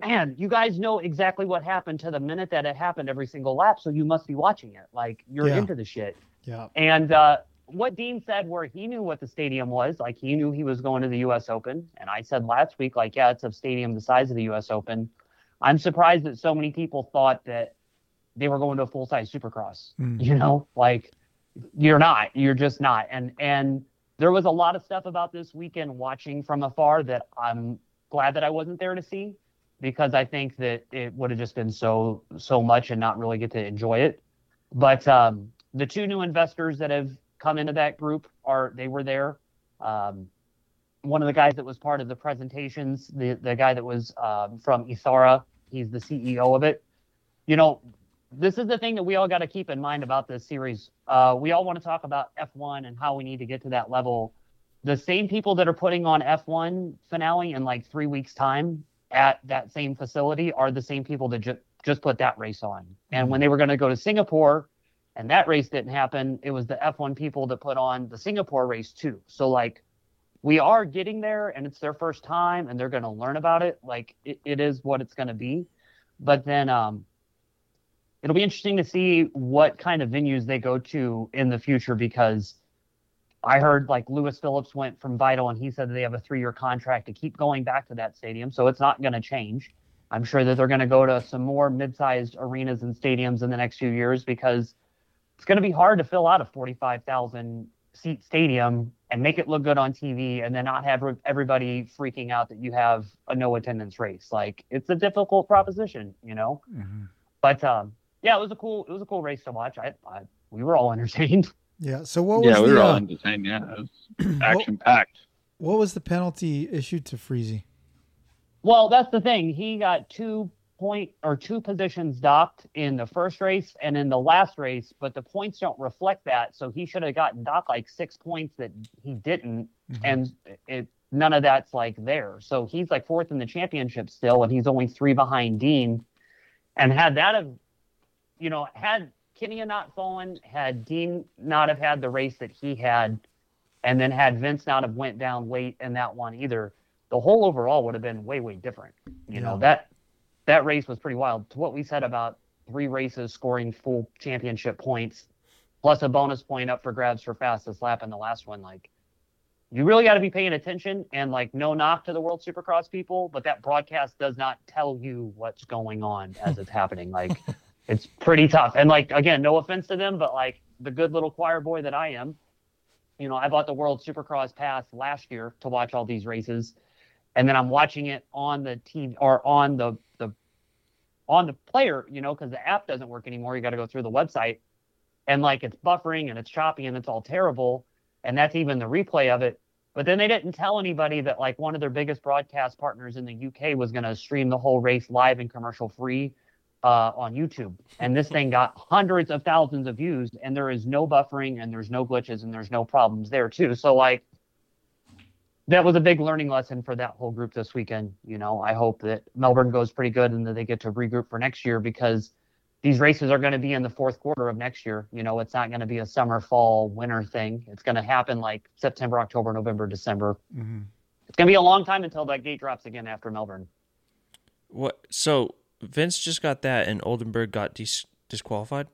man, 0.00 0.34
you 0.38 0.48
guys 0.48 0.78
know 0.78 0.98
exactly 1.00 1.44
what 1.46 1.62
happened 1.64 2.00
to 2.00 2.10
the 2.10 2.20
minute 2.20 2.50
that 2.50 2.64
it 2.66 2.76
happened 2.76 3.08
every 3.08 3.26
single 3.26 3.54
lap, 3.56 3.80
so 3.80 3.90
you 3.90 4.04
must 4.04 4.26
be 4.26 4.34
watching 4.34 4.74
it. 4.74 4.86
Like 4.92 5.24
you're 5.30 5.48
Yeah. 5.48 5.58
into 5.58 5.74
the 5.74 5.84
shit. 5.84 6.16
yeah. 6.44 6.68
And 6.76 7.12
uh, 7.12 7.38
what 7.66 7.96
Dean 7.96 8.22
said, 8.24 8.48
where 8.48 8.64
he 8.64 8.86
knew 8.86 9.02
what 9.02 9.20
the 9.20 9.26
stadium 9.26 9.68
was, 9.70 10.00
like 10.00 10.16
he 10.16 10.34
knew 10.36 10.52
he 10.52 10.64
was 10.64 10.80
going 10.80 11.02
to 11.02 11.08
the 11.08 11.18
U.S. 11.18 11.48
Open, 11.48 11.88
and 11.98 12.08
I 12.08 12.22
said 12.22 12.44
last 12.46 12.78
week, 12.78 12.96
like, 12.96 13.14
yeah, 13.16 13.30
it's 13.30 13.44
a 13.44 13.52
stadium 13.52 13.94
the 13.94 14.00
size 14.00 14.30
of 14.30 14.36
the 14.36 14.44
U.S. 14.44 14.70
Open. 14.70 15.10
I'm 15.60 15.76
surprised 15.78 16.24
that 16.24 16.38
so 16.38 16.54
many 16.54 16.70
people 16.70 17.10
thought 17.12 17.44
that 17.44 17.74
they 18.36 18.48
were 18.48 18.58
going 18.58 18.76
to 18.78 18.84
a 18.84 18.86
full 18.86 19.04
size 19.06 19.30
Supercross. 19.30 19.92
Mm. 20.00 20.22
You 20.22 20.36
know, 20.36 20.66
like 20.76 21.12
you're 21.76 21.98
not, 21.98 22.28
you're 22.34 22.54
just 22.54 22.80
not. 22.80 23.06
And 23.10 23.32
and 23.40 23.84
there 24.18 24.30
was 24.32 24.44
a 24.46 24.50
lot 24.50 24.74
of 24.76 24.82
stuff 24.84 25.04
about 25.06 25.32
this 25.32 25.54
weekend 25.54 25.90
watching 25.98 26.42
from 26.44 26.62
afar 26.62 27.02
that 27.04 27.26
I'm 27.36 27.78
glad 28.10 28.34
that 28.34 28.44
I 28.44 28.50
wasn't 28.50 28.78
there 28.80 28.94
to 28.94 29.02
see 29.02 29.34
because 29.80 30.14
I 30.14 30.24
think 30.24 30.56
that 30.56 30.84
it 30.92 31.12
would 31.14 31.30
have 31.30 31.38
just 31.38 31.54
been 31.54 31.70
so 31.70 32.22
so 32.36 32.62
much 32.62 32.90
and 32.90 33.00
not 33.00 33.18
really 33.18 33.38
get 33.38 33.50
to 33.52 33.64
enjoy 33.64 34.00
it. 34.00 34.22
But 34.74 35.06
um, 35.08 35.50
the 35.74 35.86
two 35.86 36.06
new 36.06 36.22
investors 36.22 36.78
that 36.78 36.90
have 36.90 37.10
come 37.38 37.58
into 37.58 37.72
that 37.74 37.96
group 37.96 38.28
are 38.44 38.72
they 38.74 38.88
were 38.88 39.02
there. 39.02 39.38
Um, 39.80 40.28
one 41.02 41.22
of 41.22 41.26
the 41.26 41.32
guys 41.32 41.54
that 41.54 41.64
was 41.64 41.78
part 41.78 42.00
of 42.00 42.08
the 42.08 42.16
presentations, 42.16 43.08
the 43.08 43.34
the 43.34 43.54
guy 43.54 43.74
that 43.74 43.84
was 43.84 44.12
um, 44.16 44.58
from 44.58 44.86
Ethara, 44.86 45.42
he's 45.70 45.90
the 45.90 45.98
CEO 45.98 46.56
of 46.56 46.62
it. 46.62 46.82
You 47.46 47.56
know, 47.56 47.80
this 48.32 48.58
is 48.58 48.66
the 48.66 48.76
thing 48.78 48.94
that 48.96 49.02
we 49.02 49.16
all 49.16 49.28
got 49.28 49.38
to 49.38 49.46
keep 49.46 49.70
in 49.70 49.80
mind 49.80 50.02
about 50.02 50.28
this 50.28 50.44
series. 50.44 50.90
Uh, 51.06 51.36
we 51.38 51.52
all 51.52 51.64
want 51.64 51.78
to 51.78 51.84
talk 51.84 52.04
about 52.04 52.30
F1 52.36 52.86
and 52.86 52.98
how 52.98 53.14
we 53.14 53.24
need 53.24 53.38
to 53.38 53.46
get 53.46 53.62
to 53.62 53.70
that 53.70 53.90
level. 53.90 54.34
The 54.84 54.96
same 54.96 55.28
people 55.28 55.54
that 55.56 55.66
are 55.66 55.72
putting 55.72 56.04
on 56.04 56.20
F1 56.20 56.94
finale 57.08 57.52
in 57.52 57.64
like 57.64 57.86
three 57.86 58.06
weeks' 58.06 58.34
time 58.34 58.84
at 59.10 59.40
that 59.44 59.72
same 59.72 59.94
facility 59.94 60.52
are 60.52 60.70
the 60.70 60.82
same 60.82 61.04
people 61.04 61.28
that 61.28 61.40
ju- 61.40 61.58
just 61.84 62.02
put 62.02 62.18
that 62.18 62.38
race 62.38 62.62
on. 62.62 62.86
And 63.12 63.28
when 63.28 63.40
they 63.40 63.48
were 63.48 63.56
going 63.56 63.68
to 63.68 63.76
go 63.76 63.88
to 63.88 63.96
Singapore 63.96 64.68
and 65.16 65.30
that 65.30 65.48
race 65.48 65.68
didn't 65.68 65.92
happen, 65.92 66.38
it 66.42 66.50
was 66.50 66.66
the 66.66 66.78
F1 66.82 67.16
people 67.16 67.46
that 67.48 67.58
put 67.58 67.76
on 67.76 68.08
the 68.08 68.18
Singapore 68.18 68.66
race 68.66 68.92
too. 68.92 69.20
So, 69.26 69.48
like, 69.48 69.82
we 70.42 70.58
are 70.58 70.84
getting 70.84 71.20
there 71.20 71.48
and 71.48 71.66
it's 71.66 71.80
their 71.80 71.94
first 71.94 72.24
time 72.24 72.68
and 72.68 72.78
they're 72.78 72.88
going 72.88 73.02
to 73.02 73.08
learn 73.08 73.36
about 73.36 73.62
it. 73.62 73.78
Like, 73.82 74.14
it, 74.24 74.40
it 74.44 74.60
is 74.60 74.84
what 74.84 75.00
it's 75.00 75.14
going 75.14 75.28
to 75.28 75.34
be. 75.34 75.66
But 76.20 76.44
then, 76.44 76.68
um, 76.68 77.04
it'll 78.22 78.34
be 78.34 78.42
interesting 78.42 78.76
to 78.76 78.84
see 78.84 79.22
what 79.32 79.78
kind 79.78 80.02
of 80.02 80.10
venues 80.10 80.44
they 80.46 80.58
go 80.58 80.78
to 80.78 81.30
in 81.32 81.48
the 81.48 81.58
future 81.58 81.94
because 81.94 82.54
I 83.44 83.60
heard 83.60 83.88
like 83.88 84.04
Lewis 84.08 84.38
Phillips 84.38 84.74
went 84.74 85.00
from 85.00 85.16
Vital 85.16 85.48
and 85.50 85.58
he 85.58 85.70
said 85.70 85.88
that 85.88 85.94
they 85.94 86.02
have 86.02 86.14
a 86.14 86.18
three 86.18 86.40
year 86.40 86.52
contract 86.52 87.06
to 87.06 87.12
keep 87.12 87.36
going 87.36 87.64
back 87.64 87.86
to 87.88 87.94
that 87.94 88.16
stadium. 88.16 88.50
So 88.50 88.66
it's 88.66 88.80
not 88.80 89.00
going 89.00 89.12
to 89.12 89.20
change. 89.20 89.70
I'm 90.10 90.24
sure 90.24 90.44
that 90.44 90.56
they're 90.56 90.66
going 90.66 90.80
to 90.80 90.86
go 90.86 91.06
to 91.06 91.22
some 91.22 91.42
more 91.42 91.70
mid 91.70 91.94
sized 91.94 92.36
arenas 92.38 92.82
and 92.82 92.94
stadiums 92.94 93.42
in 93.42 93.50
the 93.50 93.56
next 93.56 93.78
few 93.78 93.90
years 93.90 94.24
because 94.24 94.74
it's 95.36 95.44
going 95.44 95.56
to 95.56 95.62
be 95.62 95.70
hard 95.70 95.98
to 95.98 96.04
fill 96.04 96.26
out 96.26 96.40
a 96.40 96.44
45,000 96.46 97.68
seat 97.94 98.24
stadium 98.24 98.92
and 99.10 99.22
make 99.22 99.38
it 99.38 99.48
look 99.48 99.62
good 99.62 99.78
on 99.78 99.92
TV 99.92 100.44
and 100.44 100.54
then 100.54 100.64
not 100.64 100.84
have 100.84 101.02
everybody 101.24 101.88
freaking 101.98 102.30
out 102.30 102.48
that 102.48 102.58
you 102.58 102.72
have 102.72 103.06
a 103.28 103.34
no 103.34 103.54
attendance 103.56 103.98
race. 103.98 104.28
Like 104.32 104.64
it's 104.70 104.90
a 104.90 104.94
difficult 104.94 105.46
proposition, 105.46 106.14
you 106.24 106.34
know? 106.34 106.60
But 107.40 107.62
um, 107.64 107.92
yeah, 108.22 108.36
it 108.36 108.40
was 108.40 108.50
a 108.50 108.56
cool 108.56 108.84
it 108.88 108.92
was 108.92 109.02
a 109.02 109.06
cool 109.06 109.22
race 109.22 109.44
to 109.44 109.52
watch. 109.52 109.78
I, 109.78 109.94
I 110.06 110.22
we 110.50 110.64
were 110.64 110.76
all 110.76 110.92
entertained. 110.92 111.52
Yeah. 111.78 112.02
So 112.04 112.22
what 112.22 112.40
was 112.42 112.46
yeah, 112.46 112.60
we 112.60 112.68
the 112.68 112.74
were 112.74 112.80
all 112.80 112.92
uh, 112.92 112.96
entertained. 112.96 113.46
Yeah, 113.46 113.60
it 113.72 113.78
was 113.78 114.36
action 114.42 114.76
packed. 114.78 115.18
what 115.58 115.78
was 115.78 115.94
the 115.94 116.00
penalty 116.00 116.68
issued 116.70 117.04
to 117.06 117.16
Freezy? 117.16 117.64
Well, 118.62 118.88
that's 118.88 119.10
the 119.10 119.20
thing. 119.20 119.54
He 119.54 119.78
got 119.78 120.10
two 120.10 120.50
point 120.78 121.10
or 121.24 121.36
two 121.36 121.60
positions 121.60 122.20
docked 122.20 122.66
in 122.74 122.96
the 122.96 123.06
first 123.06 123.40
race 123.40 123.74
and 123.82 123.96
in 123.96 124.08
the 124.08 124.18
last 124.18 124.58
race, 124.58 124.92
but 125.00 125.14
the 125.14 125.22
points 125.22 125.58
don't 125.58 125.78
reflect 125.78 126.24
that. 126.24 126.54
So 126.56 126.70
he 126.70 126.86
should 126.86 127.02
have 127.02 127.14
gotten 127.14 127.42
docked 127.42 127.68
like 127.68 127.88
six 127.88 128.16
points 128.16 128.54
that 128.58 128.70
he 129.02 129.14
didn't, 129.14 129.68
and 130.04 130.32
it 130.66 130.86
none 131.10 131.32
of 131.32 131.42
that's 131.42 131.72
like 131.72 131.96
there. 131.98 132.38
So 132.40 132.66
he's 132.66 132.90
like 132.90 133.06
fourth 133.06 133.30
in 133.30 133.38
the 133.38 133.46
championship 133.46 134.10
still, 134.10 134.42
and 134.42 134.52
he's 134.52 134.66
only 134.66 134.86
three 134.86 135.14
behind 135.14 135.60
Dean. 135.60 136.04
And 136.76 136.92
had 136.92 137.16
that 137.16 137.34
have, 137.34 137.50
you 138.38 138.50
know, 138.50 138.68
had 138.74 139.10
Kenny 139.38 139.64
not 139.64 139.94
fallen, 139.94 140.38
had 140.42 140.84
Dean 140.84 141.24
not 141.38 141.68
have 141.68 141.78
had 141.78 142.00
the 142.00 142.10
race 142.10 142.36
that 142.38 142.50
he 142.50 142.74
had, 142.74 143.18
and 143.84 144.00
then 144.00 144.10
had 144.10 144.40
Vince 144.40 144.66
not 144.66 144.82
have 144.82 144.94
went 144.94 145.18
down 145.18 145.48
late 145.48 145.76
in 145.80 145.92
that 145.92 146.14
one 146.14 146.34
either, 146.34 146.74
the 147.10 147.20
whole 147.20 147.44
overall 147.44 147.84
would 147.84 147.94
have 147.94 148.02
been 148.02 148.24
way 148.24 148.40
way 148.40 148.56
different. 148.56 148.94
You 149.28 149.40
know 149.40 149.56
that 149.58 149.88
that 150.46 150.64
race 150.64 150.88
was 150.88 150.98
pretty 150.98 151.14
wild. 151.14 151.48
To 151.50 151.58
what 151.58 151.72
we 151.72 151.82
said 151.82 152.02
about 152.02 152.38
three 152.68 152.88
races 152.88 153.32
scoring 153.32 153.72
full 153.72 154.10
championship 154.18 154.76
points, 154.76 155.26
plus 155.82 156.02
a 156.02 156.08
bonus 156.08 156.42
point 156.42 156.68
up 156.68 156.82
for 156.82 156.92
grabs 156.92 157.22
for 157.22 157.34
fastest 157.34 157.80
lap 157.80 158.02
in 158.02 158.10
the 158.10 158.16
last 158.16 158.46
one, 158.46 158.60
like. 158.60 158.90
You 159.70 159.84
really 159.84 160.02
got 160.02 160.14
to 160.14 160.20
be 160.20 160.30
paying 160.30 160.54
attention 160.54 161.04
and 161.12 161.30
like 161.30 161.52
no 161.52 161.74
knock 161.74 162.06
to 162.06 162.14
the 162.14 162.20
World 162.22 162.42
Supercross 162.42 162.90
people, 162.90 163.28
but 163.28 163.44
that 163.44 163.60
broadcast 163.60 164.18
does 164.18 164.38
not 164.38 164.58
tell 164.66 164.98
you 164.98 165.30
what's 165.36 165.66
going 165.66 166.02
on 166.02 166.34
as 166.42 166.56
it's 166.56 166.70
happening. 166.70 167.10
Like 167.10 167.38
it's 167.88 168.06
pretty 168.06 168.46
tough. 168.46 168.74
And 168.76 168.88
like 168.88 169.10
again, 169.10 169.42
no 169.42 169.56
offense 169.56 169.86
to 169.88 169.96
them, 169.96 170.18
but 170.18 170.34
like 170.34 170.60
the 170.80 170.90
good 170.90 171.12
little 171.12 171.30
choir 171.30 171.60
boy 171.60 171.82
that 171.82 171.94
I 171.94 172.10
am, 172.10 172.36
you 173.18 173.28
know, 173.28 173.36
I 173.36 173.48
bought 173.48 173.66
the 173.66 173.72
World 173.74 174.02
Supercross 174.06 174.54
pass 174.54 174.84
last 174.92 175.30
year 175.30 175.54
to 175.60 175.68
watch 175.68 175.94
all 175.94 176.04
these 176.04 176.26
races, 176.26 176.74
and 177.34 177.48
then 177.48 177.56
I'm 177.56 177.70
watching 177.70 178.06
it 178.06 178.24
on 178.32 178.62
the 178.62 178.80
TV 178.86 179.16
or 179.20 179.44
on 179.46 179.76
the 179.76 179.96
the 180.18 180.32
on 181.28 181.46
the 181.46 181.54
player, 181.54 182.06
you 182.10 182.20
know, 182.20 182.34
because 182.34 182.50
the 182.50 182.68
app 182.68 182.86
doesn't 182.86 183.08
work 183.08 183.26
anymore. 183.26 183.56
You 183.56 183.62
got 183.62 183.70
to 183.70 183.76
go 183.76 183.86
through 183.86 184.02
the 184.02 184.10
website, 184.10 184.58
and 185.26 185.40
like 185.40 185.64
it's 185.64 185.76
buffering 185.84 186.28
and 186.28 186.38
it's 186.38 186.50
choppy 186.50 186.86
and 186.86 186.96
it's 186.96 187.08
all 187.08 187.22
terrible, 187.22 187.86
and 188.22 188.36
that's 188.36 188.54
even 188.54 188.78
the 188.78 188.86
replay 188.86 189.34
of 189.34 189.40
it. 189.42 189.58
But 189.94 190.04
then 190.04 190.18
they 190.18 190.28
didn't 190.28 190.52
tell 190.52 190.78
anybody 190.78 191.22
that 191.22 191.40
like 191.40 191.58
one 191.58 191.74
of 191.74 191.80
their 191.80 191.90
biggest 191.90 192.22
broadcast 192.22 192.78
partners 192.78 193.16
in 193.16 193.24
the 193.24 193.46
UK 193.46 193.76
was 193.76 193.90
going 193.90 194.04
to 194.04 194.14
stream 194.14 194.50
the 194.50 194.58
whole 194.58 194.78
race 194.78 195.08
live 195.08 195.40
and 195.40 195.50
commercial 195.50 195.88
free 195.88 196.34
uh, 196.84 197.12
on 197.16 197.34
YouTube. 197.34 197.74
And 197.98 198.16
this 198.16 198.28
thing 198.28 198.50
got 198.50 198.72
hundreds 198.76 199.30
of 199.30 199.44
thousands 199.44 199.86
of 199.86 199.96
views, 199.96 200.30
and 200.42 200.56
there 200.56 200.70
is 200.70 200.86
no 200.86 201.06
buffering, 201.06 201.62
and 201.62 201.72
there's 201.72 201.90
no 201.90 202.06
glitches, 202.06 202.42
and 202.42 202.52
there's 202.52 202.70
no 202.70 202.84
problems 202.84 203.30
there 203.30 203.48
too. 203.48 203.74
So 203.74 203.94
like, 203.94 204.24
that 205.68 205.84
was 205.84 205.96
a 205.96 206.00
big 206.00 206.18
learning 206.18 206.48
lesson 206.48 206.82
for 206.82 206.96
that 206.96 207.10
whole 207.10 207.30
group 207.30 207.52
this 207.52 207.74
weekend. 207.74 208.14
You 208.24 208.38
know, 208.38 208.60
I 208.62 208.72
hope 208.72 209.02
that 209.02 209.22
Melbourne 209.34 209.70
goes 209.70 209.92
pretty 209.92 210.10
good 210.10 210.32
and 210.32 210.46
that 210.46 210.54
they 210.54 210.64
get 210.64 210.80
to 210.80 210.92
regroup 210.92 211.28
for 211.28 211.38
next 211.38 211.64
year 211.66 211.78
because 211.78 212.32
these 212.80 213.00
races 213.00 213.30
are 213.30 213.38
going 213.38 213.52
to 213.52 213.58
be 213.58 213.74
in 213.74 213.82
the 213.82 213.90
fourth 213.90 214.18
quarter 214.18 214.48
of 214.48 214.56
next 214.56 214.86
year. 214.86 215.08
You 215.12 215.22
know, 215.22 215.40
it's 215.40 215.52
not 215.52 215.68
going 215.68 215.80
to 215.80 215.86
be 215.86 215.98
a 215.98 216.06
summer, 216.06 216.40
fall, 216.40 216.88
winter 216.88 217.22
thing. 217.22 217.64
It's 217.66 217.82
going 217.82 217.96
to 217.96 218.02
happen 218.02 218.40
like 218.40 218.70
September, 218.76 219.20
October, 219.20 219.52
November, 219.52 219.86
December. 219.86 220.38
Mhm. 220.56 220.84
It's 221.28 221.36
going 221.36 221.46
to 221.46 221.50
be 221.50 221.56
a 221.56 221.60
long 221.60 221.84
time 221.84 222.04
until 222.04 222.24
that 222.26 222.42
gate 222.42 222.60
drops 222.60 222.86
again 222.86 223.06
after 223.06 223.30
Melbourne. 223.30 223.68
What? 224.68 225.00
So 225.10 225.54
Vince 225.80 226.18
just 226.18 226.42
got 226.42 226.62
that, 226.62 226.88
and 226.88 227.00
Oldenburg 227.04 227.50
got 227.50 227.74
dis- 227.74 228.06
disqualified. 228.28 228.88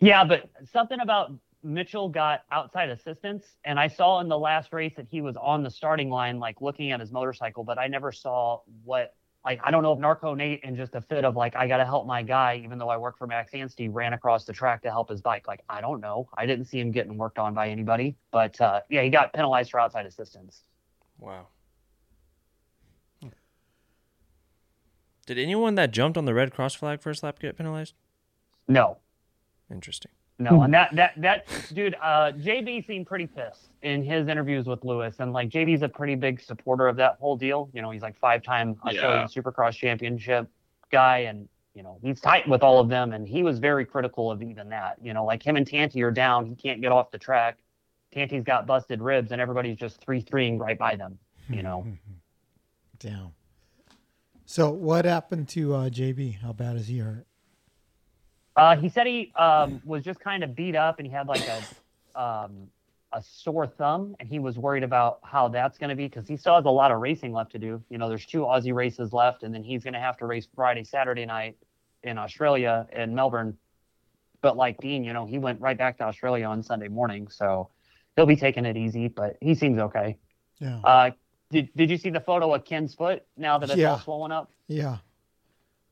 Yeah, 0.00 0.24
but 0.24 0.50
something 0.72 0.98
about 1.00 1.32
Mitchell 1.62 2.08
got 2.08 2.42
outside 2.50 2.88
assistance, 2.88 3.44
and 3.64 3.78
I 3.78 3.86
saw 3.86 4.20
in 4.20 4.28
the 4.28 4.38
last 4.38 4.72
race 4.72 4.94
that 4.96 5.06
he 5.10 5.20
was 5.20 5.36
on 5.36 5.62
the 5.62 5.70
starting 5.70 6.08
line, 6.08 6.38
like 6.38 6.60
looking 6.60 6.90
at 6.90 7.00
his 7.00 7.12
motorcycle, 7.12 7.64
but 7.64 7.78
I 7.78 7.86
never 7.86 8.12
saw 8.12 8.60
what. 8.84 9.14
Like 9.42 9.58
I 9.64 9.70
don't 9.70 9.82
know 9.82 9.94
if 9.94 9.98
Narco 9.98 10.34
Nate, 10.34 10.60
in 10.64 10.76
just 10.76 10.94
a 10.94 11.00
fit 11.00 11.24
of 11.24 11.34
like 11.34 11.56
I 11.56 11.66
got 11.66 11.78
to 11.78 11.84
help 11.86 12.06
my 12.06 12.22
guy, 12.22 12.60
even 12.62 12.76
though 12.76 12.90
I 12.90 12.98
work 12.98 13.16
for 13.16 13.26
Max 13.26 13.54
Anstey, 13.54 13.88
ran 13.88 14.12
across 14.12 14.44
the 14.44 14.52
track 14.52 14.82
to 14.82 14.90
help 14.90 15.08
his 15.08 15.22
bike. 15.22 15.48
Like 15.48 15.62
I 15.66 15.80
don't 15.80 16.02
know, 16.02 16.28
I 16.36 16.44
didn't 16.44 16.66
see 16.66 16.78
him 16.78 16.90
getting 16.90 17.16
worked 17.16 17.38
on 17.38 17.54
by 17.54 17.70
anybody, 17.70 18.16
but 18.32 18.60
uh, 18.60 18.80
yeah, 18.90 19.00
he 19.00 19.08
got 19.08 19.32
penalized 19.32 19.70
for 19.70 19.80
outside 19.80 20.04
assistance. 20.04 20.64
Wow. 21.18 21.46
Did 25.30 25.38
anyone 25.38 25.76
that 25.76 25.92
jumped 25.92 26.18
on 26.18 26.24
the 26.24 26.34
red 26.34 26.52
cross 26.52 26.74
flag 26.74 27.00
first 27.00 27.22
lap 27.22 27.38
get 27.38 27.56
penalized? 27.56 27.94
No, 28.66 28.98
Interesting. 29.70 30.10
No, 30.40 30.62
and 30.62 30.74
that 30.74 30.92
that 30.96 31.12
that 31.18 31.46
dude, 31.72 31.94
uh, 32.02 32.32
JB 32.32 32.84
seemed 32.84 33.06
pretty 33.06 33.28
pissed 33.28 33.68
in 33.82 34.02
his 34.02 34.26
interviews 34.26 34.66
with 34.66 34.82
Lewis, 34.84 35.20
and 35.20 35.32
like 35.32 35.48
JB's 35.48 35.82
a 35.82 35.88
pretty 35.88 36.16
big 36.16 36.40
supporter 36.40 36.88
of 36.88 36.96
that 36.96 37.18
whole 37.20 37.36
deal. 37.36 37.70
You 37.72 37.80
know, 37.80 37.92
he's 37.92 38.02
like 38.02 38.18
five-time 38.18 38.74
Australian 38.84 39.28
Supercross 39.28 39.74
championship 39.74 40.48
guy, 40.90 41.18
and 41.18 41.48
you 41.74 41.84
know 41.84 41.96
he's 42.02 42.20
tight 42.20 42.48
with 42.48 42.64
all 42.64 42.80
of 42.80 42.88
them, 42.88 43.12
and 43.12 43.28
he 43.28 43.44
was 43.44 43.60
very 43.60 43.84
critical 43.84 44.32
of 44.32 44.42
even 44.42 44.68
that. 44.70 44.96
You 45.00 45.14
know, 45.14 45.24
like 45.24 45.46
him 45.46 45.54
and 45.54 45.64
Tanty 45.64 46.02
are 46.02 46.10
down, 46.10 46.44
he 46.44 46.56
can't 46.56 46.80
get 46.80 46.90
off 46.90 47.12
the 47.12 47.18
track. 47.18 47.58
Tanty's 48.12 48.42
got 48.42 48.66
busted 48.66 49.00
ribs, 49.00 49.30
and 49.30 49.40
everybody's 49.40 49.76
just 49.76 50.04
three-threeing 50.04 50.58
right 50.58 50.76
by 50.76 50.96
them. 50.96 51.20
You 51.48 51.62
know, 51.62 51.86
Damn. 52.98 53.30
So 54.50 54.72
what 54.72 55.04
happened 55.04 55.48
to 55.50 55.74
uh, 55.74 55.90
JB? 55.90 56.40
How 56.40 56.52
bad 56.52 56.74
is 56.74 56.88
he 56.88 56.98
hurt? 56.98 57.24
Uh, 58.56 58.74
he 58.74 58.88
said 58.88 59.06
he 59.06 59.32
um, 59.36 59.80
was 59.84 60.02
just 60.02 60.18
kind 60.18 60.42
of 60.42 60.56
beat 60.56 60.74
up 60.74 60.98
and 60.98 61.06
he 61.06 61.12
had 61.12 61.28
like 61.28 61.46
a 61.46 62.20
um, 62.20 62.66
a 63.12 63.22
sore 63.22 63.68
thumb, 63.68 64.16
and 64.18 64.28
he 64.28 64.40
was 64.40 64.58
worried 64.58 64.82
about 64.82 65.20
how 65.22 65.46
that's 65.46 65.78
going 65.78 65.90
to 65.90 65.94
be 65.94 66.08
because 66.08 66.26
he 66.26 66.36
still 66.36 66.56
has 66.56 66.64
a 66.64 66.70
lot 66.70 66.90
of 66.90 66.98
racing 66.98 67.32
left 67.32 67.52
to 67.52 67.60
do. 67.60 67.80
You 67.90 67.98
know, 67.98 68.08
there's 68.08 68.26
two 68.26 68.40
Aussie 68.40 68.74
races 68.74 69.12
left, 69.12 69.44
and 69.44 69.54
then 69.54 69.62
he's 69.62 69.84
going 69.84 69.94
to 69.94 70.00
have 70.00 70.16
to 70.16 70.26
race 70.26 70.48
Friday, 70.52 70.82
Saturday 70.82 71.26
night 71.26 71.56
in 72.02 72.18
Australia 72.18 72.88
in 72.90 73.14
Melbourne. 73.14 73.56
But 74.40 74.56
like 74.56 74.78
Dean, 74.80 75.04
you 75.04 75.12
know, 75.12 75.26
he 75.26 75.38
went 75.38 75.60
right 75.60 75.78
back 75.78 75.96
to 75.98 76.02
Australia 76.02 76.46
on 76.46 76.64
Sunday 76.64 76.88
morning, 76.88 77.28
so 77.28 77.70
he'll 78.16 78.26
be 78.26 78.34
taking 78.34 78.64
it 78.64 78.76
easy. 78.76 79.06
But 79.06 79.36
he 79.40 79.54
seems 79.54 79.78
okay. 79.78 80.18
Yeah. 80.58 80.80
Uh, 80.82 81.10
did 81.50 81.68
Did 81.76 81.90
you 81.90 81.96
see 81.96 82.10
the 82.10 82.20
photo 82.20 82.54
of 82.54 82.64
Ken's 82.64 82.94
foot 82.94 83.24
now 83.36 83.58
that 83.58 83.70
it's 83.70 83.78
Yeah. 83.78 83.92
all 83.92 83.98
swollen 83.98 84.32
up? 84.32 84.50
Yeah. 84.68 84.98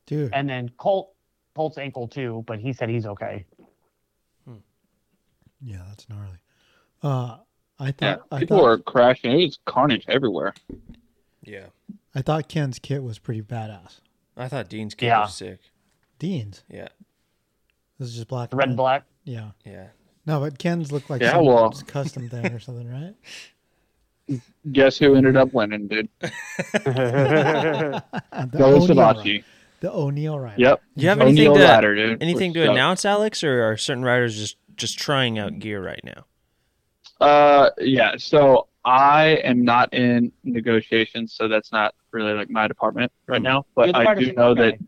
Dude. 0.05 0.33
And 0.33 0.49
then 0.49 0.69
Colt 0.77 1.11
Colt's 1.55 1.77
ankle 1.77 2.07
too, 2.07 2.43
but 2.47 2.59
he 2.59 2.71
said 2.73 2.89
he's 2.89 3.05
okay. 3.05 3.45
Yeah, 5.61 5.81
that's 5.89 6.07
gnarly. 6.09 6.37
Uh, 7.03 7.37
I 7.79 7.87
Yeah, 7.87 7.91
thought 7.91 8.21
I 8.31 8.39
people 8.39 8.57
thought 8.57 8.63
were 8.63 8.77
crashing. 8.79 9.31
It 9.31 9.45
was 9.45 9.59
carnage 9.65 10.05
everywhere. 10.07 10.53
Yeah. 11.43 11.65
I 12.15 12.21
thought 12.21 12.47
Ken's 12.47 12.79
kit 12.79 13.03
was 13.03 13.19
pretty 13.19 13.41
badass. 13.41 13.99
I 14.37 14.47
thought 14.47 14.69
Dean's 14.69 14.95
kit 14.95 15.07
Yeah. 15.07 15.21
was 15.21 15.35
sick. 15.35 15.59
Dean's. 16.17 16.63
Yeah. 16.69 16.87
This 17.97 18.07
is 18.09 18.15
just 18.15 18.27
black. 18.29 18.53
Red 18.53 18.69
and 18.69 18.77
black. 18.77 19.03
Yeah. 19.25 19.51
Yeah. 19.65 19.87
No, 20.25 20.39
but 20.39 20.57
Ken's 20.59 20.91
looked 20.93 21.09
like 21.09 21.21
Yeah, 21.21 21.31
some 21.33 21.45
well- 21.45 21.71
custom 21.87 22.29
thing 22.29 22.45
or 22.47 22.59
something, 22.59 22.89
right? 22.89 23.15
Guess 24.71 24.97
who 24.97 25.15
ended 25.15 25.37
up 25.37 25.53
winning, 25.53 25.87
dude? 25.87 26.09
the 26.19 28.01
Joe 28.57 28.75
O'Neill 28.75 28.95
rider. 28.95 29.39
The 29.81 29.91
O'Neill 29.93 30.39
rider. 30.39 30.61
Yep. 30.61 30.81
Do 30.97 31.03
you 31.03 31.09
have 31.09 31.21
O'Neill 31.21 31.29
anything 31.29 31.53
to 31.53 31.59
ladder, 31.67 31.95
dude. 31.95 32.21
anything 32.23 32.53
to 32.53 32.69
announce, 32.69 33.05
Alex, 33.05 33.43
or 33.43 33.63
are 33.63 33.77
certain 33.77 34.03
riders 34.03 34.37
just 34.37 34.57
just 34.75 34.97
trying 34.99 35.39
out 35.39 35.59
gear 35.59 35.83
right 35.83 36.01
now? 36.03 36.25
Uh, 37.19 37.69
yeah. 37.79 38.15
So 38.17 38.67
I 38.85 39.39
am 39.43 39.63
not 39.63 39.93
in 39.93 40.31
negotiations, 40.43 41.33
so 41.33 41.47
that's 41.47 41.71
not 41.71 41.95
really 42.11 42.33
like 42.33 42.49
my 42.49 42.67
department 42.67 43.11
right 43.27 43.41
now. 43.41 43.65
But 43.75 43.95
I 43.95 44.15
do 44.15 44.33
know 44.33 44.53
guy. 44.55 44.71
that. 44.71 44.79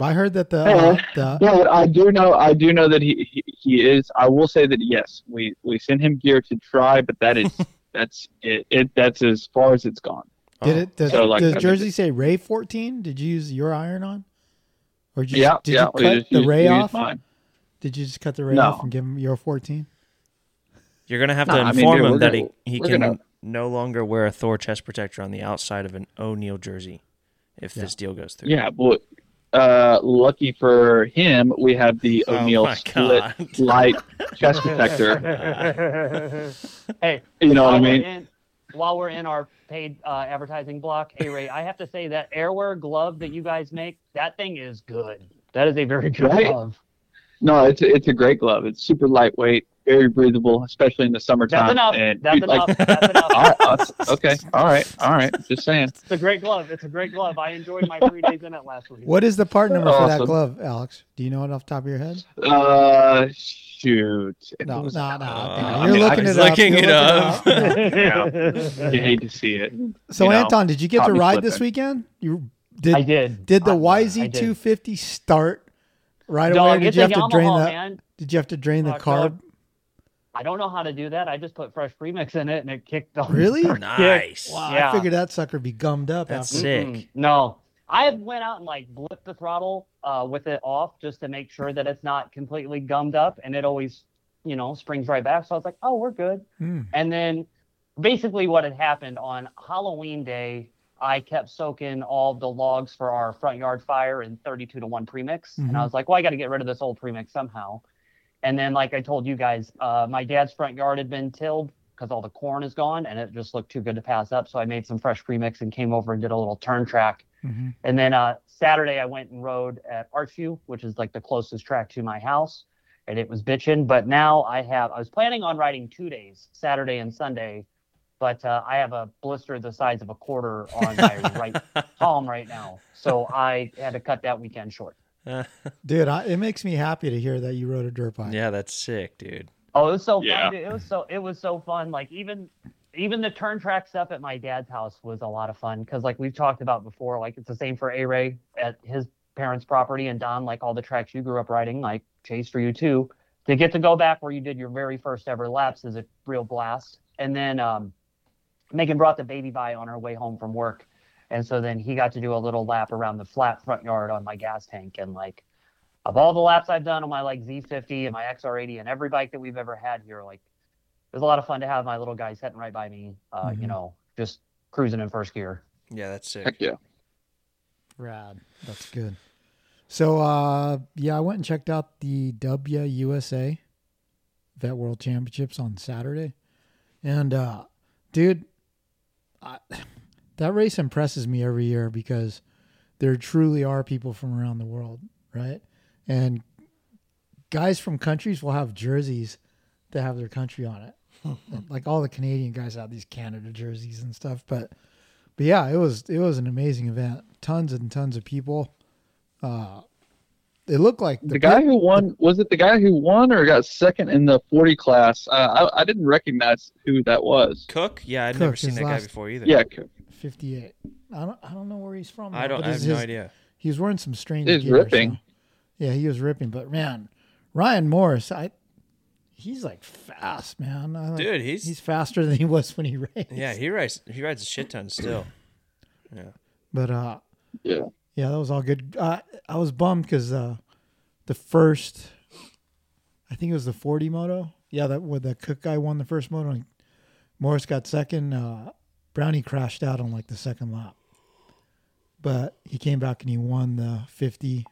I 0.00 0.12
heard 0.12 0.32
that 0.34 0.48
the, 0.50 0.64
Yeah. 0.64 0.74
uh, 0.76 0.98
the 1.14 1.38
Yeah, 1.44 1.70
I 1.70 1.86
do 1.86 2.12
know. 2.12 2.32
I 2.34 2.54
do 2.54 2.72
know 2.72 2.88
that 2.88 3.02
he, 3.02 3.28
he 3.30 3.44
he 3.46 3.88
is. 3.88 4.10
I 4.16 4.28
will 4.28 4.46
say 4.48 4.66
that 4.66 4.78
yes, 4.80 5.22
we 5.28 5.54
we 5.62 5.78
sent 5.78 6.00
him 6.00 6.16
gear 6.16 6.40
to 6.42 6.56
try, 6.56 7.00
but 7.02 7.18
that 7.20 7.36
is 7.36 7.50
that's 7.92 8.28
it. 8.42 8.66
It 8.70 8.90
that's 8.94 9.22
as 9.22 9.48
far 9.52 9.74
as 9.74 9.84
it's 9.84 10.00
gone. 10.00 10.28
did 10.62 10.76
it 10.76 10.96
does, 10.96 11.10
So, 11.12 11.24
like, 11.24 11.40
does 11.40 11.52
I 11.52 11.54
mean- 11.54 11.60
Jersey 11.60 11.90
say 11.90 12.10
Ray 12.10 12.36
14? 12.36 13.02
Did 13.02 13.18
you 13.20 13.28
use 13.34 13.52
your 13.52 13.72
iron 13.74 14.02
on? 14.02 14.24
Or 15.16 15.24
did 15.24 15.32
you, 15.36 15.42
yeah, 15.42 15.56
did 15.62 15.74
yeah. 15.74 15.86
you 15.86 16.02
cut 16.02 16.14
just 16.18 16.30
the 16.30 16.44
Ray 16.46 16.62
used 16.64 16.72
off? 16.72 16.92
mine. 16.92 17.20
Did 17.80 17.96
you 17.96 18.04
just 18.04 18.20
cut 18.20 18.34
the 18.36 18.44
Ray 18.44 18.54
No. 18.54 18.62
off 18.62 18.82
and 18.82 18.90
give 18.90 19.04
him 19.04 19.18
your 19.18 19.36
14? 19.36 19.86
You're 21.06 21.20
gonna 21.20 21.34
have 21.34 21.48
Nah, 21.48 21.54
to 21.56 21.60
I 21.62 21.72
mean, 21.72 21.80
inform 21.80 21.96
dude, 21.98 22.04
him 22.06 22.12
we're 22.12 22.18
that 22.18 22.32
gonna- 22.32 22.48
he, 22.64 22.72
he 22.72 22.80
can 22.80 23.00
gonna- 23.00 23.18
no 23.42 23.68
longer 23.68 24.04
wear 24.04 24.26
a 24.26 24.30
Thor 24.32 24.58
chest 24.58 24.84
protector 24.84 25.22
on 25.22 25.30
the 25.30 25.42
outside 25.42 25.86
of 25.86 25.94
an 25.94 26.06
O'Neill 26.18 26.58
jersey 26.58 27.02
if 27.56 27.72
this 27.74 27.94
deal 27.94 28.12
goes 28.14 28.34
through. 28.34 28.50
Yeah, 28.50 28.70
but 28.70 29.02
uh, 29.52 29.98
lucky 30.02 30.52
for 30.52 31.06
him, 31.06 31.52
we 31.58 31.74
have 31.74 31.98
the 32.00 32.24
Oh 32.28 32.36
O'Neill 32.36 32.64
my 32.64 32.74
split 32.74 33.22
God. 33.22 33.58
light 33.58 33.96
chest 34.36 34.60
protector. 34.62 35.18
hey, 37.02 37.22
You 37.40 37.54
know 37.54 37.64
what 37.64 37.74
I 37.74 37.80
mean? 37.80 38.02
in- 38.02 38.28
while 38.74 38.98
we're 38.98 39.08
in 39.08 39.24
our 39.24 39.48
paid 39.68 39.96
uh, 40.04 40.26
advertising 40.28 40.78
block, 40.80 41.12
hey 41.16 41.28
Ray, 41.30 41.48
I 41.48 41.62
have 41.62 41.78
to 41.78 41.86
say 41.86 42.06
that 42.08 42.30
Airwear 42.32 42.78
glove 42.78 43.18
that 43.20 43.30
you 43.32 43.42
guys 43.42 43.72
make, 43.72 43.98
that 44.14 44.36
thing 44.36 44.58
is 44.58 44.82
good. 44.82 45.26
That 45.54 45.68
is 45.68 45.78
a 45.78 45.84
very 45.84 46.10
good 46.10 46.26
Right? 46.28 46.46
glove. 46.48 46.78
No, 47.40 47.64
it's 47.64 47.80
a, 47.82 47.88
it's 47.94 48.08
a 48.08 48.12
great 48.12 48.40
glove. 48.40 48.66
It's 48.66 48.82
super 48.82 49.08
lightweight, 49.08 49.66
very 49.88 50.08
breathable, 50.08 50.64
especially 50.64 51.06
in 51.06 51.12
the 51.12 51.20
summertime. 51.20 51.60
That's 51.60 51.72
enough. 51.72 51.94
And 51.94 52.22
That's 52.22 52.40
dude, 52.40 52.48
like- 52.48 52.68
enough. 52.68 52.86
That's 52.86 53.08
enough. 53.10 53.24
all 53.34 53.42
right, 53.42 53.56
uh, 53.60 53.86
okay, 54.10 54.36
all 54.52 54.64
right, 54.66 54.94
all 55.00 55.12
right. 55.12 55.34
Just 55.48 55.62
saying. 55.64 55.88
It's 55.88 56.10
a 56.10 56.16
great 56.18 56.40
glove. 56.42 56.70
It's 56.70 56.84
a 56.84 56.88
great 56.88 57.12
glove. 57.12 57.38
I 57.38 57.50
enjoyed 57.50 57.88
my 57.88 57.98
three 58.00 58.20
days 58.22 58.42
in 58.42 58.54
it 58.54 58.64
last 58.64 58.90
week. 58.90 59.00
What 59.04 59.24
is 59.24 59.36
the 59.36 59.46
part 59.46 59.72
number 59.72 59.92
for 59.92 60.06
that 60.08 60.20
glove, 60.26 60.60
Alex? 60.60 61.04
Do 61.16 61.24
you 61.24 61.30
know 61.30 61.44
it 61.44 61.50
off 61.50 61.64
the 61.64 61.70
top 61.74 61.84
of 61.84 61.88
your 61.88 61.98
head? 61.98 62.22
Uh, 62.42 63.28
shoot. 63.34 64.36
If 64.60 64.66
No, 64.66 64.82
was- 64.82 64.94
no, 64.94 65.16
no. 65.16 65.24
Uh, 65.24 65.82
You're 65.84 65.94
mean, 65.94 66.02
I 66.02 66.08
looking 66.08 66.24
was 66.24 66.36
it 66.36 66.40
up. 66.42 66.50
looking 66.50 66.72
You're 66.74 66.82
it 66.84 66.90
up. 66.90 67.46
up. 67.46 68.92
You 68.94 69.00
hate 69.00 69.20
to 69.22 69.28
see 69.30 69.54
it. 69.56 69.72
so, 70.10 70.24
you 70.24 70.30
know, 70.30 70.36
Anton, 70.36 70.66
did 70.66 70.80
you 70.80 70.88
get 70.88 71.04
to 71.06 71.12
me 71.12 71.18
ride 71.18 71.42
this 71.42 71.58
weekend? 71.60 72.04
You 72.20 72.50
did. 72.80 72.94
I 72.94 73.02
did. 73.02 73.46
Did 73.46 73.64
the 73.64 73.72
I- 73.76 73.98
I 73.98 74.04
YZ 74.04 74.14
did. 74.14 74.34
250 74.34 74.96
start 74.96 75.66
right 76.26 76.46
away? 76.52 76.54
Dog, 76.54 76.76
Or 76.76 76.80
did 76.80 76.94
you 76.94 77.02
have 77.02 77.10
to 77.12 77.16
Yamaha, 77.20 77.30
drain 77.30 77.56
that? 77.58 77.64
man. 77.72 78.00
Did 78.16 78.32
you 78.32 78.36
have 78.38 78.48
to 78.48 78.56
drain 78.56 78.84
the 78.84 78.92
Fuck, 78.92 79.02
carb? 79.02 79.40
Dog. 80.38 80.40
I 80.40 80.42
don't 80.44 80.58
know 80.58 80.68
how 80.68 80.82
to 80.82 80.92
do 80.92 81.10
that. 81.10 81.28
I 81.28 81.36
just 81.36 81.54
put 81.54 81.74
fresh 81.74 81.92
premix 81.98 82.34
in 82.34 82.48
it 82.48 82.58
and 82.60 82.70
it 82.70 82.84
kicked 82.86 83.14
the 83.14 83.24
Really? 83.24 83.62
Nice. 83.62 84.50
Wow, 84.52 84.72
Yeah. 84.72 84.90
I 84.90 84.92
figured 84.94 85.12
that 85.12 85.30
sucker 85.30 85.58
be 85.58 85.72
gummed 85.72 86.10
up. 86.10 86.28
That's 86.28 86.50
after. 86.54 86.60
sick. 86.60 86.86
Mm-mm. 86.86 87.08
No, 87.14 87.58
I 87.88 88.10
went 88.10 88.42
out 88.44 88.56
and 88.58 88.64
like 88.66 88.88
blipped 88.94 89.24
the 89.24 89.34
throttle 89.34 89.86
uh, 90.04 90.26
with 90.28 90.46
it 90.46 90.60
off 90.62 91.00
just 91.00 91.20
to 91.20 91.28
make 91.28 91.50
sure 91.50 91.72
that 91.72 91.86
it's 91.86 92.04
not 92.04 92.32
completely 92.32 92.80
gummed 92.80 93.14
up, 93.14 93.40
and 93.42 93.54
it 93.56 93.64
always, 93.64 94.04
you 94.44 94.56
know, 94.56 94.74
springs 94.74 95.08
right 95.08 95.24
back. 95.24 95.44
So 95.46 95.54
I 95.54 95.58
was 95.58 95.64
like, 95.64 95.76
oh, 95.82 95.96
we're 95.96 96.10
good. 96.10 96.44
Hmm. 96.58 96.82
And 96.92 97.10
then 97.12 97.46
basically 98.00 98.46
what 98.46 98.64
had 98.64 98.74
happened 98.74 99.18
on 99.18 99.48
Halloween 99.66 100.22
day, 100.24 100.70
I 101.00 101.20
kept 101.20 101.48
soaking 101.50 102.02
all 102.02 102.34
the 102.34 102.48
logs 102.48 102.94
for 102.94 103.10
our 103.10 103.32
front 103.32 103.58
yard 103.58 103.82
fire 103.82 104.22
in 104.22 104.36
32 104.44 104.80
to 104.80 104.86
1 104.86 105.06
premix. 105.06 105.56
And 105.58 105.76
I 105.76 105.80
Mhm. 105.80 105.84
was 105.84 105.94
like, 105.94 106.08
well, 106.08 106.18
I 106.18 106.22
got 106.22 106.30
to 106.30 106.36
get 106.36 106.50
rid 106.50 106.60
of 106.60 106.66
this 106.66 106.82
old 106.82 106.98
premix 106.98 107.32
somehow. 107.32 107.80
And 108.42 108.58
then, 108.58 108.72
like 108.72 108.94
I 108.94 109.00
told 109.00 109.26
you 109.26 109.36
guys, 109.36 109.72
uh, 109.80 110.06
my 110.08 110.24
dad's 110.24 110.52
front 110.52 110.76
yard 110.76 110.98
had 110.98 111.10
been 111.10 111.30
tilled 111.30 111.72
because 111.94 112.12
all 112.12 112.22
the 112.22 112.30
corn 112.30 112.62
is 112.62 112.74
gone 112.74 113.06
and 113.06 113.18
it 113.18 113.32
just 113.32 113.54
looked 113.54 113.72
too 113.72 113.80
good 113.80 113.96
to 113.96 114.02
pass 114.02 114.30
up. 114.30 114.46
So 114.46 114.60
I 114.60 114.64
made 114.64 114.86
some 114.86 114.98
fresh 114.98 115.24
premix 115.24 115.60
and 115.62 115.72
came 115.72 115.92
over 115.92 116.12
and 116.12 116.22
did 116.22 116.30
a 116.30 116.36
little 116.36 116.56
turn 116.56 116.86
track. 116.86 117.24
Mhm. 117.44 117.74
And 117.82 117.98
then 117.98 118.12
uh, 118.12 118.36
Saturday, 118.46 119.00
I 119.00 119.04
went 119.04 119.30
and 119.30 119.42
rode 119.42 119.80
at 119.90 120.10
Archview, 120.12 120.58
which 120.66 120.84
is 120.84 120.96
like 120.98 121.12
the 121.12 121.20
closest 121.20 121.66
track 121.66 121.88
to 121.90 122.02
my 122.02 122.20
house. 122.20 122.64
And 123.08 123.18
it 123.18 123.28
was 123.28 123.42
bitching. 123.42 123.86
But 123.86 124.06
now 124.06 124.42
I 124.44 124.62
have, 124.62 124.92
I 124.92 124.98
was 124.98 125.08
planning 125.08 125.42
on 125.42 125.56
riding 125.56 125.88
two 125.88 126.08
days, 126.10 126.48
Saturday 126.52 126.98
and 126.98 127.12
Sunday. 127.12 127.64
But 128.20 128.44
uh, 128.44 128.62
I 128.66 128.76
have 128.76 128.92
a 128.92 129.08
blister 129.22 129.58
the 129.58 129.72
size 129.72 130.02
of 130.02 130.10
a 130.10 130.14
quarter 130.14 130.68
on 130.74 130.96
my 130.96 131.18
right 131.38 131.56
palm 131.98 132.28
right 132.28 132.46
now. 132.48 132.80
So 132.94 133.26
I 133.32 133.72
had 133.78 133.92
to 133.94 134.00
cut 134.00 134.22
that 134.22 134.38
weekend 134.40 134.72
short. 134.72 134.96
Dude, 135.86 136.08
I, 136.08 136.24
it 136.24 136.36
makes 136.38 136.64
me 136.64 136.72
happy 136.74 137.10
to 137.10 137.20
hear 137.20 137.40
that 137.40 137.54
you 137.54 137.66
rode 137.68 137.84
a 137.86 137.90
dirt 137.90 138.14
bike. 138.14 138.32
Yeah, 138.32 138.50
that's 138.50 138.74
sick, 138.74 139.18
dude. 139.18 139.50
Oh, 139.74 139.88
it 139.88 139.92
was 139.92 140.04
so 140.04 140.22
Yeah. 140.22 140.44
fun. 140.44 140.52
dude. 140.52 140.62
It 140.62 140.72
was 140.72 140.84
so 140.84 141.06
it 141.08 141.18
was 141.18 141.38
so 141.38 141.60
fun. 141.60 141.90
Like 141.90 142.10
even 142.10 142.48
even 142.94 143.20
the 143.20 143.30
turn 143.30 143.60
track 143.60 143.86
stuff 143.86 144.10
at 144.10 144.20
my 144.20 144.38
dad's 144.38 144.68
house 144.70 144.98
was 145.02 145.20
a 145.22 145.26
lot 145.26 145.50
of 145.50 145.58
fun 145.58 145.84
because 145.84 146.02
like 146.02 146.18
we've 146.18 146.34
talked 146.34 146.62
about 146.62 146.82
before. 146.82 147.18
Like 147.20 147.36
it's 147.36 147.46
the 147.46 147.54
same 147.54 147.76
for 147.76 147.90
A 147.92 148.04
Ray 148.06 148.38
at 148.60 148.78
his 148.82 149.06
parents' 149.36 149.64
property 149.64 150.08
and 150.08 150.18
Don, 150.18 150.44
like 150.44 150.62
all 150.64 150.74
the 150.74 150.82
tracks 150.82 151.14
you 151.14 151.22
grew 151.22 151.38
up 151.38 151.48
riding, 151.50 151.80
like 151.80 152.02
Chase 152.24 152.48
for 152.48 152.58
you 152.60 152.72
too. 152.72 153.08
To 153.46 153.54
get 153.56 153.70
to 153.72 153.78
go 153.78 153.94
back 153.96 154.20
where 154.22 154.32
you 154.32 154.40
did 154.40 154.58
your 154.58 154.68
very 154.68 154.96
first 154.96 155.28
ever 155.28 155.48
laps 155.48 155.84
is 155.84 155.96
a 155.96 156.04
real 156.26 156.44
blast. 156.44 156.98
And 157.18 157.34
then 157.36 157.60
um, 157.60 157.92
Megan 158.72 158.96
brought 158.98 159.16
the 159.16 159.24
baby 159.24 159.50
by 159.50 159.74
on 159.74 159.86
her 159.88 159.98
way 159.98 160.14
home 160.14 160.36
from 160.38 160.52
work. 160.54 160.86
And 161.30 161.44
so 161.46 161.60
then 161.60 161.78
he 161.78 161.94
got 161.94 162.12
to 162.12 162.20
do 162.20 162.34
a 162.34 162.38
little 162.38 162.64
lap 162.64 162.90
around 162.92 163.18
the 163.18 163.24
flat 163.24 163.62
front 163.64 163.82
yard 163.82 164.10
on 164.10 164.24
my 164.24 164.34
gas 164.36 164.66
tank. 164.66 164.96
And 164.98 165.12
like, 165.14 165.42
of 166.06 166.16
all 166.16 166.32
the 166.32 166.40
laps 166.40 166.68
I've 166.70 166.84
done 166.84 167.02
on 167.02 167.10
my 167.10 167.20
like 167.20 167.44
Z50 167.46 168.04
and 168.06 168.12
my 168.12 168.22
XR80 168.24 168.80
and 168.80 168.88
every 168.88 169.08
bike 169.10 169.32
that 169.32 169.40
we've 169.40 169.56
ever 169.58 169.76
had 169.76 170.02
here, 170.02 170.22
like, 170.22 170.40
it 170.40 171.16
was 171.16 171.22
a 171.22 171.26
lot 171.26 171.38
of 171.38 171.46
fun 171.46 171.60
to 171.60 171.66
have 171.66 171.84
my 171.84 171.96
little 171.98 172.14
guy 172.14 172.34
sitting 172.34 172.56
right 172.56 172.72
by 172.72 172.88
me, 172.88 173.14
uh, 173.32 173.50
you 173.54 173.64
Mhm. 173.66 173.68
know, 173.68 173.94
just 174.16 174.40
cruising 174.70 175.00
in 175.00 175.08
first 175.10 175.34
gear. 175.34 175.62
Yeah, 175.90 176.10
that's 176.10 176.30
sick. 176.30 176.44
Heck 176.44 176.60
yeah. 176.60 176.76
Rad. 177.96 178.40
That's 178.66 178.90
good. 178.90 179.16
So, 179.88 180.20
uh, 180.20 180.78
yeah, 180.96 181.16
I 181.16 181.20
went 181.20 181.36
and 181.36 181.44
checked 181.44 181.70
out 181.70 182.00
the 182.00 182.32
WUSA 182.32 183.58
Vet 184.58 184.76
World 184.76 185.00
Championships 185.00 185.58
on 185.58 185.76
Saturday. 185.78 186.34
And, 187.02 187.32
uh, 187.32 187.64
dude, 188.12 188.44
I, 189.42 189.58
that 190.38 190.52
race 190.52 190.78
impresses 190.78 191.28
me 191.28 191.44
every 191.44 191.66
year 191.66 191.90
because 191.90 192.42
there 192.98 193.14
truly 193.16 193.62
are 193.62 193.84
people 193.84 194.12
from 194.12 194.38
around 194.38 194.58
the 194.58 194.64
world, 194.64 195.00
right? 195.34 195.60
And 196.06 196.42
guys 197.50 197.78
from 197.78 197.98
countries 197.98 198.42
will 198.42 198.52
have 198.52 198.74
jerseys 198.74 199.38
that 199.90 200.02
have 200.02 200.16
their 200.16 200.28
country 200.28 200.64
on 200.64 200.82
it. 200.82 200.94
like 201.68 201.86
all 201.86 202.00
the 202.00 202.08
Canadian 202.08 202.52
guys 202.52 202.74
have 202.74 202.90
these 202.90 203.04
Canada 203.04 203.50
jerseys 203.50 204.02
and 204.02 204.14
stuff, 204.14 204.44
but 204.46 204.70
but 205.36 205.46
yeah, 205.46 205.68
it 205.68 205.76
was 205.76 206.02
it 206.08 206.18
was 206.18 206.38
an 206.38 206.46
amazing 206.46 206.88
event. 206.88 207.22
Tons 207.40 207.72
and 207.72 207.90
tons 207.90 208.16
of 208.16 208.24
people. 208.24 208.74
Uh, 209.42 209.82
it 210.68 210.78
looked 210.78 211.00
like 211.00 211.20
The 211.22 211.38
guy 211.38 211.62
who 211.62 211.76
won 211.76 212.14
was 212.18 212.38
it 212.38 212.50
the 212.50 212.56
guy 212.56 212.78
who 212.80 212.94
won 212.94 213.32
or 213.32 213.44
got 213.46 213.64
second 213.64 214.10
in 214.10 214.26
the 214.26 214.40
40 214.50 214.76
class? 214.76 215.26
Uh, 215.30 215.68
I 215.72 215.80
I 215.80 215.84
didn't 215.84 216.06
recognize 216.06 216.70
who 216.86 217.02
that 217.04 217.22
was. 217.24 217.66
Cook? 217.68 218.02
Yeah, 218.04 218.26
I'd 218.26 218.34
Cook, 218.34 218.40
never 218.40 218.56
seen 218.56 218.70
his 218.70 218.78
that 218.78 218.84
guy 218.84 219.00
before 219.00 219.30
either. 219.30 219.46
Yeah, 219.46 219.62
Cook. 219.64 219.90
Fifty 220.18 220.56
eight. 220.56 220.74
I 221.14 221.20
don't 221.24 221.38
I 221.42 221.52
don't 221.54 221.68
know 221.68 221.76
where 221.78 221.94
he's 221.94 222.10
from. 222.10 222.34
I 222.34 222.46
don't. 222.46 222.62
I 222.62 222.66
have 222.68 222.74
his- 222.76 222.86
no 222.86 222.96
idea. 222.96 223.30
He 223.56 223.68
was 223.68 223.80
wearing 223.80 223.98
some 223.98 224.14
strange. 224.14 224.48
He's 224.48 224.62
gear, 224.62 224.74
ripping. 224.74 225.12
so- 225.14 225.18
Yeah, 225.78 225.92
he 225.92 226.06
was 226.06 226.20
ripping. 226.20 226.50
But 226.50 226.70
man, 226.70 227.08
Ryan 227.54 227.88
Morris, 227.88 228.30
I 228.30 228.50
he's 229.34 229.64
like 229.64 229.82
fast, 229.82 230.60
man. 230.60 230.94
I 230.96 231.08
like- 231.10 231.18
Dude, 231.18 231.40
he's- 231.40 231.64
he's 231.64 231.80
faster 231.80 232.24
than 232.26 232.36
he 232.36 232.44
was 232.44 232.76
when 232.76 232.86
he 232.86 232.96
raced. 232.96 233.32
Yeah, 233.32 233.54
he 233.54 233.68
rides. 233.70 234.00
He 234.10 234.22
rides 234.22 234.42
a 234.42 234.44
shit 234.46 234.70
ton 234.70 234.88
still. 234.88 235.26
Yeah. 236.14 236.30
But 236.72 236.90
uh, 236.90 237.18
Yeah. 237.62 237.86
yeah, 238.14 238.28
that 238.30 238.38
was 238.38 238.50
all 238.50 238.62
good. 238.62 238.96
Uh, 238.98 239.20
I 239.48 239.56
was 239.56 239.72
bummed 239.72 240.02
because 240.04 240.32
uh, 240.32 240.56
the 241.26 241.34
first, 241.34 242.08
I 243.30 243.34
think 243.34 243.50
it 243.50 243.54
was 243.54 243.64
the 243.64 243.72
forty 243.72 244.08
moto. 244.08 244.52
Yeah, 244.70 244.86
that 244.88 245.02
where 245.02 245.20
the 245.20 245.34
Cook 245.34 245.62
guy 245.62 245.78
won 245.78 245.98
the 245.98 246.04
first 246.04 246.30
moto. 246.30 246.50
And 246.50 246.64
Morris 247.40 247.66
got 247.66 247.86
second. 247.86 248.34
Uh, 248.34 248.72
Brownie 249.18 249.42
crashed 249.42 249.82
out 249.82 249.98
on 249.98 250.12
like 250.12 250.28
the 250.28 250.36
second 250.36 250.70
lap, 250.70 250.94
but 252.22 252.56
he 252.64 252.78
came 252.78 253.00
back 253.00 253.20
and 253.20 253.28
he 253.28 253.36
won 253.36 253.74
the 253.74 254.02
fifty 254.06 254.64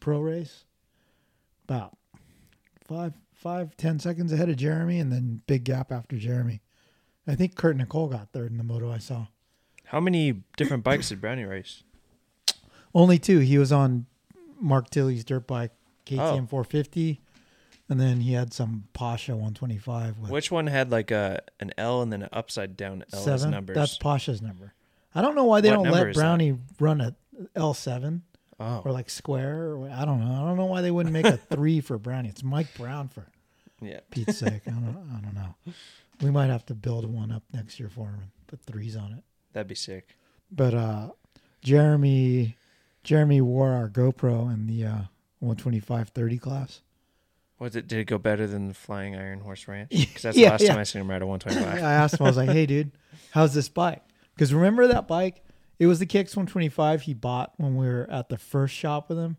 pro 0.00 0.18
race. 0.18 0.64
About 1.62 1.96
five, 2.84 3.12
five, 3.32 3.76
ten 3.76 4.00
seconds 4.00 4.32
ahead 4.32 4.48
of 4.48 4.56
Jeremy, 4.56 4.98
and 4.98 5.12
then 5.12 5.42
big 5.46 5.62
gap 5.62 5.92
after 5.92 6.16
Jeremy. 6.16 6.60
I 7.24 7.36
think 7.36 7.54
Kurt 7.54 7.76
Nichol 7.76 8.08
got 8.08 8.32
third 8.32 8.50
in 8.50 8.58
the 8.58 8.64
moto 8.64 8.90
I 8.90 8.98
saw. 8.98 9.28
How 9.84 10.00
many 10.00 10.42
different 10.56 10.82
bikes 10.82 11.10
did 11.10 11.20
Brownie 11.20 11.44
race? 11.44 11.84
Only 12.92 13.20
two. 13.20 13.38
He 13.38 13.58
was 13.58 13.70
on 13.70 14.06
Mark 14.60 14.90
Tilley's 14.90 15.22
dirt 15.22 15.46
bike, 15.46 15.70
KTM 16.04 16.18
Oh. 16.18 16.46
450, 16.48 17.20
and 17.88 18.00
then 18.00 18.20
he 18.20 18.32
had 18.32 18.52
some 18.52 18.84
Pasha 18.92 19.32
125 19.32 20.18
with 20.18 20.30
Which 20.30 20.50
one 20.50 20.66
had 20.66 20.90
like 20.90 21.10
a 21.10 21.42
an 21.60 21.72
L 21.76 22.02
and 22.02 22.12
then 22.12 22.22
an 22.22 22.28
upside 22.32 22.76
down 22.76 23.04
L 23.12 23.18
as 23.18 23.24
seven. 23.24 23.50
numbers? 23.50 23.74
That's 23.76 23.98
Pasha's 23.98 24.40
number. 24.40 24.74
I 25.14 25.20
don't 25.22 25.34
know 25.34 25.44
why 25.44 25.60
they 25.60 25.68
What 25.70 25.74
don't 25.76 25.84
number 25.84 25.98
let 25.98 26.08
is 26.08 26.16
that? 26.16 26.20
Brownie 26.22 26.58
run 26.80 27.00
a 27.00 27.14
L7 27.54 28.20
oh, 28.60 28.82
or 28.84 28.92
like 28.92 29.10
square. 29.10 29.74
Or, 29.74 29.90
I 29.90 30.04
don't 30.04 30.20
know. 30.20 30.32
I 30.32 30.46
don't 30.46 30.56
know 30.56 30.66
why 30.66 30.80
they 30.80 30.90
wouldn't 30.90 31.12
make 31.12 31.26
a 31.26 31.36
three 31.50 31.80
for 31.80 31.98
Brownie. 31.98 32.28
It's 32.28 32.42
Mike 32.42 32.72
Brown 32.76 33.08
for 33.08 33.26
yeah. 33.80 34.00
Pete's 34.10 34.38
sake. 34.38 34.62
I 34.66 34.70
don't. 34.70 34.96
I 35.16 35.20
don't 35.20 35.34
know. 35.34 35.54
We 36.22 36.30
might 36.30 36.50
have 36.50 36.64
to 36.66 36.74
build 36.74 37.04
one 37.04 37.32
up 37.32 37.42
next 37.52 37.80
year 37.80 37.88
for 37.88 38.06
him 38.06 38.20
and 38.20 38.30
put 38.46 38.62
threes 38.62 38.96
on 38.96 39.12
it. 39.12 39.24
That'd 39.52 39.66
be 39.68 39.74
sick. 39.74 40.16
But 40.50 40.72
uh, 40.72 41.10
Jeremy, 41.62 42.56
Jeremy 43.02 43.40
wore 43.40 43.70
our 43.72 43.88
GoPro 43.88 44.52
in 44.52 44.66
the 44.66 44.84
uh, 44.84 44.96
125 45.40 46.10
30 46.10 46.38
class. 46.38 46.80
Was 47.62 47.76
it? 47.76 47.86
Did 47.86 48.00
it 48.00 48.04
go 48.04 48.18
better 48.18 48.46
than 48.46 48.68
the 48.68 48.74
Flying 48.74 49.16
Iron 49.16 49.40
Horse 49.40 49.66
Ranch? 49.68 49.90
Because 49.92 50.22
that's 50.22 50.36
Yeah, 50.36 50.48
the 50.48 50.52
last 50.52 50.60
yeah. 50.62 50.68
time 50.70 50.78
I 50.78 50.82
seen 50.84 51.02
him 51.02 51.10
ride 51.10 51.22
a 51.22 51.26
125. 51.26 51.82
I 51.82 51.92
asked 51.92 52.14
him, 52.20 52.26
I 52.26 52.28
was 52.28 52.36
like, 52.36 52.50
hey, 52.50 52.66
dude, 52.66 52.90
how's 53.30 53.54
this 53.54 53.68
bike? 53.68 54.02
Because 54.34 54.52
remember 54.52 54.86
that 54.88 55.06
bike? 55.08 55.42
It 55.78 55.86
was 55.86 55.98
the 55.98 56.06
KX 56.06 56.36
one 56.36 56.46
twenty 56.46 56.68
five 56.68 57.02
he 57.02 57.14
bought 57.14 57.52
when 57.56 57.76
we 57.76 57.86
were 57.86 58.08
at 58.10 58.28
the 58.28 58.38
first 58.38 58.74
shop 58.74 59.08
with 59.08 59.18
him. 59.18 59.36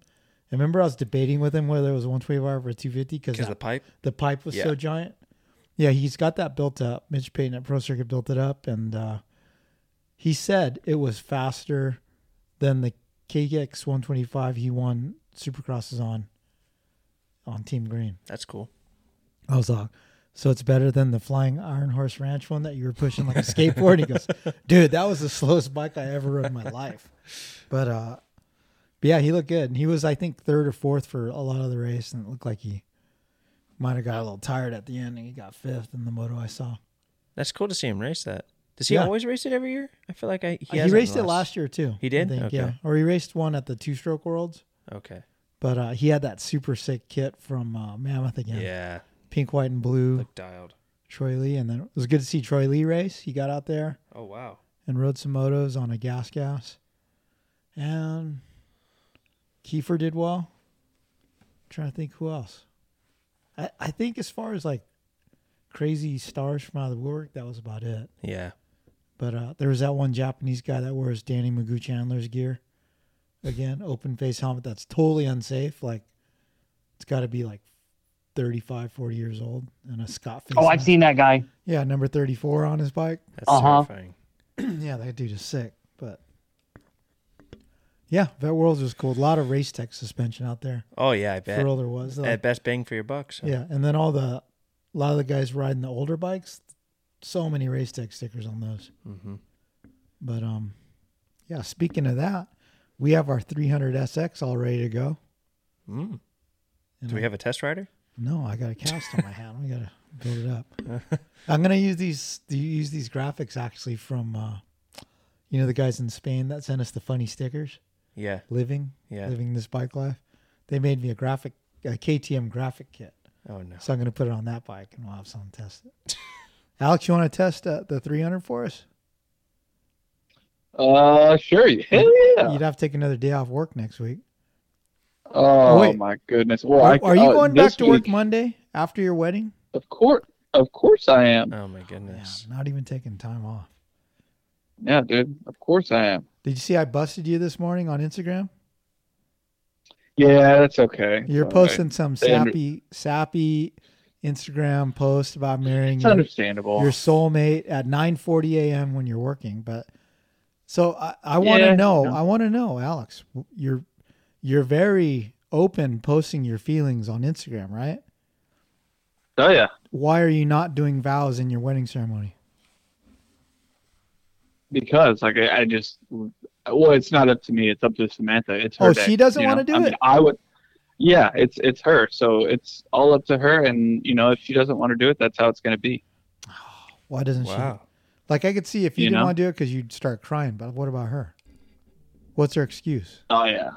And 0.51 0.59
remember, 0.59 0.81
I 0.81 0.85
was 0.85 0.95
debating 0.95 1.39
with 1.39 1.55
him 1.55 1.67
whether 1.67 1.89
it 1.89 1.93
was 1.93 2.05
a 2.05 2.09
125 2.09 2.65
or 2.65 2.69
a 2.69 2.73
250 2.73 3.17
Because 3.17 3.33
because 3.33 3.47
the 3.49 3.55
pipe. 3.55 3.83
the 4.03 4.11
pipe 4.11 4.45
was 4.45 4.55
Yeah. 4.55 4.63
so 4.65 4.75
giant. 4.75 5.15
Yeah, 5.77 5.89
he's 5.89 6.17
got 6.17 6.35
that 6.35 6.55
built 6.55 6.81
up. 6.81 7.05
Mitch 7.09 7.33
Payton 7.33 7.55
at 7.55 7.63
Pro 7.63 7.79
Circuit 7.79 8.07
built 8.07 8.29
it 8.29 8.37
up, 8.37 8.67
and 8.67 8.93
uh, 8.95 9.17
he 10.15 10.31
said 10.33 10.79
it 10.85 10.95
was 10.95 11.17
faster 11.19 11.97
than 12.59 12.81
the 12.81 12.93
KX 13.29 13.87
125 13.87 14.55
he 14.57 14.69
won 14.69 15.15
Supercrosses 15.35 15.99
on 15.99 16.27
on 17.45 17.63
Team 17.63 17.87
Green. 17.87 18.17
That's 18.25 18.45
cool. 18.45 18.69
I 19.49 19.57
was 19.57 19.69
like, 19.69 19.89
so 20.33 20.49
it's 20.49 20.63
better 20.63 20.89
than 20.91 21.11
the 21.11 21.19
Flying 21.19 21.59
Iron 21.59 21.89
Horse 21.91 22.19
Ranch 22.19 22.49
one 22.49 22.63
that 22.63 22.75
you 22.75 22.85
were 22.85 22.93
pushing 22.93 23.27
like 23.27 23.35
a 23.35 23.41
skateboard. 23.41 23.99
he 23.99 24.05
goes, 24.05 24.25
dude, 24.67 24.91
that 24.91 25.03
was 25.03 25.19
the 25.19 25.29
slowest 25.29 25.73
bike 25.73 25.97
I 25.97 26.05
ever 26.13 26.31
rode 26.31 26.45
in 26.47 26.53
my 26.53 26.63
life. 26.63 27.09
But 27.69 27.87
uh, 27.87 28.15
But 29.01 29.07
yeah, 29.07 29.19
he 29.19 29.31
looked 29.31 29.47
good, 29.49 29.69
and 29.69 29.77
he 29.77 29.85
was 29.85 30.03
I 30.03 30.15
think 30.15 30.41
third 30.43 30.67
or 30.67 30.71
fourth 30.71 31.05
for 31.05 31.27
a 31.27 31.37
lot 31.37 31.61
of 31.61 31.69
the 31.69 31.77
race, 31.77 32.13
and 32.13 32.25
it 32.25 32.29
looked 32.29 32.45
like 32.45 32.59
he 32.59 32.83
might 33.77 33.95
have 33.95 34.05
got 34.05 34.15
a 34.15 34.23
little 34.23 34.37
tired 34.37 34.73
at 34.73 34.85
the 34.85 34.97
end, 34.97 35.17
and 35.17 35.27
he 35.27 35.33
got 35.33 35.53
fifth 35.55 35.89
in 35.93 36.05
the 36.05 36.11
moto 36.11 36.37
I 36.37 36.47
saw. 36.47 36.77
That's 37.35 37.51
cool 37.51 37.67
to 37.67 37.75
see 37.75 37.87
him 37.87 37.99
race 37.99 38.23
that. 38.23 38.45
Does 38.75 38.87
he 38.87 38.95
Yeah. 38.95 39.03
always 39.03 39.23
race 39.25 39.45
it 39.45 39.53
every 39.53 39.71
year? 39.71 39.91
I 40.09 40.13
feel 40.13 40.29
like 40.29 40.43
I 40.43 40.57
he, 40.59 40.67
He, 40.71 40.77
hasn't 40.77 40.93
raced 40.93 41.15
it 41.15 41.23
last 41.23 41.55
year 41.55 41.67
too. 41.67 41.95
He 42.01 42.09
did? 42.09 42.29
Think, 42.29 42.43
Okay. 42.45 42.57
Yeah, 42.57 42.71
or 42.83 42.95
he 42.95 43.03
raced 43.03 43.35
one 43.35 43.53
at 43.55 43.65
the 43.67 43.75
Two 43.75 43.93
Stroke 43.93 44.25
Worlds. 44.25 44.63
Okay. 44.91 45.21
But 45.63 45.77
uh, 45.77 45.89
he 45.91 46.09
had 46.09 46.21
that 46.23 46.41
super 46.41 46.75
sick 46.75 47.07
kit 47.07 47.35
from 47.39 47.73
uh, 47.77 47.95
Mammoth 47.97 48.37
again. 48.37 48.59
Yeah. 48.59 48.99
Pink, 49.29 49.53
white, 49.53 49.71
and 49.71 49.81
blue. 49.81 50.17
Look 50.17 50.35
dialed. 50.35 50.73
Troy 51.07 51.35
Lee, 51.37 51.55
and 51.55 51.69
then 51.69 51.79
it 51.79 51.87
was 51.95 52.05
good 52.05 52.19
to 52.19 52.25
see 52.25 52.41
Troy 52.41 52.67
Lee 52.67 52.83
race. 52.83 53.19
He 53.19 53.31
got 53.31 53.49
out 53.49 53.65
there 53.65 53.97
Oh 54.13 54.25
wow. 54.25 54.57
and 54.85 54.99
rode 54.99 55.17
some 55.17 55.31
motos 55.33 55.79
on 55.79 55.89
a 55.89 55.97
gas 55.97 56.29
gas. 56.29 56.79
And 57.77 58.41
Kiefer 59.63 59.97
did 59.97 60.15
well. 60.15 60.51
trying 61.69 61.89
to 61.89 61.95
think 61.95 62.11
who 62.15 62.29
else. 62.29 62.65
I, 63.57 63.69
I 63.79 63.91
think 63.91 64.17
as 64.17 64.29
far 64.29 64.53
as 64.53 64.65
like 64.65 64.81
crazy 65.71 66.17
stars 66.17 66.61
from 66.63 66.81
out 66.81 66.85
of 66.91 66.97
the 66.97 66.97
woodwork, 66.97 67.33
that 67.33 67.45
was 67.45 67.57
about 67.57 67.83
it. 67.83 68.09
Yeah. 68.21 68.51
But 69.17 69.33
uh, 69.33 69.53
there 69.59 69.69
was 69.69 69.79
that 69.79 69.93
one 69.93 70.11
Japanese 70.13 70.61
guy 70.61 70.81
that 70.81 70.93
wears 70.93 71.23
Danny 71.23 71.51
Magoo 71.51 71.79
Chandler's 71.81 72.27
gear. 72.27 72.59
Again, 73.43 73.81
open 73.83 74.15
face 74.15 74.39
helmet 74.39 74.63
that's 74.63 74.85
totally 74.85 75.25
unsafe. 75.25 75.83
Like 75.83 76.03
it's 76.95 77.05
got 77.05 77.21
to 77.21 77.27
be 77.27 77.43
like 77.43 77.61
35, 78.35 78.91
40 78.91 79.15
years 79.15 79.41
old 79.41 79.67
and 79.89 80.01
a 80.01 80.07
Scott 80.07 80.43
face. 80.47 80.55
Oh, 80.57 80.61
I've 80.61 80.79
helmet. 80.79 80.81
seen 80.81 80.99
that 81.01 81.17
guy. 81.17 81.43
Yeah, 81.65 81.83
number 81.83 82.07
34 82.07 82.65
on 82.65 82.79
his 82.79 82.91
bike. 82.91 83.19
That's 83.35 83.49
Uh-huh. 83.49 83.83
terrifying. 83.85 84.15
yeah, 84.81 84.97
that 84.97 85.15
dude 85.15 85.31
is 85.31 85.41
sick. 85.41 85.73
But 85.97 86.21
yeah, 88.09 88.27
Vet 88.39 88.53
Worlds 88.53 88.81
was 88.81 88.93
cool. 88.93 89.11
A 89.11 89.19
lot 89.19 89.39
of 89.39 89.49
race 89.49 89.71
tech 89.71 89.93
suspension 89.93 90.45
out 90.45 90.61
there. 90.61 90.83
Oh 90.97 91.11
yeah, 91.11 91.33
I 91.33 91.39
bet. 91.39 91.59
For 91.61 91.67
all 91.67 91.77
there 91.77 91.87
was. 91.87 92.19
At 92.19 92.41
best 92.41 92.63
bang 92.63 92.83
for 92.85 92.93
your 92.95 93.03
buck. 93.03 93.31
So. 93.33 93.47
Yeah, 93.47 93.65
and 93.69 93.83
then 93.83 93.95
all 93.95 94.11
the, 94.11 94.19
a 94.21 94.43
lot 94.93 95.11
of 95.11 95.17
the 95.17 95.23
guys 95.23 95.53
riding 95.53 95.81
the 95.81 95.87
older 95.89 96.15
bikes, 96.17 96.61
so 97.21 97.49
many 97.49 97.67
race 97.69 97.91
tech 97.91 98.11
stickers 98.13 98.45
on 98.45 98.59
those. 98.59 98.91
Mhm. 99.07 99.39
But 100.21 100.43
um, 100.43 100.73
yeah. 101.49 101.61
Speaking 101.63 102.05
of 102.05 102.15
that, 102.17 102.47
we 103.03 103.11
have 103.11 103.27
our 103.29 103.41
300 103.41 103.95
SX 103.95 104.41
all 104.41 104.55
ready 104.55 104.77
to 104.79 104.89
go. 104.89 105.17
Mm. 105.89 106.19
Do 107.05 107.15
we 107.15 107.19
I- 107.19 107.23
have 107.23 107.33
a 107.33 107.37
test 107.37 107.61
rider? 107.61 107.89
No, 108.17 108.45
I 108.45 108.55
got 108.55 108.69
a 108.71 108.75
cast 108.75 109.13
on 109.17 109.25
my 109.25 109.31
hand. 109.41 109.61
We 109.61 109.69
gotta 109.69 109.91
build 110.23 110.37
it 110.37 110.49
up. 110.49 111.19
I'm 111.47 111.61
gonna 111.61 111.75
use 111.75 111.97
these 111.97 112.39
use 112.47 112.91
these 112.91 113.09
graphics 113.09 113.57
actually 113.57 113.95
from 113.97 114.35
uh, 114.35 114.57
you 115.49 115.59
know 115.59 115.65
the 115.65 115.73
guys 115.73 115.99
in 115.99 116.09
Spain 116.09 116.47
that 116.49 116.63
sent 116.63 116.79
us 116.79 116.91
the 116.91 116.99
funny 117.01 117.25
stickers. 117.25 117.79
Yeah. 118.15 118.39
Living, 118.49 118.91
Yeah. 119.09 119.27
living 119.27 119.53
this 119.53 119.67
bike 119.67 119.95
life. 119.95 120.19
They 120.67 120.77
made 120.79 121.01
me 121.01 121.09
a 121.09 121.15
graphic, 121.15 121.53
a 121.83 121.97
KTM 121.97 122.49
graphic 122.49 122.91
kit. 122.93 123.13
Oh 123.49 123.57
no. 123.63 123.75
So 123.79 123.91
I'm 123.91 123.99
gonna 123.99 124.11
put 124.11 124.27
it 124.27 124.31
on 124.33 124.45
that 124.45 124.63
bike 124.63 124.93
and 124.95 125.05
we'll 125.05 125.15
have 125.15 125.27
someone 125.27 125.49
test 125.49 125.83
it. 125.85 126.15
Alex, 126.79 127.07
you 127.07 127.13
want 127.15 127.29
to 127.31 127.35
test 127.35 127.65
uh, 127.67 127.81
the 127.89 127.99
300 127.99 128.41
for 128.43 128.63
us? 128.65 128.85
Uh, 130.77 131.37
sure. 131.37 131.67
Hell 131.89 132.11
yeah. 132.37 132.51
You'd 132.51 132.61
have 132.61 132.75
to 132.75 132.79
take 132.85 132.93
another 132.93 133.17
day 133.17 133.31
off 133.31 133.47
work 133.47 133.75
next 133.75 133.99
week. 133.99 134.19
Oh 135.35 135.79
wait. 135.79 135.97
my 135.97 136.17
goodness. 136.27 136.63
Well, 136.63 136.81
are, 136.81 136.93
I, 136.93 136.99
are 137.01 137.15
you 137.15 137.29
uh, 137.29 137.33
going 137.33 137.53
back 137.53 137.73
to 137.73 137.85
work 137.85 138.03
week- 138.03 138.07
Monday 138.11 138.57
after 138.73 139.01
your 139.01 139.15
wedding? 139.15 139.51
Of 139.73 139.87
course, 139.89 140.23
of 140.53 140.71
course 140.71 141.07
I 141.07 141.25
am. 141.25 141.53
Oh 141.53 141.67
my 141.67 141.81
goodness. 141.81 142.45
Not 142.49 142.67
even 142.67 142.83
taking 142.83 143.17
time 143.17 143.45
off. 143.45 143.67
Yeah, 144.83 145.01
dude. 145.01 145.35
Of 145.47 145.59
course 145.59 145.91
I 145.91 146.05
am. 146.07 146.25
Did 146.43 146.51
you 146.51 146.57
see 146.57 146.75
I 146.77 146.85
busted 146.85 147.27
you 147.27 147.39
this 147.39 147.57
morning 147.59 147.89
on 147.89 147.99
Instagram? 148.01 148.49
Yeah, 150.17 150.59
that's 150.59 150.77
okay. 150.77 151.23
You're 151.27 151.45
All 151.45 151.49
right. 151.49 151.53
posting 151.53 151.89
some 151.89 152.15
They 152.15 152.33
under- 152.33 152.51
sappy, 152.51 152.83
sappy 152.91 153.73
Instagram 154.23 154.93
post 154.95 155.35
about 155.35 155.59
marrying 155.61 155.95
It's 155.95 156.03
your, 156.03 156.11
understandable. 156.11 156.81
your 156.81 156.91
soulmate 156.91 157.65
at 157.67 157.87
9:40 157.87 158.53
a.m. 158.55 158.93
when 158.93 159.07
you're 159.07 159.17
working. 159.17 159.61
But 159.61 159.87
so 160.73 160.95
I, 160.95 161.13
I 161.23 161.37
want 161.37 161.61
to 161.61 161.67
Yeah, 161.67 161.75
know. 161.75 162.05
yeah. 162.05 162.13
I 162.15 162.23
want 162.23 162.41
to 162.41 162.49
know, 162.49 162.79
Alex. 162.79 163.23
You're 163.55 163.85
you're 164.41 164.63
very 164.63 165.35
open 165.51 165.99
posting 165.99 166.43
your 166.43 166.57
feelings 166.57 167.07
on 167.07 167.21
Instagram, 167.21 167.69
right? 167.69 167.99
Oh 169.37 169.49
yeah. 169.49 169.67
Why 169.91 170.21
are 170.21 170.27
you 170.29 170.47
not 170.47 170.73
doing 170.73 170.99
vows 170.99 171.37
in 171.37 171.51
your 171.51 171.59
wedding 171.59 171.85
ceremony? 171.85 172.35
because 174.71 175.21
like 175.21 175.37
I, 175.37 175.59
I 175.59 175.65
just 175.65 175.99
well 176.09 176.89
it's 176.91 177.11
not 177.11 177.29
up 177.29 177.43
to 177.43 177.53
me 177.53 177.69
it's 177.69 177.83
up 177.83 177.93
to 177.97 178.09
samantha 178.09 178.53
it's 178.53 178.75
her 178.77 178.87
Oh, 178.89 178.93
day, 178.93 179.05
she 179.05 179.15
doesn't 179.15 179.43
wanna 179.43 179.63
do 179.63 179.75
I 179.75 179.79
mean, 179.79 179.87
it? 179.89 179.99
i 180.01 180.19
would 180.19 180.35
yeah 180.97 181.29
it's 181.35 181.59
it's 181.61 181.79
her 181.81 182.07
so 182.09 182.45
it's 182.45 182.81
all 182.91 183.13
up 183.13 183.23
to 183.25 183.37
her 183.37 183.65
and 183.65 184.03
you 184.03 184.15
know 184.15 184.31
if 184.31 184.39
she 184.39 184.51
doesn't 184.51 184.75
want 184.75 184.89
to 184.89 184.95
do 184.95 185.09
it 185.11 185.17
that's 185.19 185.37
how 185.37 185.47
it's 185.47 185.61
going 185.61 185.75
to 185.75 185.79
be 185.79 186.03
Why 187.07 187.23
doesn't 187.23 187.45
Wow. 187.45 187.81
Like 188.29 188.45
I 188.45 188.53
could 188.53 188.65
see 188.67 188.85
if 188.85 188.97
you, 188.97 189.03
You 189.05 189.09
didn't 189.09 189.19
know? 189.19 189.25
want 189.25 189.37
to 189.37 189.43
do 189.43 189.49
it 189.49 189.53
because 189.53 189.73
you'd 189.73 189.91
start 189.93 190.21
crying. 190.21 190.51
But 190.51 190.73
what 190.73 190.87
about 190.87 191.09
her? 191.09 191.35
What's 192.35 192.55
her 192.55 192.63
excuse? 192.63 193.21
oh 193.29 193.45
yeah 193.45 193.71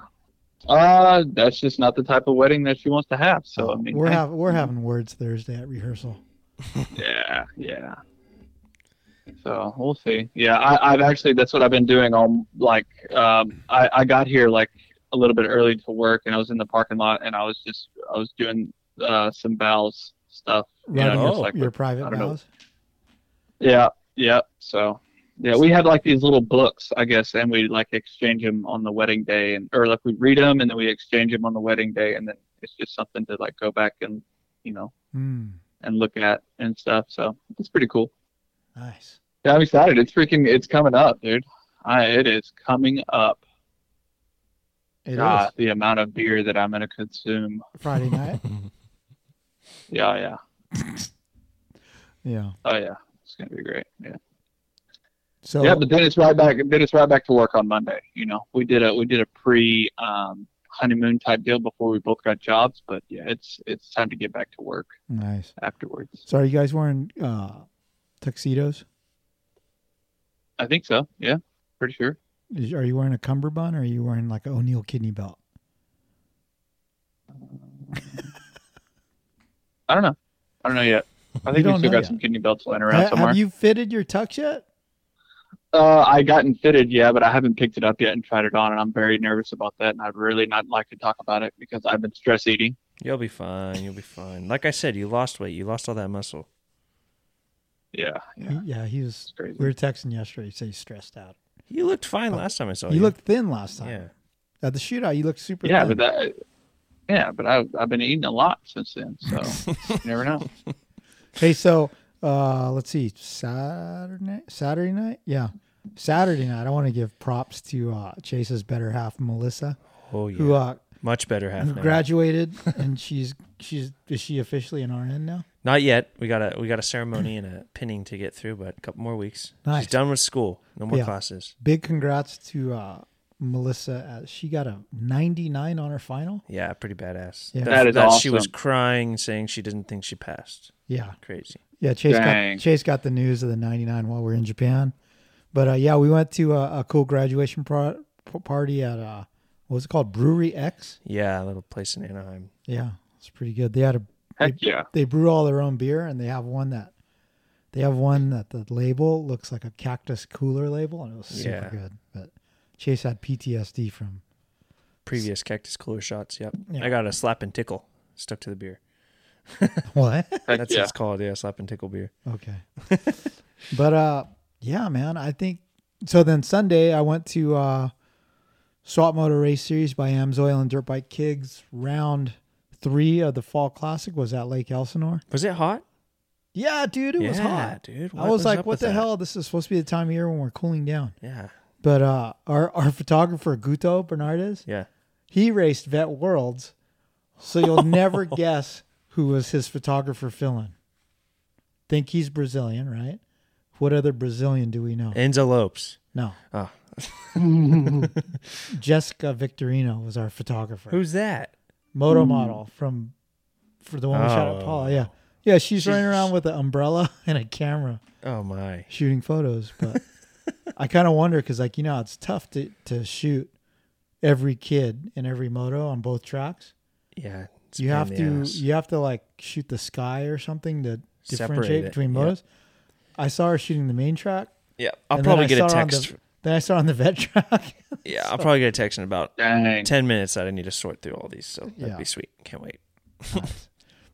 uh 0.69 1.23
that's 1.35 1.61
just 1.61 1.79
not 1.79 1.95
the 1.95 2.03
type 2.03 2.25
of 2.27 2.35
wedding 2.35 2.65
that 2.65 2.77
she 2.79 2.89
wants 2.89 3.09
to 3.09 3.17
have 3.17 3.43
so 3.45 3.73
i 3.73 3.77
mean 3.77 3.97
We're 3.97 4.11
have 4.11 4.31
we're 4.31 4.51
having 4.51 4.83
words 4.83 5.13
Thursday 5.13 5.55
at 5.55 5.69
rehearsal. 5.69 6.17
yeah 6.97 7.45
yeah 7.57 7.95
so 9.45 9.75
we'll 9.77 9.95
see 9.95 10.29
yeah 10.35 10.59
I, 10.59 10.93
i've 10.93 11.01
actually 11.03 11.35
that's 11.35 11.53
what 11.53 11.63
i've 11.63 11.71
been 11.71 11.87
doing 11.87 12.15
all 12.15 12.47
like 12.59 12.87
um 13.15 13.63
I, 13.69 13.89
I 13.93 14.05
got 14.05 14.27
here 14.27 14.49
like 14.49 14.71
a 15.13 15.17
little 15.17 15.35
bit 15.35 15.45
early 15.47 15.77
to 15.77 15.91
work 15.93 16.23
and 16.27 16.35
i 16.35 16.39
was 16.39 16.51
in 16.51 16.57
the 16.57 16.67
parking 16.67 16.97
lot 16.97 17.25
and 17.25 17.37
i 17.37 17.45
was 17.45 17.61
just 17.65 17.89
i 18.13 18.19
was 18.19 18.33
doing 18.37 18.73
uh 19.01 19.31
some 19.31 19.57
vows 19.57 20.15
stuff 20.29 20.67
you 20.89 20.95
know, 20.95 21.13
your, 21.27 21.33
like 21.35 21.55
your 21.55 21.67
with- 21.67 21.75
private 21.75 22.05
I 22.07 22.11
don't 22.11 22.19
know. 22.19 22.29
vows. 22.31 22.45
Yeah, 23.61 23.89
yeah. 24.17 24.41
So, 24.59 25.01
yeah, 25.39 25.57
we 25.57 25.69
had 25.71 25.85
like 25.85 26.03
these 26.03 26.23
little 26.23 26.41
books, 26.41 26.93
I 26.97 27.05
guess, 27.05 27.35
and 27.35 27.51
we 27.51 27.69
like 27.69 27.89
exchange 27.93 28.43
them 28.43 28.65
on 28.67 28.83
the 28.83 28.91
wedding 28.93 29.23
day, 29.25 29.55
and 29.55 29.69
or 29.73 29.87
like 29.87 30.01
we 30.05 30.15
read 30.15 30.39
them 30.39 30.61
and 30.61 30.69
then 30.71 30.77
we 30.77 30.89
exchange 30.89 31.33
them 31.33 31.45
on 31.45 31.53
the 31.53 31.61
wedding 31.61 31.93
day, 31.93 32.15
and 32.17 32.27
then 32.27 32.37
it's 32.63 32.75
just 32.75 32.95
something 32.95 33.25
to 33.27 33.37
like 33.39 33.55
go 33.61 33.71
back 33.71 33.95
and 34.01 34.23
you 34.65 34.73
know 34.73 34.93
Hmm. 35.13 35.47
and 35.83 35.99
look 35.99 36.17
at 36.17 36.43
and 36.59 36.77
stuff. 36.77 37.07
So 37.09 37.37
it's 37.59 37.69
pretty 37.69 37.87
cool. 37.87 38.11
Nice. 38.75 39.21
Yeah, 39.45 39.55
I'm 39.55 39.63
excited. 39.63 39.97
It's 39.99 40.13
freaking, 40.13 40.47
it's 40.47 40.67
coming 40.67 40.95
up, 40.95 41.21
dude. 41.23 41.45
I, 41.85 42.07
it 42.07 42.27
is 42.27 42.53
coming 42.67 43.03
up. 43.11 43.47
It 45.05 45.13
is 45.13 45.17
God, 45.19 45.53
the 45.57 45.69
amount 45.69 46.01
of 46.01 46.13
beer 46.13 46.43
that 46.43 46.57
I'm 46.57 46.73
gonna 46.73 46.89
consume. 46.89 47.63
Friday 47.79 48.11
night. 48.11 48.41
Yeah, 49.89 50.37
yeah. 50.75 50.83
yeah. 52.25 52.51
Oh 52.65 52.77
yeah, 52.77 52.95
it's 53.39 53.51
gonna 53.51 53.57
be 53.57 53.63
great. 53.63 53.87
Yeah. 54.03 54.17
So 55.43 55.63
yeah, 55.63 55.75
but 55.75 55.89
then 55.89 56.03
it's 56.03 56.17
right 56.17 56.37
back. 56.37 56.57
Then 56.67 56.83
it's 56.83 56.93
right 56.93 57.09
back 57.09 57.25
to 57.27 57.33
work 57.33 57.55
on 57.55 57.69
Monday. 57.69 58.01
You 58.15 58.27
know, 58.27 58.47
we 58.53 58.65
did 58.65 58.83
a 58.83 58.93
we 58.93 59.05
did 59.05 59.21
a 59.21 59.27
pre 59.27 59.91
um, 59.99 60.47
honeymoon 60.69 61.19
type 61.19 61.43
deal 61.43 61.59
before 61.59 61.91
we 61.91 61.99
both 61.99 62.23
got 62.25 62.39
jobs. 62.39 62.83
But 62.87 63.03
yeah, 63.09 63.25
it's 63.27 63.61
it's 63.67 63.91
time 63.91 64.11
to 64.11 64.17
get 64.17 64.33
back 64.33 64.51
to 64.53 64.63
work 64.63 64.87
nice. 65.09 65.53
afterwards. 65.63 66.25
So 66.25 66.39
are 66.39 66.45
you 66.45 66.57
guys 66.57 66.75
wearing 66.75 67.13
uh, 67.23 67.61
tuxedos? 68.21 68.85
I 70.59 70.67
think 70.67 70.85
so. 70.87 71.07
Yeah, 71.19 71.37
pretty 71.79 71.95
sure. 71.95 72.19
Is, 72.55 72.73
are 72.73 72.85
you 72.85 72.97
wearing 72.97 73.13
a 73.13 73.19
cummerbund 73.19 73.77
or 73.77 73.81
are 73.81 73.85
you 73.85 74.03
wearing 74.03 74.29
like 74.29 74.47
an 74.47 74.53
O'Neill 74.53 74.83
kidney 74.83 75.11
belt? 75.11 75.39
I 79.89 79.95
don't 79.95 80.03
know. 80.03 80.17
I 80.65 80.69
don't 80.69 80.77
know 80.77 80.83
yet. 80.83 81.07
I 81.45 81.51
You 81.51 81.55
think 81.55 81.57
we 81.57 81.63
don't 81.63 81.79
still 81.81 81.91
got 81.91 81.99
yet. 81.99 82.07
some 82.07 82.19
kidney 82.19 82.39
belts 82.39 82.65
laying 82.67 82.83
around 82.83 83.03
Ha- 83.03 83.09
somewhere. 83.11 83.29
have 83.29 83.37
you 83.37 83.51
fitted 83.51 83.93
your 83.93 84.05
tux 84.05 84.37
yet? 84.37 84.65
Uh, 85.73 86.03
I 86.07 86.23
gotten 86.23 86.55
fitted, 86.55 86.91
yeah, 86.91 87.13
but 87.13 87.23
I 87.23 87.31
haven't 87.31 87.57
picked 87.57 87.77
it 87.77 87.85
up 87.85 88.01
yet 88.01 88.13
and 88.13 88.25
tried 88.25 88.45
it 88.47 88.55
on, 88.55 88.73
and 88.73 88.81
I'm 88.81 88.93
very 88.93 89.19
nervous 89.19 89.53
about 89.53 89.75
that. 89.79 89.91
And 89.91 90.01
I'd 90.01 90.15
really 90.17 90.47
not 90.47 90.69
like 90.69 90.89
to 90.91 90.97
talk 90.97 91.17
about 91.21 91.43
it 91.43 91.53
because 91.59 91.85
I've 91.85 92.01
been 92.01 92.15
stress 92.15 92.47
eating. 92.47 92.77
You'll 93.03 93.19
be 93.19 93.29
fine. 93.29 93.83
You'll 93.83 93.93
be 93.95 94.01
fine. 94.01 94.49
Like 94.49 94.65
I 94.65 94.71
said, 94.71 94.97
you 94.97 95.07
lost 95.09 95.39
weight. 95.39 95.55
You 95.55 95.65
lost 95.67 95.89
all 95.89 95.95
that 95.97 96.09
muscle. 96.09 96.49
Yeah, 97.93 98.19
He- 98.37 98.61
Yeah, 98.65 98.87
he 98.87 99.03
was. 99.03 99.33
crazy. 99.37 99.57
We 99.59 99.67
were 99.67 99.73
texting 99.73 100.13
yesterday. 100.13 100.47
He 100.47 100.53
said 100.53 100.67
he's 100.67 100.79
stressed 100.79 101.17
out. 101.17 101.37
You 101.69 101.87
looked 101.87 102.05
fine 102.05 102.33
last 102.33 102.59
time 102.59 102.69
I 102.69 102.75
saw 102.75 102.89
you. 102.89 102.97
you 102.97 103.01
looked 103.03 103.23
thin 103.23 103.51
last 103.51 103.79
time. 103.79 103.89
Yeah. 103.89 104.09
At 104.63 104.73
the 104.73 104.79
shootout, 104.79 105.17
you 105.17 105.25
looked 105.25 105.41
super 105.41 105.67
Yeah, 105.67 105.85
thin. 105.87 105.97
but 105.97 105.99
that. 105.99 106.35
Yeah, 107.09 107.31
but 107.33 107.47
I've 107.47 107.69
I've 107.79 107.89
been 107.89 108.01
eating 108.03 108.25
a 108.25 108.31
lot 108.31 108.59
since 108.65 108.95
then, 108.95 109.17
so 109.21 109.73
you 109.91 109.99
never 110.05 110.25
know. 110.25 110.43
Hey, 111.37 111.53
so 111.53 111.91
uh, 112.23 112.71
let's 112.73 112.91
see, 112.91 113.13
Saturday 113.15 114.25
night, 114.25 114.45
Saturday 114.49 114.93
night, 114.93 115.21
yeah, 115.27 115.49
Saturday 115.95 116.47
night. 116.47 116.67
I 116.67 116.71
want 116.71 116.87
to 116.87 116.93
give 116.93 117.19
props 117.19 117.61
to 117.63 117.93
uh, 117.95 118.13
Chase's 118.23 118.63
better 118.63 118.91
half, 118.91 119.21
Melissa, 119.21 119.77
Oh 120.13 120.29
yeah. 120.29 120.39
who 120.39 120.53
uh, 120.55 120.77
Much 121.03 121.29
better 121.29 121.51
half 121.51 121.67
who 121.67 121.75
now. 121.75 121.83
graduated, 121.83 122.55
and 122.77 122.99
she's 122.99 123.35
she's 123.61 123.93
is 124.09 124.21
she 124.21 124.39
officially 124.39 124.83
an 124.83 124.93
RN 124.97 125.27
now? 125.27 125.45
Not 125.63 125.83
yet. 125.83 126.11
We 126.19 126.27
got 126.29 126.41
a 126.43 126.59
we 126.61 126.69
got 126.69 126.79
a 126.79 126.83
ceremony 126.83 127.37
and 127.37 127.47
a 127.47 127.65
pinning 127.75 128.05
to 128.05 128.17
get 128.17 128.35
through, 128.35 128.57
but 128.57 128.77
a 128.79 128.81
couple 128.81 129.03
more 129.03 129.17
weeks. 129.17 129.53
Nice. 129.67 129.85
She's 129.85 129.91
done 129.93 130.09
with 130.09 130.21
school. 130.21 130.63
No 130.79 130.87
more 130.87 130.99
Yeah. 130.99 131.05
classes. 131.05 131.55
Big 131.63 131.83
congrats 131.83 132.39
to 132.51 132.73
uh, 132.73 133.01
Melissa. 133.39 134.21
Uh, 134.23 134.27
she 134.27 134.49
got 134.49 134.67
a 134.67 134.79
99 134.93 135.79
on 135.79 135.91
her 135.91 135.99
final. 135.99 136.43
Yeah, 136.49 136.73
pretty 136.73 136.95
badass. 136.95 137.51
Yeah. 137.55 137.65
That 137.65 137.87
is 137.89 138.21
She 138.21 138.31
was 138.31 138.47
crying, 138.47 139.17
saying 139.17 139.49
she 139.49 139.63
didn't 139.63 139.85
think 139.85 140.05
she 140.05 140.15
passed. 140.17 140.73
Yeah. 140.87 141.13
Crazy. 141.23 141.61
Yeah, 141.81 141.93
Chase 141.95 142.17
Dang. 142.17 142.57
got 142.57 142.63
Chase 142.63 142.83
got 142.83 143.03
the 143.03 143.11
news 143.11 143.43
of 143.43 143.49
the 143.51 143.57
99 143.57 144.09
while 144.09 144.23
we 144.23 144.33
are 144.33 144.37
in 144.37 144.45
Japan. 144.45 144.95
But 145.53 145.69
uh, 145.69 145.73
yeah, 145.75 145.97
we 145.97 146.09
went 146.11 146.31
to 146.33 146.55
a, 146.55 146.81
a 146.81 146.85
cool 146.85 147.05
graduation 147.05 147.65
pro- 147.65 148.03
party 148.45 148.83
at 148.83 148.99
uh, 148.99 149.25
what 149.67 149.75
was 149.77 149.85
it 149.85 149.89
called? 149.89 150.13
Brewery 150.13 150.55
X. 150.55 151.01
Yeah, 151.05 151.43
a 151.43 151.45
little 151.45 151.63
place 151.63 151.97
in 151.97 152.05
Anaheim. 152.05 152.51
Yeah, 152.67 152.91
it's 153.19 153.29
pretty 153.31 153.53
good. 153.53 153.73
They 153.73 153.81
had 153.83 153.97
a 153.97 154.03
Heck 154.39 154.61
yeah. 154.61 154.83
they 154.93 155.05
brew 155.05 155.31
all 155.31 155.45
their 155.47 155.63
own 155.63 155.77
beer, 155.77 156.05
and 156.07 156.21
they 156.21 156.27
have 156.27 156.45
one 156.45 156.71
that 156.71 156.93
they 157.73 157.81
have 157.81 157.95
one 157.95 158.31
that 158.31 158.51
the 158.51 158.65
label 158.69 159.27
looks 159.27 159.51
like 159.51 159.65
a 159.65 159.71
cactus 159.71 160.27
cooler 160.27 160.69
label, 160.69 161.03
and 161.05 161.13
it 161.15 161.17
was 161.17 161.27
super 161.27 161.49
Yeah. 161.51 161.69
good. 161.71 161.99
But 162.77 162.83
Chase 162.83 163.03
had 163.03 163.23
PTSD 163.23 163.93
from 163.93 164.23
Previous 165.05 165.45
cactus 165.45 165.77
cooler 165.77 166.01
shots. 166.01 166.41
Yep. 166.41 166.57
Yeah. 166.73 166.85
I 166.85 166.89
got 166.89 167.07
a 167.07 167.13
slap 167.13 167.41
and 167.43 167.55
tickle 167.55 167.87
stuck 168.17 168.41
to 168.41 168.51
the 168.51 168.57
beer. 168.57 168.81
what? 169.95 170.29
That's 170.49 170.49
yeah. 170.49 170.57
what 170.57 170.71
it's 170.71 170.93
called. 170.93 171.21
Yeah, 171.21 171.35
slap 171.35 171.61
and 171.61 171.69
tickle 171.69 171.89
beer. 171.89 172.11
Okay. 172.29 172.57
but 173.77 173.95
uh 173.95 174.25
yeah, 174.61 174.89
man, 174.89 175.17
I 175.17 175.31
think 175.31 175.61
so 176.07 176.25
then 176.25 176.43
Sunday 176.43 176.93
I 176.93 177.03
went 177.03 177.25
to 177.27 177.55
uh 177.55 177.89
Swap 178.83 179.15
Moto 179.15 179.37
Race 179.37 179.63
Series 179.63 179.95
by 179.95 180.11
Amsoil 180.11 180.61
and 180.61 180.69
Dirt 180.69 180.87
Bike 180.87 181.09
Kigs. 181.09 181.63
Round 181.71 182.33
three 182.75 183.21
of 183.21 183.35
the 183.35 183.43
Fall 183.43 183.71
Classic 183.71 184.17
was 184.17 184.35
at 184.35 184.49
Lake 184.49 184.73
Elsinore. 184.73 185.21
Was 185.31 185.45
it 185.45 185.53
hot? 185.53 185.85
Yeah, 186.53 186.87
dude, 186.87 187.15
it 187.15 187.23
was 187.29 187.39
hot. 187.39 187.83
dude. 187.85 188.13
I 188.17 188.23
was 188.23 188.31
was 188.31 188.45
like, 188.45 188.67
what 188.67 188.81
the 188.81 188.87
that? 188.87 188.93
hell? 188.93 189.17
This 189.17 189.37
is 189.37 189.47
supposed 189.47 189.69
to 189.69 189.75
be 189.75 189.81
the 189.81 189.87
time 189.87 190.09
of 190.09 190.13
year 190.13 190.29
when 190.29 190.39
we're 190.39 190.51
cooling 190.51 190.85
down. 190.85 191.13
Yeah. 191.21 191.49
But 191.83 192.03
uh 192.03 192.33
our 192.47 192.71
our 192.75 192.91
photographer 192.91 193.57
Guto 193.57 194.07
Bernardes, 194.07 194.65
Yeah. 194.67 194.85
he 195.31 195.51
raced 195.51 195.87
Vet 195.87 196.09
Worlds, 196.11 196.73
so 197.39 197.59
you'll 197.61 197.83
never 197.83 198.25
guess 198.37 198.83
who 199.11 199.29
was 199.29 199.51
his 199.51 199.69
photographer 199.69 200.31
fill-in. 200.31 200.71
Think 201.89 202.09
he's 202.11 202.29
Brazilian, 202.31 202.91
right? 202.91 203.21
What 203.79 203.93
other 203.93 204.13
Brazilian 204.13 204.71
do 204.71 204.83
we 204.83 204.97
know? 204.97 205.13
Enzo 205.15 205.47
Lopes. 205.47 205.99
No. 206.15 206.33
Oh. 206.53 206.71
Jessica 208.81 209.35
Victorino 209.35 210.03
was 210.05 210.17
our 210.17 210.31
photographer. 210.31 210.91
Who's 210.91 211.13
that? 211.13 211.55
Moto 211.95 212.25
model 212.27 212.69
from 212.77 213.13
for 213.83 214.01
the 214.01 214.09
one 214.09 214.21
we 214.23 214.29
shot 214.29 214.49
at 214.57 214.63
Oh. 214.63 214.65
Paula. 214.65 214.91
Yeah. 214.93 215.07
Yeah, 215.45 215.59
she's, 215.59 215.83
She's- 215.85 215.87
running 215.87 216.07
around 216.07 216.33
with 216.33 216.45
an 216.47 216.55
umbrella 216.55 217.11
and 217.27 217.39
a 217.39 217.45
camera 217.45 218.01
Oh 218.25 218.43
my. 218.43 218.85
shooting 218.89 219.21
photos. 219.21 219.73
But 219.79 220.03
I 220.77 220.87
kind 220.89 221.09
of 221.09 221.15
wonder 221.15 221.39
because, 221.39 221.59
like, 221.61 221.79
you 221.79 221.85
know, 221.85 222.01
it's 222.01 222.17
tough 222.17 222.51
to, 222.51 222.71
to 222.87 223.05
shoot 223.05 223.51
every 224.23 224.55
kid 224.55 225.11
in 225.15 225.25
every 225.27 225.49
moto 225.49 225.89
on 225.89 226.01
both 226.01 226.23
tracks. 226.23 226.73
Yeah. 227.17 227.47
it's 227.69 227.81
you 227.81 227.91
have 227.91 228.15
to 228.15 228.41
ass. 228.43 228.57
you 228.57 228.73
have 228.75 228.87
to 228.89 228.99
like 228.99 229.23
shoot 229.39 229.69
the 229.69 229.79
sky 229.79 230.23
or 230.25 230.37
something 230.39 230.83
to 230.83 231.01
differentiate 231.29 231.85
it, 231.85 231.89
between 231.89 232.15
yeah. 232.15 232.21
motos. 232.21 232.43
I 233.19 233.29
saw 233.29 233.51
her 233.51 233.59
shooting 233.59 233.89
the 233.89 233.95
main 233.95 234.17
track. 234.17 234.49
Yeah. 234.77 234.91
I'll 235.11 235.23
probably 235.23 235.47
get 235.47 235.59
a 235.59 235.69
saw 235.69 235.77
her 235.77 235.81
on 235.83 235.87
the- 235.89 235.93
text. 235.97 236.15
then 236.43 236.55
I 236.55 236.59
saw 236.59 236.77
on 236.77 236.85
the 236.87 236.93
vet 236.95 237.17
track. 237.19 237.75
Yeah, 238.05 238.29
I'll 238.29 238.37
probably 238.39 238.61
get 238.61 238.69
a 238.69 238.73
text 238.73 238.99
in 238.99 239.05
about 239.05 239.37
Dang. 239.39 239.85
10 239.85 240.07
minutes 240.07 240.35
that 240.35 240.47
I 240.47 240.51
need 240.51 240.67
to 240.67 240.71
sort 240.71 241.01
through 241.01 241.15
all 241.15 241.29
these. 241.29 241.47
So 241.47 241.63
that'd 241.63 241.89
Yeah. 241.93 241.97
be 241.97 242.05
sweet. 242.05 242.29
Can't 242.45 242.63
wait. 242.63 242.79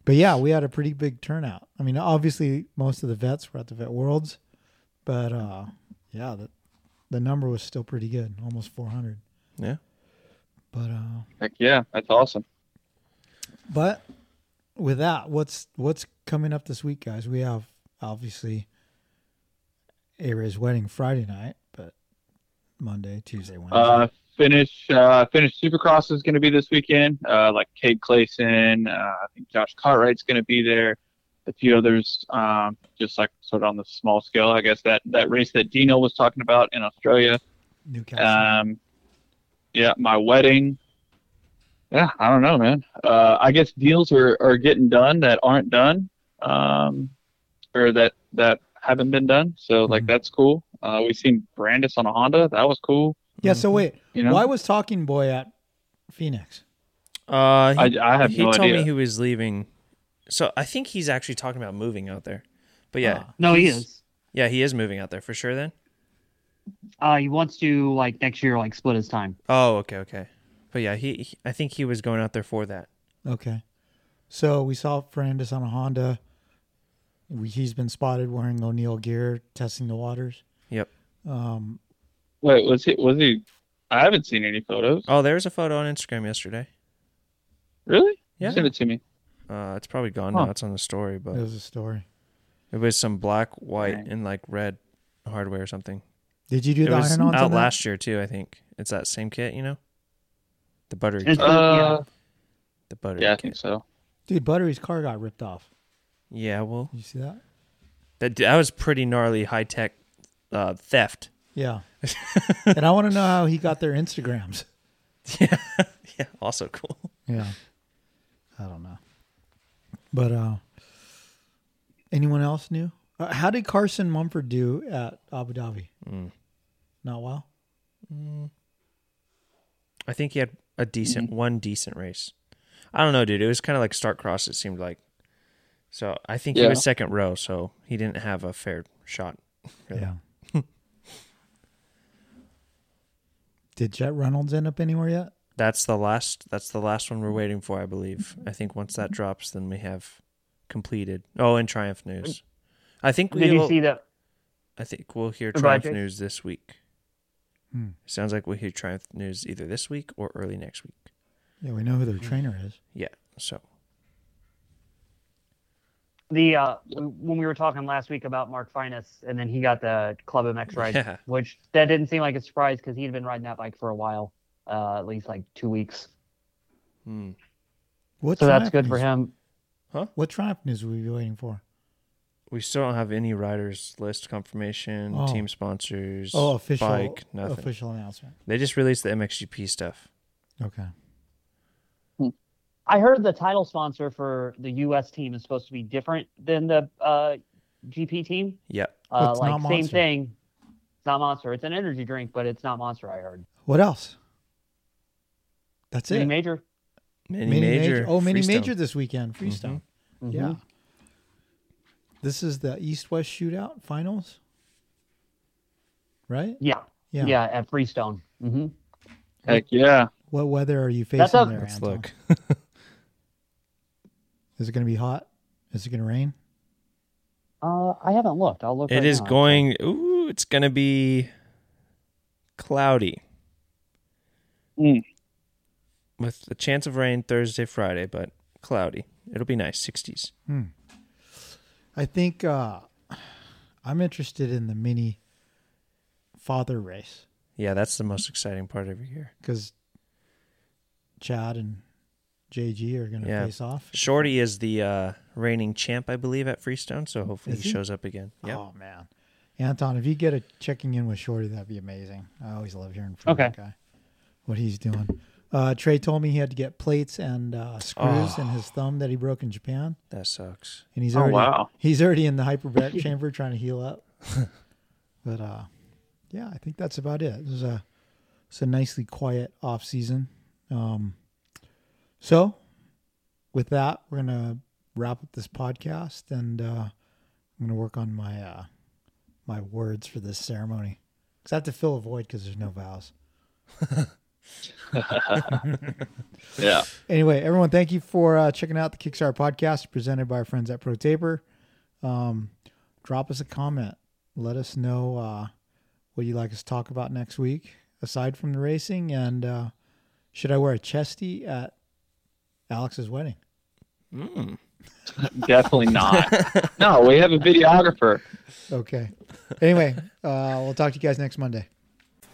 But 0.05 0.17
yeah, 0.17 0.37
we 0.37 0.51
had 0.51 0.65
a 0.65 0.69
pretty 0.69 0.93
big 0.95 1.21
turnout. 1.21 1.69
I 1.79 1.83
mean, 1.85 1.97
obviously 1.97 2.67
most 2.77 3.03
of 3.03 3.09
the 3.09 3.15
vets 3.15 3.53
were 3.53 3.61
at 3.61 3.69
the 3.69 3.75
Vet 3.77 3.91
Worlds, 3.93 4.39
but 5.05 5.33
uh, 5.33 5.67
yeah, 6.13 6.37
the 6.39 6.49
the 7.11 7.21
number 7.21 7.49
was 7.49 7.63
still 7.63 7.85
pretty 7.85 8.09
good, 8.09 8.37
almost 8.43 8.71
400. 8.71 9.19
Yeah. 9.59 9.77
But 10.73 10.91
uh, 10.91 11.23
Heck 11.41 11.53
yeah. 11.59 11.83
That's 11.93 12.09
awesome. 12.09 12.45
but 13.69 14.03
with 14.77 14.99
that, 14.99 15.29
what's 15.29 15.67
what's 15.77 16.07
coming 16.27 16.53
up 16.53 16.67
this 16.67 16.83
week, 16.83 17.05
guys? 17.05 17.29
We 17.29 17.41
have 17.41 17.65
obviously 18.01 18.67
Ara's 20.19 20.59
wedding 20.59 20.89
Friday 20.89 21.27
night, 21.27 21.55
but 21.77 21.93
Monday, 22.79 23.23
Tuesday, 23.25 23.59
Wednesday. 23.59 23.79
Uh, 23.79 24.09
finish 24.37 24.87
uh, 24.91 25.27
finish 25.27 25.61
Supercross 25.61 26.11
is 26.11 26.23
going 26.23 26.35
to 26.35 26.41
be 26.41 26.51
this 26.51 26.69
weekend. 26.71 27.19
Uh, 27.29 27.53
like 27.53 27.69
Cade 27.81 28.01
Clason, 28.01 28.87
uh, 28.87 28.91
I 28.91 29.27
think 29.35 29.49
Josh 29.51 29.75
Cartwright's 29.77 30.23
going 30.23 30.37
to 30.39 30.45
be 30.45 30.63
there. 30.63 30.97
A 31.49 31.53
few 31.53 31.77
others, 31.77 32.25
um, 32.31 32.77
just 32.99 33.19
like 33.19 33.31
sort 33.41 33.63
of 33.65 33.69
on 33.69 33.77
the 33.77 33.85
small 33.85 34.21
scale. 34.21 34.51
I 34.51 34.61
guess 34.61 34.81
that 34.83 35.03
that 35.07 35.29
race 35.29 35.51
that 35.53 35.71
Deano 35.73 36.01
was 36.01 36.15
talking 36.15 36.41
about 36.41 36.69
in 36.73 36.83
Australia. 36.83 37.39
Newcastle. 37.85 38.25
Um, 38.27 38.79
yeah, 39.75 39.93
my 39.97 40.17
wedding. 40.17 40.79
Yeah, 41.91 42.11
I 42.19 42.29
don't 42.31 42.43
know, 42.43 42.57
man. 42.59 42.85
Uh, 43.03 43.39
I 43.41 43.51
guess 43.53 43.73
deals 43.73 44.13
are, 44.13 44.37
are 44.41 44.57
getting 44.57 44.89
done 44.89 45.21
that 45.21 45.41
aren't 45.43 45.69
done, 45.69 46.09
um, 46.43 47.11
or 47.75 47.91
that 47.93 48.13
that 48.35 48.61
haven't 48.81 49.11
been 49.11 49.27
done. 49.27 49.55
So 49.59 49.85
like 49.87 50.05
Mhm. 50.05 50.07
that's 50.09 50.31
cool. 50.31 50.63
Uh, 50.83 51.03
we 51.07 51.13
seen 51.13 51.47
Brandis 51.57 51.99
on 51.99 52.07
a 52.07 52.13
Honda. 52.13 52.49
That 52.51 52.69
was 52.69 52.79
cool. 52.83 53.17
yeah. 53.43 53.53
So 53.53 53.71
wait, 53.71 53.95
You 54.15 54.23
know, 54.23 54.33
why 54.33 54.45
was 54.45 54.63
Talking 54.63 55.05
Boy 55.07 55.29
at 55.29 55.49
Phoenix? 56.11 56.63
Uh, 57.29 57.75
he, 57.75 57.99
I, 57.99 58.15
I 58.15 58.17
have 58.17 58.31
he 58.31 58.39
no 58.39 58.53
told 58.53 58.61
idea. 58.61 58.79
me 58.79 58.85
he 58.85 58.93
was 58.93 59.19
leaving. 59.21 59.67
So 60.33 60.51
I 60.57 60.65
think 60.65 60.87
he's 60.89 61.09
actually 61.11 61.35
talking 61.35 61.61
about 61.63 61.75
moving 61.75 62.09
out 62.09 62.25
there. 62.25 62.43
But 62.91 63.03
yeah, 63.03 63.25
Ah. 63.27 63.35
No, 63.39 63.55
he 63.55 63.67
is. 63.67 64.03
Yeah, 64.33 64.49
he 64.49 64.63
is 64.63 64.73
moving 64.73 64.99
out 64.99 65.11
there 65.11 65.21
for 65.21 65.35
sure. 65.35 65.55
Then. 65.55 65.73
Uh, 66.99 67.17
he 67.19 67.29
wants 67.29 67.59
to 67.59 67.93
like 67.95 68.21
next 68.23 68.43
year, 68.43 68.57
like 68.57 68.75
split 68.75 68.97
his 68.97 69.09
time. 69.09 69.37
Oh, 69.49 69.77
okay, 69.79 69.97
okay. 69.99 70.29
But 70.71 70.81
yeah, 70.81 70.97
he, 70.97 71.15
he 71.15 71.37
I 71.45 71.53
think 71.53 71.73
he 71.75 71.85
was 71.85 72.01
going 72.01 72.21
out 72.21 72.33
there 72.33 72.43
for 72.43 72.65
that. 72.67 72.89
Okay. 73.27 73.63
So 74.29 74.63
we 74.63 74.75
saw 74.75 75.03
Fernandez 75.11 75.53
on 75.53 75.63
a 75.63 75.69
Honda. 75.69 76.19
We, 77.29 77.49
he's 77.49 77.75
been 77.75 77.91
spotted 77.91 78.31
wearing 78.31 78.63
O'Neill 78.65 78.97
gear, 78.97 79.43
testing 79.55 79.87
the 79.89 79.97
waters. 79.97 80.43
Yep. 80.71 80.89
Um, 81.29 81.79
Wait, 82.41 82.65
was 82.65 82.85
he? 82.85 82.95
Was 82.99 83.19
he? 83.19 83.43
I 83.91 84.01
haven't 84.01 84.27
seen 84.27 84.45
any 84.45 84.61
photos. 84.61 85.05
Oh, 85.09 85.21
there 85.21 85.35
was 85.35 85.45
a 85.45 85.51
photo 85.51 85.77
on 85.77 85.95
Instagram 85.95 86.25
yesterday. 86.25 86.69
Really? 87.85 88.15
Yeah. 88.39 88.51
Send 88.53 88.67
it 88.67 88.75
to 88.75 88.87
me. 88.87 89.01
Uh, 89.53 89.75
it's 89.77 89.87
probably 89.87 90.11
gone 90.11 90.33
Huh. 90.33 90.45
now. 90.47 90.51
It's 90.51 90.63
on 90.63 90.73
the 90.73 90.79
story, 90.79 91.19
but 91.19 91.37
it 91.37 91.41
was 91.43 91.55
a 91.55 91.61
story. 91.61 92.07
it 92.73 92.79
was 92.79 92.97
some 92.97 93.19
black, 93.19 93.51
white, 93.57 93.97
Dang. 93.97 94.09
and 94.09 94.25
like 94.25 94.41
red 94.49 94.79
hardware 95.27 95.61
or 95.63 95.67
something. 95.67 96.01
Did 96.49 96.65
you 96.67 96.75
do 96.75 96.85
It 96.85 96.91
the 96.91 96.97
was 96.97 97.11
iron-ons 97.13 97.35
out 97.37 97.45
on 97.45 97.51
that? 97.51 97.57
last 97.57 97.85
year 97.85 97.97
too. 97.97 98.21
I 98.21 98.27
think 98.27 98.63
it's 98.79 98.91
that 98.91 99.07
same 99.07 99.31
kit. 99.31 99.55
You 99.55 99.63
know, 99.63 99.77
the 100.89 100.97
buttery, 100.97 101.21
It's- 101.23 101.37
kit, 101.37 101.47
Uh, 101.47 102.03
the 102.89 102.97
buttery. 102.97 103.23
yeah, 103.23 103.33
I 103.33 103.37
kit. 103.37 103.43
think 103.43 103.57
so. 103.57 103.85
Dude, 104.27 104.45
Buttery's 104.45 104.79
car 104.79 105.03
got 105.03 105.21
ripped 105.21 105.43
off. 105.43 105.71
Yeah, 106.31 106.61
well, 106.63 106.89
You 106.95 107.03
see 107.03 107.19
that? 107.19 107.41
that 108.21 108.37
that 108.37 108.57
was 108.57 108.71
pretty 108.71 109.05
gnarly 109.05 109.45
high 109.45 109.65
tech 109.65 109.93
uh, 110.53 110.75
theft. 110.75 111.29
Yeah. 111.55 111.81
and 112.67 112.87
I 112.87 112.91
want 112.93 113.09
to 113.09 113.15
know 113.15 113.21
how 113.27 113.47
he 113.47 113.59
got 113.59 113.81
their 113.81 113.93
Instagrams. 113.93 114.65
Yeah, 115.41 115.57
yeah, 116.19 116.27
also 116.41 116.67
cool. 116.69 116.99
Yeah. 117.29 117.47
I 118.59 118.65
don't 118.65 118.83
know. 118.83 118.99
But 120.13 120.33
uh 120.33 120.57
anyone 122.11 122.43
else 122.43 122.71
new? 122.71 122.93
Uh, 123.19 123.33
how 123.33 123.51
did 123.51 123.65
Carson 123.65 124.11
Mumford 124.11 124.49
do 124.49 124.83
at 124.91 125.19
Abu 125.33 125.53
Dhabi? 125.53 125.89
Mm. 126.09 126.33
Not 127.05 127.23
well. 127.23 127.47
I 130.07 130.13
think 130.13 130.33
he 130.33 130.39
had 130.39 130.51
a 130.77 130.85
decent 130.85 131.31
one 131.31 131.59
decent 131.59 131.97
race. 131.97 132.33
I 132.93 133.03
don't 133.05 133.13
know, 133.13 133.25
dude. 133.25 133.41
It 133.41 133.47
was 133.47 133.61
kind 133.61 133.77
of 133.77 133.81
like 133.81 133.95
start 133.95 134.19
cross. 134.19 134.49
It 134.49 134.55
seemed 134.55 134.79
like. 134.79 134.99
So 135.91 136.17
I 136.29 136.39
think 136.39 136.57
he 136.57 136.67
was 136.67 136.83
second 136.83 137.11
row, 137.11 137.35
so 137.35 137.71
he 137.87 137.97
didn't 137.97 138.19
have 138.19 138.45
a 138.45 138.53
fair 138.53 138.85
shot. 139.05 139.39
really. 139.89 140.03
Yeah. 140.03 140.15
Did 143.77 143.93
Jet 143.93 144.13
Reynolds 144.15 144.53
end 144.53 144.67
up 144.67 144.81
anywhere 144.81 145.09
yet? 145.09 145.33
That's 145.57 145.85
the 145.85 145.97
last. 145.99 146.49
That's 146.51 146.71
the 146.71 146.81
last 146.81 147.11
one 147.11 147.21
we're 147.21 147.31
waiting 147.33 147.61
for, 147.61 147.81
I 147.81 147.87
believe. 147.87 148.37
I 148.47 148.53
think 148.53 148.75
once 148.75 148.95
that 148.95 149.11
drops, 149.11 149.51
then 149.51 149.69
we 149.69 149.79
have 149.79 150.21
completed. 150.69 151.25
Oh, 151.39 151.57
and 151.57 151.69
Triumph 151.69 152.05
News. 152.07 152.43
I 153.03 153.13
think 153.13 153.33
Did 153.33 153.53
you 153.53 153.59
we'll. 153.59 153.69
see 153.69 153.81
that? 153.81 154.05
I 154.79 154.85
think 154.85 155.15
we'll 155.15 155.31
hear 155.31 155.53
Triumph 155.53 155.85
Jake. 155.85 155.93
News 155.93 156.19
this 156.19 156.43
week. 156.43 156.77
Hmm. 157.73 157.89
Sounds 158.07 158.33
like 158.33 158.47
we'll 158.47 158.57
hear 158.59 158.71
Triumph 158.71 159.05
News 159.13 159.47
either 159.47 159.67
this 159.67 159.91
week 159.91 160.11
or 160.17 160.31
early 160.35 160.57
next 160.57 160.85
week. 160.85 160.95
Yeah, 161.63 161.73
we 161.73 161.83
know 161.83 161.97
who 161.97 162.05
their 162.05 162.19
trainer 162.19 162.59
is. 162.65 162.81
Yeah. 162.95 163.09
So 163.39 163.61
The 166.31 166.57
uh, 166.57 166.77
when 166.97 167.37
we 167.37 167.45
were 167.45 167.55
talking 167.55 167.85
last 167.85 168.09
week 168.09 168.25
about 168.25 168.51
Mark 168.51 168.73
Finus, 168.73 169.23
and 169.27 169.39
then 169.39 169.49
he 169.49 169.61
got 169.61 169.81
the 169.83 170.17
Club 170.27 170.47
MX 170.47 170.77
ride, 170.77 170.95
Yeah. 170.95 171.17
which 171.27 171.59
that 171.73 171.87
didn't 171.87 172.09
seem 172.09 172.21
like 172.21 172.37
a 172.37 172.41
surprise 172.41 172.79
because 172.79 172.97
he'd 172.97 173.13
been 173.13 173.25
riding 173.25 173.45
that 173.45 173.59
bike 173.59 173.79
for 173.79 173.91
a 173.91 173.95
while, 173.95 174.33
uh, 174.67 174.97
at 174.99 175.07
least 175.07 175.29
like 175.29 175.43
two 175.55 175.69
weeks. 175.69 176.09
What 178.21 178.39
so 178.39 178.47
that's 178.47 178.71
Triumph 178.71 178.73
good 178.73 178.87
for 178.89 178.99
him. 178.99 179.33
Huh? 179.93 180.07
What 180.15 180.31
Triumph 180.31 180.61
news 180.65 180.85
will 180.85 180.93
we 180.93 181.01
be 181.01 181.09
waiting 181.11 181.37
for? 181.37 181.63
We 182.51 182.61
still 182.61 182.83
don't 182.83 182.95
have 182.95 183.13
any 183.13 183.33
riders 183.35 183.97
list 183.99 184.29
confirmation, 184.29 185.15
Oh. 185.17 185.27
team 185.27 185.49
sponsors, 185.49 186.33
Oh, 186.35 186.55
official 186.55 186.87
bike, 186.89 187.25
nothing. 187.33 187.59
official 187.59 187.93
announcement. 187.93 188.35
They 188.47 188.59
just 188.59 188.77
released 188.77 189.03
the 189.05 189.11
MXGP 189.11 189.67
stuff. 189.69 190.09
Okay. 190.63 190.87
I 192.87 192.99
heard 192.99 193.23
the 193.23 193.33
title 193.33 193.65
sponsor 193.65 194.11
for 194.11 194.55
the 194.59 194.71
U.S. 194.71 195.11
team 195.11 195.35
is 195.35 195.43
supposed 195.43 195.67
to 195.67 195.73
be 195.73 195.83
different 195.85 196.27
than 196.45 196.67
the 196.67 196.91
uh, 197.01 197.37
GP 197.89 198.27
team. 198.27 198.59
Yep. 198.69 198.97
Uh, 199.11 199.29
It's 199.31 199.41
like 199.41 199.51
not 199.63 199.69
same 199.69 199.87
thing. 199.87 200.37
It's 200.63 201.07
not 201.07 201.19
Monster. 201.19 201.53
It's 201.53 201.65
an 201.65 201.73
energy 201.73 202.05
drink, 202.05 202.33
but 202.33 202.45
it's 202.45 202.63
not 202.65 202.79
Monster. 202.79 203.11
I 203.11 203.19
heard. 203.21 203.45
What 203.67 203.81
else? 203.81 204.17
That's 205.93 206.11
Mini 206.11 206.23
it. 206.25 206.27
major. 206.27 206.63
Mini, 207.29 207.61
major. 207.61 208.05
Oh, 208.09 208.21
mini 208.21 208.41
Freestone. 208.41 208.55
major 208.57 208.75
this 208.75 208.95
weekend. 208.97 209.37
Freestone. 209.37 209.81
Mhm. 210.23 210.33
Yeah. 210.35 210.55
This 212.23 212.43
is 212.43 212.59
the 212.59 212.77
East 212.81 213.11
West 213.11 213.31
Shootout 213.31 213.83
finals, 213.83 214.39
right? 216.29 216.57
Yeah. 216.61 216.81
Yeah. 217.13 217.27
Yeah. 217.27 217.45
At 217.45 217.69
Freestone. 217.69 218.23
Mm-hmm. 218.43 218.67
Heck 219.47 219.67
yeah. 219.71 220.09
What 220.31 220.49
weather 220.49 220.83
are 220.83 220.89
you 220.89 221.05
facing 221.05 221.19
That's 221.19 221.35
a- 221.35 221.45
there, 221.49 221.61
Let's 221.61 221.75
Anton? 221.75 221.91
look. 221.91 222.11
Is 224.59 224.69
it 224.69 224.73
going 224.73 224.85
to 224.87 224.91
be 224.91 224.97
hot? 224.97 225.27
Is 225.73 225.87
it 225.87 225.91
going 225.91 226.01
to 226.01 226.07
rain? 226.07 226.33
Uh, 227.63 227.95
I 228.05 228.13
haven't 228.13 228.39
looked. 228.39 228.65
I'll 228.65 228.77
look. 228.77 228.91
It 228.91 228.97
right 228.97 229.05
is 229.05 229.21
now. 229.21 229.27
going. 229.27 229.77
Ooh, 229.83 230.27
it's 230.29 230.45
gonna 230.45 230.71
be 230.71 231.29
cloudy 232.57 233.19
Mm. 234.79 235.03
With 236.23 236.45
a 236.51 236.55
chance 236.55 236.87
of 236.87 236.97
rain 236.97 237.23
Thursday, 237.23 237.65
Friday, 237.67 238.07
but 238.07 238.31
cloudy. 238.63 239.05
It'll 239.33 239.45
be 239.47 239.57
nice, 239.57 239.79
sixties. 239.79 240.33
I 241.97 242.05
think 242.07 242.43
uh, 242.45 242.81
I'm 243.85 244.01
interested 244.01 244.51
in 244.51 244.67
the 244.67 244.75
mini 244.75 245.21
father 246.39 246.81
race 246.81 247.27
Yeah, 247.57 247.75
that's 247.75 247.97
the 247.99 248.05
most 248.05 248.29
exciting 248.29 248.67
part 248.67 248.89
every 248.89 249.07
year. 249.09 249.33
because 249.41 249.73
Chad 251.21 251.57
and 251.57 251.83
JG 252.51 252.97
are 252.97 253.09
going 253.09 253.23
to 253.23 253.29
Yeah. 253.29 253.45
face 253.45 253.61
off. 253.61 253.91
Shorty 253.95 254.39
is 254.39 254.59
the 254.59 254.83
uh, 254.83 255.13
reigning 255.37 255.73
champ, 255.75 256.11
I 256.11 256.17
believe, 256.17 256.49
at 256.49 256.61
Freestone, 256.61 257.07
so 257.07 257.25
hopefully 257.25 257.57
he 257.57 257.63
he? 257.63 257.71
shows 257.71 257.91
up 257.91 258.05
again. 258.05 258.33
Yep. 258.45 258.57
Oh 258.59 258.73
man, 258.77 259.07
Anton, 259.59 259.97
if 259.97 260.05
you 260.07 260.15
get 260.15 260.35
a 260.35 260.43
checking 260.59 260.95
in 260.95 261.07
with 261.07 261.19
Shorty, 261.19 261.47
that'd 261.49 261.69
be 261.69 261.79
amazing. 261.79 262.27
I 262.45 262.53
always 262.55 262.75
love 262.75 262.93
hearing 262.95 263.15
from 263.15 263.33
Okay. 263.33 263.45
that 263.45 263.57
guy. 263.57 263.75
What 264.47 264.59
he's 264.59 264.79
doing. 264.79 265.21
Uh, 265.53 265.75
Trey 265.75 265.99
told 265.99 266.23
me 266.23 266.31
he 266.31 266.39
had 266.39 266.49
to 266.51 266.57
get 266.57 266.79
plates 266.79 267.19
and 267.19 267.55
uh, 267.55 267.79
screws 267.79 268.39
in 268.39 268.49
his 268.49 268.71
thumb 268.71 269.01
that 269.01 269.11
he 269.11 269.17
broke 269.17 269.43
in 269.43 269.51
Japan, 269.51 269.97
That 270.11 270.27
sucks. 270.27 270.85
and 270.95 271.05
he's 271.05 271.15
Oh, 271.15 271.21
already 271.21 271.35
wow. 271.35 271.69
he's 271.79 272.01
already 272.01 272.25
in 272.25 272.37
the 272.37 272.45
hyperbaric 272.45 272.99
chamber 273.03 273.31
trying 273.31 273.51
to 273.53 273.59
heal 273.59 273.81
up. 273.81 274.05
but 275.27 275.41
uh, 275.41 275.63
yeah, 276.31 276.49
I 276.53 276.57
think 276.59 276.77
that's 276.79 276.97
about 276.97 277.21
it. 277.21 277.35
It 277.41 277.45
was 277.47 277.63
a 277.63 277.85
it's 278.49 278.63
a 278.63 278.67
nicely 278.67 279.05
quiet 279.05 279.53
off 279.63 279.85
season. 279.85 280.29
Um, 280.71 281.15
so 282.21 282.55
with 283.53 283.69
that, 283.71 284.01
we're 284.09 284.19
gonna 284.19 284.57
wrap 284.97 285.23
up 285.23 285.33
this 285.33 285.49
podcast, 285.49 286.31
and 286.31 286.63
uh, 286.63 286.65
I'm 286.89 287.67
gonna 287.67 287.75
work 287.75 287.99
on 287.99 288.15
my 288.15 288.41
uh, 288.41 288.65
my 289.47 289.61
words 289.61 290.07
for 290.07 290.21
this 290.21 290.39
ceremony 290.39 291.01
because 291.43 291.53
I 291.53 291.57
have 291.57 291.65
to 291.65 291.73
fill 291.73 291.97
a 291.97 292.01
void 292.01 292.27
because 292.27 292.45
there's 292.45 292.57
no 292.57 292.71
vows. 292.71 293.13
Yeah. 296.59 296.83
Anyway, 297.09 297.41
everyone, 297.41 297.71
thank 297.71 297.93
you 297.93 298.01
for 298.01 298.37
uh, 298.37 298.51
checking 298.51 298.77
out 298.77 298.93
the 298.93 298.99
Kickstarter 298.99 299.35
podcast 299.35 299.91
presented 299.91 300.27
by 300.27 300.37
our 300.37 300.45
friends 300.45 300.71
at 300.71 300.81
ProTaper. 300.81 301.41
Um, 302.03 302.51
drop 303.05 303.31
us 303.31 303.41
a 303.41 303.45
comment. 303.45 303.95
Let 304.37 304.57
us 304.57 304.77
know 304.77 305.17
uh, 305.17 305.47
what 306.15 306.27
you'd 306.27 306.37
like 306.37 306.53
us 306.53 306.59
to 306.59 306.65
talk 306.65 306.91
about 306.91 307.13
next 307.13 307.39
week, 307.39 307.75
aside 308.03 308.37
from 308.37 308.53
the 308.53 308.59
racing. 308.59 309.13
And 309.13 309.45
uh, 309.45 309.71
should 310.33 310.51
I 310.51 310.59
wear 310.59 310.75
a 310.75 310.79
chesty 310.79 311.47
at 311.47 311.75
Alex's 312.71 313.09
wedding? 313.09 313.37
Mm. 314.13 314.59
Definitely 315.47 315.87
not. 315.87 316.31
no, 316.79 317.01
we 317.03 317.19
have 317.19 317.33
a 317.33 317.39
videographer. 317.39 318.21
Okay. 318.71 319.11
Anyway, 319.61 319.95
uh, 320.25 320.61
we'll 320.63 320.75
talk 320.75 320.93
to 320.93 320.99
you 320.99 321.03
guys 321.03 321.19
next 321.19 321.39
Monday. 321.39 321.69